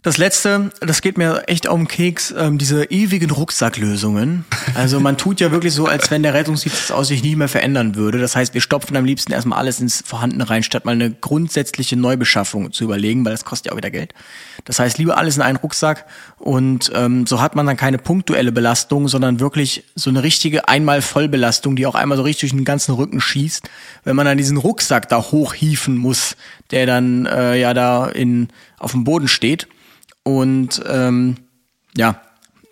Das 0.04 0.18
letzte, 0.18 0.70
das 0.80 1.00
geht 1.00 1.16
mir 1.16 1.44
echt 1.46 1.66
auf 1.66 1.78
den 1.78 1.88
Keks, 1.88 2.34
ähm, 2.36 2.58
diese 2.58 2.84
ewigen 2.90 3.30
Rucksacklösungen. 3.30 4.44
Also 4.74 5.00
man 5.00 5.16
tut 5.16 5.40
ja 5.40 5.50
wirklich 5.50 5.72
so, 5.72 5.86
als 5.86 6.10
wenn 6.10 6.22
der 6.22 6.34
Rettungsdienst 6.34 6.78
das 6.78 6.90
aus 6.90 7.08
sich 7.08 7.22
nie 7.22 7.36
mehr 7.36 7.48
verändern 7.48 7.94
würde. 7.94 8.18
Das 8.18 8.36
heißt, 8.36 8.52
wir 8.52 8.60
stopfen 8.60 8.98
am 8.98 9.06
liebsten 9.06 9.32
erstmal 9.32 9.58
alles 9.58 9.80
ins 9.80 10.02
Vorhandene 10.04 10.50
rein, 10.50 10.62
statt 10.62 10.84
mal 10.84 10.92
eine 10.92 11.10
grundsätzliche 11.10 11.96
Neubeschaffung 11.96 12.70
zu 12.70 12.84
überlegen, 12.84 13.24
weil 13.24 13.32
das 13.32 13.46
kostet 13.46 13.66
ja 13.66 13.72
auch 13.72 13.78
wieder 13.78 13.90
Geld. 13.90 14.12
Das 14.66 14.78
heißt, 14.78 14.98
lieber 14.98 15.16
alles 15.16 15.36
in 15.36 15.42
einen 15.42 15.56
Rucksack 15.56 16.04
und 16.36 16.92
ähm, 16.94 17.26
so 17.26 17.40
hat 17.40 17.54
man 17.54 17.64
dann 17.64 17.78
keine 17.78 17.96
punktuelle 17.96 18.52
Belastung, 18.52 19.08
sondern 19.08 19.40
wirklich 19.40 19.84
so 19.94 20.10
eine 20.10 20.22
richtige 20.22 20.68
einmal 20.68 21.00
Vollbelastung, 21.00 21.76
die 21.76 21.86
auch 21.86 21.94
einmal 21.94 22.18
so 22.18 22.24
richtig 22.24 22.50
durch 22.50 22.58
den 22.58 22.66
ganzen 22.66 22.92
Rücken 22.92 23.22
schießt, 23.22 23.70
wenn 24.04 24.16
man 24.16 24.26
dann 24.26 24.36
diesen 24.36 24.58
Rucksack 24.58 25.08
da 25.08 25.22
hochhieven 25.22 25.96
muss, 25.96 26.36
der 26.72 26.84
dann 26.84 27.24
äh, 27.24 27.58
ja 27.58 27.72
da 27.72 28.06
in 28.06 28.48
auf 28.78 28.92
dem 28.92 29.04
Boden 29.04 29.28
steht. 29.28 29.66
Und 30.24 30.82
ähm, 30.88 31.36
ja, 31.96 32.20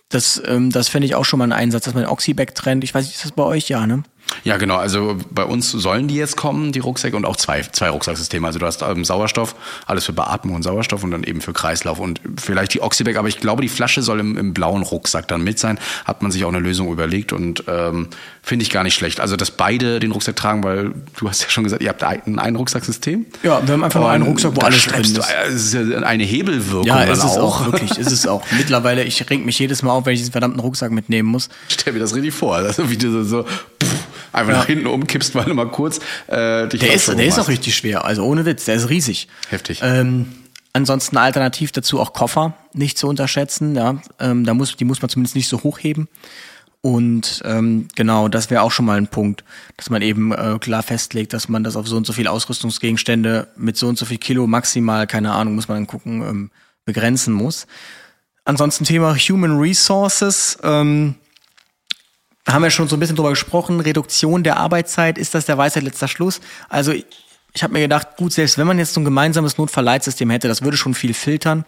das, 0.08 0.42
ähm, 0.44 0.70
das 0.70 0.88
fände 0.88 1.06
ich 1.06 1.14
auch 1.14 1.24
schon 1.24 1.38
mal 1.38 1.44
ein 1.44 1.52
Einsatz, 1.52 1.84
dass 1.84 1.94
man 1.94 2.06
Oxyback 2.06 2.54
trennt. 2.54 2.84
Ich 2.84 2.94
weiß 2.94 3.04
nicht, 3.04 3.14
ist 3.14 3.24
das 3.24 3.32
bei 3.32 3.44
euch 3.44 3.68
ja, 3.68 3.86
ne? 3.86 4.02
Ja, 4.44 4.56
genau. 4.56 4.76
Also 4.76 5.16
bei 5.30 5.44
uns 5.44 5.70
sollen 5.70 6.08
die 6.08 6.16
jetzt 6.16 6.36
kommen, 6.36 6.72
die 6.72 6.80
Rucksäcke 6.80 7.16
und 7.16 7.24
auch 7.24 7.36
zwei, 7.36 7.62
zwei 7.62 7.90
Rucksacksysteme. 7.90 8.46
Also 8.46 8.58
du 8.58 8.66
hast 8.66 8.82
ähm, 8.82 9.04
Sauerstoff, 9.04 9.54
alles 9.86 10.04
für 10.06 10.12
Beatmung 10.12 10.56
und 10.56 10.62
Sauerstoff 10.62 11.04
und 11.04 11.10
dann 11.10 11.24
eben 11.24 11.40
für 11.40 11.52
Kreislauf 11.52 11.98
und 11.98 12.20
vielleicht 12.40 12.74
die 12.74 12.82
Oxyback. 12.82 13.16
Aber 13.16 13.28
ich 13.28 13.38
glaube, 13.38 13.62
die 13.62 13.68
Flasche 13.68 14.02
soll 14.02 14.20
im, 14.20 14.36
im 14.36 14.54
blauen 14.54 14.82
Rucksack 14.82 15.28
dann 15.28 15.42
mit 15.42 15.58
sein. 15.58 15.78
Hat 16.04 16.22
man 16.22 16.30
sich 16.30 16.44
auch 16.44 16.48
eine 16.48 16.60
Lösung 16.60 16.90
überlegt 16.90 17.32
und 17.32 17.64
ähm, 17.68 18.08
finde 18.42 18.64
ich 18.64 18.70
gar 18.70 18.82
nicht 18.82 18.94
schlecht. 18.94 19.20
Also 19.20 19.36
dass 19.36 19.50
beide 19.50 20.00
den 20.00 20.12
Rucksack 20.12 20.36
tragen, 20.36 20.64
weil 20.64 20.92
du 21.18 21.28
hast 21.28 21.42
ja 21.42 21.50
schon 21.50 21.64
gesagt, 21.64 21.82
ihr 21.82 21.88
habt 21.88 22.02
ein, 22.02 22.38
ein 22.38 22.56
Rucksacksystem. 22.56 23.26
Ja, 23.42 23.66
wir 23.66 23.74
haben 23.74 23.84
einfach 23.84 24.00
nur 24.00 24.10
einen 24.10 24.24
Rucksack, 24.24 24.56
wo 24.56 24.60
alles 24.60 24.84
drin 24.86 25.02
ist. 25.02 25.18
Es 25.48 25.72
ist 25.72 25.74
ja 25.74 25.98
eine 26.00 26.24
Hebelwirkung. 26.24 26.86
Ja, 26.86 27.02
ist 27.04 27.18
es 27.18 27.36
auch, 27.36 27.66
wirklich, 27.66 27.98
ist 27.98 28.10
es 28.10 28.26
auch. 28.26 28.42
Mittlerweile, 28.58 29.04
ich 29.04 29.28
reg 29.30 29.44
mich 29.44 29.58
jedes 29.58 29.82
Mal 29.82 29.92
auf, 29.92 30.06
wenn 30.06 30.14
ich 30.14 30.20
diesen 30.20 30.32
verdammten 30.32 30.60
Rucksack 30.60 30.90
mitnehmen 30.90 31.28
muss. 31.28 31.48
Stell 31.68 31.92
mir 31.92 32.00
das 32.00 32.14
richtig 32.14 32.34
vor. 32.34 32.56
Also 32.56 32.90
wie 32.90 32.96
du 32.96 33.10
so, 33.10 33.24
so 33.24 33.42
pff, 33.44 33.91
einfach 34.32 34.52
Ja. 34.52 34.58
nach 34.58 34.66
hinten 34.66 34.86
umkippst, 34.86 35.34
weil 35.34 35.44
du 35.44 35.54
mal 35.54 35.68
kurz 35.70 36.00
äh, 36.28 36.66
dich 36.68 36.80
Der 36.80 36.94
ist, 36.94 37.08
der 37.08 37.26
ist 37.26 37.38
auch 37.38 37.48
richtig 37.48 37.74
schwer, 37.74 38.04
also 38.04 38.24
ohne 38.24 38.44
Witz, 38.44 38.64
der 38.64 38.74
ist 38.76 38.88
riesig. 38.88 39.28
Heftig. 39.50 39.80
Ähm, 39.82 40.32
ansonsten 40.72 41.16
alternativ 41.16 41.72
dazu 41.72 42.00
auch 42.00 42.12
Koffer 42.12 42.54
nicht 42.72 42.98
zu 42.98 43.08
unterschätzen, 43.08 43.74
ja. 43.74 43.96
Ähm, 44.18 44.44
da 44.44 44.54
muss, 44.54 44.76
die 44.76 44.84
muss 44.84 45.02
man 45.02 45.08
zumindest 45.08 45.36
nicht 45.36 45.48
so 45.48 45.62
hochheben. 45.62 46.08
Und 46.84 47.42
ähm, 47.44 47.86
genau, 47.94 48.26
das 48.26 48.50
wäre 48.50 48.62
auch 48.62 48.72
schon 48.72 48.86
mal 48.86 48.96
ein 48.96 49.06
Punkt, 49.06 49.44
dass 49.76 49.88
man 49.88 50.02
eben 50.02 50.32
äh, 50.32 50.58
klar 50.58 50.82
festlegt, 50.82 51.32
dass 51.32 51.48
man 51.48 51.62
das 51.62 51.76
auf 51.76 51.86
so 51.86 51.96
und 51.96 52.04
so 52.04 52.12
viel 52.12 52.26
Ausrüstungsgegenstände 52.26 53.46
mit 53.56 53.76
so 53.76 53.86
und 53.86 53.96
so 53.96 54.04
viel 54.04 54.18
Kilo 54.18 54.48
maximal, 54.48 55.06
keine 55.06 55.30
Ahnung, 55.32 55.54
muss 55.54 55.68
man 55.68 55.76
dann 55.76 55.86
gucken, 55.86 56.22
ähm, 56.22 56.50
begrenzen 56.84 57.34
muss. 57.34 57.68
Ansonsten 58.44 58.84
Thema 58.84 59.14
Human 59.14 59.58
Resources. 59.60 60.58
Ähm, 60.64 61.14
haben 62.48 62.62
wir 62.62 62.70
schon 62.70 62.88
so 62.88 62.96
ein 62.96 63.00
bisschen 63.00 63.16
drüber 63.16 63.30
gesprochen. 63.30 63.80
Reduktion 63.80 64.42
der 64.42 64.56
Arbeitszeit, 64.56 65.18
ist 65.18 65.34
das 65.34 65.46
der 65.46 65.58
Weisheit 65.58 65.84
letzter 65.84 66.08
Schluss? 66.08 66.40
Also 66.68 66.92
ich, 66.92 67.62
habe 67.62 67.72
mir 67.72 67.80
gedacht, 67.80 68.16
gut, 68.16 68.32
selbst 68.32 68.58
wenn 68.58 68.66
man 68.66 68.78
jetzt 68.78 68.94
so 68.94 69.00
ein 69.00 69.04
gemeinsames 69.04 69.58
Notfallleitsystem 69.58 70.30
hätte, 70.30 70.48
das 70.48 70.62
würde 70.62 70.76
schon 70.76 70.94
viel 70.94 71.14
filtern. 71.14 71.64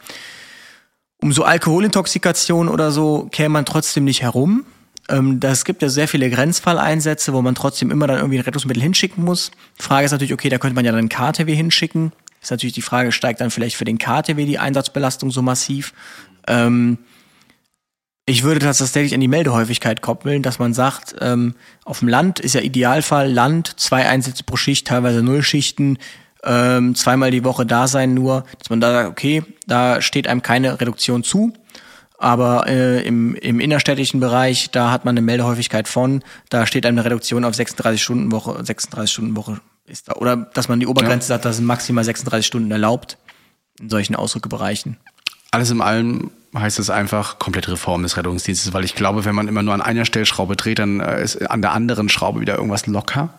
Um 1.20 1.33
so 1.33 1.45
Alkoholintoxikation 1.45 2.68
oder 2.68 2.91
so 2.91 3.29
käme 3.31 3.51
man 3.51 3.64
trotzdem 3.64 4.05
nicht 4.05 4.22
herum. 4.22 4.64
Ähm, 5.09 5.39
das 5.39 5.64
gibt 5.64 5.83
ja 5.83 5.89
sehr 5.89 6.09
viele 6.09 6.29
Grenzfalleinsätze, 6.29 7.33
wo 7.33 7.43
man 7.43 7.55
trotzdem 7.55 7.91
immer 7.91 8.07
dann 8.07 8.18
irgendwie 8.18 8.39
ein 8.39 8.45
Rettungsmittel 8.45 8.83
hinschicken 8.83 9.25
muss. 9.25 9.53
Frage 9.79 10.07
ist 10.07 10.12
natürlich, 10.12 10.33
okay, 10.33 10.49
da 10.49 10.59
könnte 10.59 10.75
man 10.75 10.85
ja 10.85 10.93
dann 10.93 11.09
KTW 11.09 11.55
hinschicken. 11.55 12.12
Ist 12.43 12.51
natürlich 12.51 12.75
die 12.75 12.83
Frage, 12.83 13.12
steigt 13.12 13.41
dann 13.41 13.51
vielleicht 13.51 13.77
für 13.77 13.85
den 13.85 13.99
KTW 13.99 14.45
die 14.45 14.59
Einsatzbelastung 14.59 15.31
so 15.31 15.41
massiv? 15.41 15.95
Ähm, 16.47 16.99
ich 18.27 18.43
würde 18.43 18.61
das 18.61 18.79
tatsächlich 18.79 19.14
an 19.14 19.20
die 19.20 19.29
Meldehäufigkeit 19.29 20.01
koppeln, 20.01 20.43
dass 20.43 20.59
man 20.59 20.72
sagt, 20.72 21.14
ähm, 21.20 21.55
auf 21.85 21.99
dem 21.99 22.09
Land 22.09 22.41
ist 22.41 22.55
ja 22.55 22.62
Idealfall 22.62 23.31
Land, 23.31 23.79
zwei 23.79 24.07
Einsätze 24.09 24.45
pro 24.45 24.57
Schicht, 24.57 24.87
teilweise 24.87 25.22
Nullschichten, 25.22 25.99
ähm, 26.43 26.95
zweimal 26.95 27.31
die 27.31 27.45
Woche 27.45 27.66
da 27.66 27.87
sein 27.87 28.14
nur, 28.14 28.45
dass 28.59 28.70
man 28.70 28.81
da 28.81 28.93
sagt, 28.93 29.11
okay, 29.11 29.43
da 29.66 30.01
steht 30.01 30.27
einem 30.27 30.43
keine 30.43 30.81
Reduktion 30.81 31.22
zu, 31.22 31.53
aber 32.16 32.66
äh, 32.66 33.07
im, 33.07 33.35
im 33.35 33.61
innerstädtischen 33.61 34.20
Bereich, 34.20 34.70
da 34.70 34.91
hat 34.91 35.05
man 35.05 35.12
eine 35.12 35.22
Meldehäufigkeit 35.22 35.87
von, 35.87 36.22
da 36.49 36.66
steht 36.66 36.87
einem 36.87 36.99
eine 36.99 37.05
Reduktion 37.05 37.45
auf 37.45 37.55
36 37.55 38.03
Stunden 38.03 38.33
Woche, 38.33 38.64
36 38.64 39.12
Stunden 39.12 39.37
Woche 39.37 39.61
ist 39.87 40.09
da, 40.09 40.14
oder 40.14 40.37
dass 40.37 40.68
man 40.68 40.81
die 40.81 40.87
Obergrenze 40.87 41.29
sagt, 41.29 41.45
da 41.45 41.53
sind 41.53 41.66
maximal 41.66 42.05
36 42.05 42.47
Stunden 42.47 42.70
erlaubt 42.70 43.18
in 43.79 43.91
solchen 43.91 44.16
Ausrückebereichen. 44.16 44.97
Alles 45.51 45.70
in 45.70 45.83
allem 45.83 46.31
heißt 46.57 46.78
es 46.78 46.90
einfach 46.90 47.38
komplette 47.38 47.72
Reform 47.72 48.02
des 48.02 48.16
Rettungsdienstes, 48.16 48.72
weil 48.72 48.84
ich 48.84 48.94
glaube, 48.94 49.24
wenn 49.24 49.34
man 49.34 49.48
immer 49.48 49.62
nur 49.62 49.74
an 49.74 49.80
einer 49.80 50.05
Stellschraube 50.05 50.57
dreht, 50.57 50.78
dann 50.78 51.00
äh, 51.00 51.22
ist 51.22 51.50
an 51.50 51.62
der 51.62 51.72
anderen 51.72 52.09
Schraube 52.09 52.40
wieder 52.40 52.57
irgendwas 52.57 52.86
locker 52.86 53.30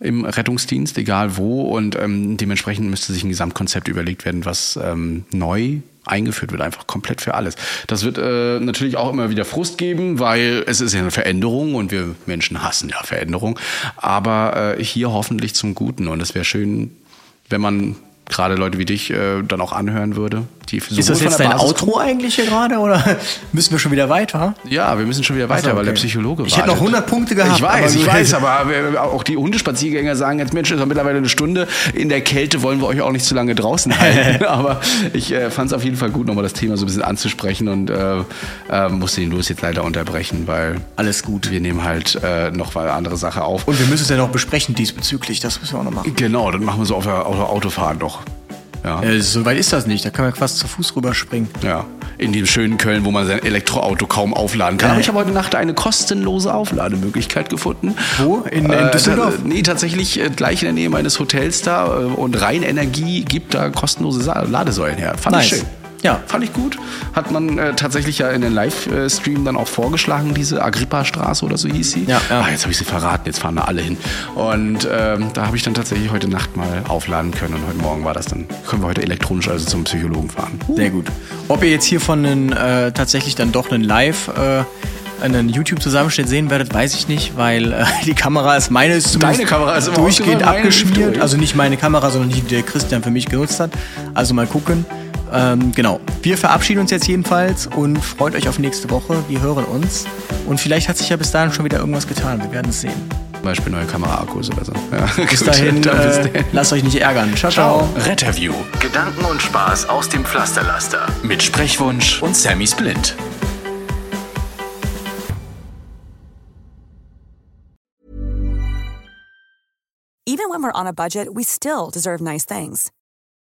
im 0.00 0.24
Rettungsdienst, 0.24 0.96
egal 0.98 1.36
wo. 1.36 1.62
Und 1.62 1.96
ähm, 1.96 2.36
dementsprechend 2.36 2.88
müsste 2.88 3.12
sich 3.12 3.24
ein 3.24 3.28
Gesamtkonzept 3.30 3.88
überlegt 3.88 4.24
werden, 4.24 4.44
was 4.44 4.78
ähm, 4.82 5.24
neu 5.32 5.80
eingeführt 6.04 6.52
wird, 6.52 6.62
einfach 6.62 6.86
komplett 6.86 7.20
für 7.20 7.34
alles. 7.34 7.56
Das 7.86 8.04
wird 8.04 8.16
äh, 8.16 8.60
natürlich 8.60 8.96
auch 8.96 9.12
immer 9.12 9.28
wieder 9.28 9.44
Frust 9.44 9.76
geben, 9.76 10.18
weil 10.18 10.64
es 10.66 10.80
ist 10.80 10.94
ja 10.94 11.00
eine 11.00 11.10
Veränderung 11.10 11.74
und 11.74 11.90
wir 11.90 12.14
Menschen 12.26 12.62
hassen 12.62 12.88
ja 12.88 13.02
Veränderung. 13.02 13.58
Aber 13.96 14.76
äh, 14.78 14.82
hier 14.82 15.12
hoffentlich 15.12 15.54
zum 15.54 15.74
Guten. 15.74 16.08
Und 16.08 16.22
es 16.22 16.34
wäre 16.34 16.44
schön, 16.44 16.92
wenn 17.50 17.60
man 17.60 17.96
gerade 18.28 18.54
Leute 18.54 18.78
wie 18.78 18.84
dich 18.84 19.10
äh, 19.10 19.42
dann 19.46 19.60
auch 19.60 19.72
anhören 19.72 20.16
würde. 20.16 20.44
Die 20.70 20.76
Ist 20.76 21.08
das 21.08 21.22
jetzt 21.22 21.40
dein 21.40 21.48
Basis 21.48 21.66
Outro 21.66 21.96
eigentlich 21.96 22.34
hier 22.34 22.44
gerade 22.44 22.76
oder 22.76 23.02
müssen 23.52 23.70
wir 23.72 23.78
schon 23.78 23.90
wieder 23.90 24.10
weiter? 24.10 24.54
Ja, 24.68 24.98
wir 24.98 25.06
müssen 25.06 25.24
schon 25.24 25.36
wieder 25.36 25.48
weiter, 25.48 25.68
Ach 25.68 25.70
so, 25.70 25.76
weil 25.78 25.84
der 25.86 25.92
okay. 25.94 26.00
Psychologe 26.02 26.42
Ich 26.44 26.58
hätte 26.58 26.66
noch 26.66 26.74
wartet. 26.74 26.88
100 26.88 27.06
Punkte 27.06 27.34
gehabt, 27.34 27.56
Ich 27.56 27.62
weiß, 27.62 27.94
ich 27.94 28.06
weiß, 28.06 28.34
aber 28.34 28.68
wir- 28.68 29.02
auch 29.02 29.22
die 29.22 29.38
Hundespaziergänger 29.38 30.14
sagen 30.14 30.40
jetzt, 30.40 30.52
Mensch, 30.52 30.70
ist 30.70 30.78
doch 30.78 30.84
mittlerweile 30.84 31.16
eine 31.18 31.28
Stunde. 31.30 31.66
In 31.94 32.10
der 32.10 32.20
Kälte 32.20 32.60
wollen 32.62 32.80
wir 32.82 32.86
euch 32.88 33.00
auch 33.00 33.12
nicht 33.12 33.24
zu 33.24 33.34
lange 33.34 33.54
draußen 33.54 33.98
halten. 33.98 34.44
aber 34.48 34.80
ich 35.14 35.32
äh, 35.32 35.50
fand 35.50 35.70
es 35.70 35.72
auf 35.72 35.84
jeden 35.84 35.96
Fall 35.96 36.10
gut, 36.10 36.26
nochmal 36.26 36.42
das 36.44 36.52
Thema 36.52 36.76
so 36.76 36.84
ein 36.84 36.86
bisschen 36.88 37.02
anzusprechen 37.02 37.68
und 37.68 37.88
äh, 37.88 38.18
äh, 38.70 38.88
musste 38.90 39.22
den 39.22 39.30
Louis 39.30 39.48
jetzt 39.48 39.62
leider 39.62 39.84
unterbrechen, 39.84 40.42
weil 40.46 40.82
Alles 40.96 41.22
gut. 41.22 41.50
wir 41.50 41.60
nehmen 41.62 41.82
halt 41.82 42.18
äh, 42.22 42.50
noch 42.50 42.74
mal 42.74 42.82
eine 42.82 42.92
andere 42.92 43.16
Sache 43.16 43.42
auf. 43.42 43.66
Und 43.66 43.78
wir 43.80 43.86
müssen 43.86 44.02
es 44.02 44.10
ja 44.10 44.18
noch 44.18 44.28
besprechen 44.28 44.74
diesbezüglich, 44.74 45.40
das 45.40 45.58
müssen 45.62 45.72
wir 45.76 45.80
auch 45.80 45.84
noch 45.84 45.92
machen. 45.92 46.14
genau, 46.14 46.50
dann 46.50 46.62
machen 46.62 46.80
wir 46.80 46.84
so 46.86 46.96
auf 46.96 47.04
der, 47.04 47.24
auf 47.24 47.36
der 47.36 47.48
Autofahrt 47.48 48.00
noch. 48.00 48.17
Ja. 48.84 49.02
Äh, 49.02 49.20
so 49.20 49.44
weit 49.44 49.58
ist 49.58 49.72
das 49.72 49.86
nicht, 49.86 50.04
da 50.04 50.10
kann 50.10 50.24
man 50.26 50.34
fast 50.34 50.58
zu 50.58 50.68
Fuß 50.68 50.94
rüberspringen. 50.96 51.48
Ja, 51.62 51.84
in 52.16 52.32
dem 52.32 52.46
schönen 52.46 52.78
Köln, 52.78 53.04
wo 53.04 53.10
man 53.10 53.26
sein 53.26 53.42
Elektroauto 53.42 54.06
kaum 54.06 54.34
aufladen 54.34 54.78
kann. 54.78 54.92
Aber 54.92 55.00
ich 55.00 55.08
habe 55.08 55.18
heute 55.18 55.30
Nacht 55.30 55.54
eine 55.54 55.74
kostenlose 55.74 56.52
Auflademöglichkeit 56.54 57.50
gefunden. 57.50 57.94
Wo? 58.18 58.38
In- 58.50 58.66
in 58.66 58.70
Äh, 58.70 58.90
Düsseldorf? 58.90 59.34
Da, 59.36 59.42
nee, 59.48 59.62
tatsächlich 59.62 60.20
äh, 60.20 60.30
gleich 60.30 60.62
in 60.62 60.66
der 60.66 60.72
Nähe 60.74 60.90
meines 60.90 61.18
Hotels 61.18 61.62
da. 61.62 61.86
äh, 61.86 62.04
Und 62.04 62.40
Rheinenergie 62.40 63.24
gibt 63.24 63.54
da 63.54 63.68
kostenlose 63.70 64.32
Ladesäulen 64.48 64.96
her. 64.98 65.14
Fand 65.18 65.36
Nice. 65.36 65.44
ich 65.46 65.50
schön. 65.58 65.66
Ja. 66.02 66.20
Fand 66.26 66.44
ich 66.44 66.52
gut. 66.52 66.78
Hat 67.12 67.30
man 67.30 67.58
äh, 67.58 67.74
tatsächlich 67.74 68.18
ja 68.18 68.30
in 68.30 68.40
den 68.40 68.52
Livestream 68.52 69.44
dann 69.44 69.56
auch 69.56 69.68
vorgeschlagen, 69.68 70.34
diese 70.34 70.62
Agrippa-Straße 70.62 71.44
oder 71.44 71.58
so 71.58 71.68
hieß 71.68 71.92
sie. 71.92 72.04
Ja, 72.04 72.20
ja. 72.30 72.40
Ah, 72.40 72.50
jetzt 72.50 72.62
habe 72.62 72.72
ich 72.72 72.78
sie 72.78 72.84
verraten, 72.84 73.22
jetzt 73.26 73.40
fahren 73.40 73.56
da 73.56 73.62
alle 73.62 73.82
hin. 73.82 73.96
Und 74.34 74.88
ähm, 74.90 75.30
da 75.34 75.46
habe 75.46 75.56
ich 75.56 75.62
dann 75.62 75.74
tatsächlich 75.74 76.10
heute 76.10 76.28
Nacht 76.28 76.56
mal 76.56 76.84
aufladen 76.88 77.32
können. 77.32 77.54
Und 77.54 77.66
heute 77.66 77.78
Morgen 77.78 78.04
war 78.04 78.14
das 78.14 78.26
dann, 78.26 78.46
können 78.68 78.82
wir 78.82 78.88
heute 78.88 79.02
elektronisch 79.02 79.48
also 79.48 79.66
zum 79.66 79.84
Psychologen 79.84 80.30
fahren. 80.30 80.58
Sehr 80.74 80.90
gut. 80.90 81.06
Ob 81.48 81.62
ihr 81.62 81.70
jetzt 81.70 81.86
hier 81.86 82.00
von 82.00 82.24
einen, 82.24 82.52
äh, 82.52 82.92
tatsächlich 82.92 83.34
dann 83.34 83.52
doch 83.52 83.70
einen 83.70 83.82
Live, 83.82 84.28
äh, 84.28 84.62
einen 85.20 85.48
YouTube-Zusammenschnitt 85.48 86.28
sehen 86.28 86.50
werdet, 86.50 86.72
weiß 86.72 86.94
ich 86.94 87.08
nicht, 87.08 87.36
weil 87.36 87.72
äh, 87.72 87.84
die 88.04 88.14
Kamera 88.14 88.56
ist 88.56 88.70
meine 88.70 88.94
ist 88.94 89.12
zumindest 89.12 89.40
Deine 89.40 89.50
Kamera 89.50 89.76
ist 89.76 89.96
durchgehend 89.96 90.42
abgeschmiert. 90.42 91.20
Also 91.20 91.36
nicht 91.36 91.56
meine 91.56 91.76
Kamera, 91.76 92.10
sondern 92.10 92.30
die, 92.30 92.40
die 92.40 92.54
der 92.54 92.62
Christian 92.62 93.02
für 93.02 93.10
mich 93.10 93.26
genutzt 93.26 93.58
hat. 93.58 93.70
Also 94.14 94.34
mal 94.34 94.46
gucken. 94.46 94.86
Ähm, 95.32 95.72
genau. 95.74 96.00
Wir 96.22 96.36
verabschieden 96.38 96.80
uns 96.80 96.90
jetzt 96.90 97.06
jedenfalls 97.06 97.66
und 97.66 97.98
freut 98.02 98.34
euch 98.34 98.48
auf 98.48 98.58
nächste 98.58 98.90
Woche. 98.90 99.22
Wir 99.28 99.40
hören 99.40 99.64
uns. 99.64 100.06
Und 100.46 100.60
vielleicht 100.60 100.88
hat 100.88 100.96
sich 100.96 101.08
ja 101.08 101.16
bis 101.16 101.30
dahin 101.30 101.52
schon 101.52 101.64
wieder 101.64 101.78
irgendwas 101.78 102.06
getan. 102.06 102.40
Wir 102.40 102.50
werden 102.52 102.70
es 102.70 102.80
sehen. 102.80 103.08
Zum 103.34 103.42
Beispiel 103.44 103.70
neue 103.72 103.84
Kameraakkus 103.86 104.50
oder 104.50 104.64
so. 104.64 104.72
Ja, 104.90 105.24
Bis 105.30 105.44
dahin, 105.44 105.80
dann 105.82 105.96
bis 105.98 106.16
äh, 106.16 106.22
dahin. 106.30 106.44
lasst 106.52 106.72
euch 106.72 106.82
nicht 106.82 106.96
ärgern. 106.96 107.36
Ciao, 107.36 107.52
ciao. 107.52 107.88
Retterview 108.04 108.52
Gedanken 108.80 109.24
und 109.24 109.40
Spaß 109.40 109.88
aus 109.88 110.08
dem 110.08 110.24
Pflasterlaster. 110.24 111.06
mit 111.22 111.42
Sprechwunsch 111.42 112.20
und 112.22 112.36
Sammy 112.36 112.66
Splint. 112.66 113.14
Even 120.26 120.50
when 120.50 120.62
we're 120.62 120.72
on 120.74 120.86
a 120.86 120.92
budget, 120.92 121.32
we 121.34 121.42
still 121.42 121.90
deserve 121.90 122.20
nice 122.20 122.44
things. 122.44 122.90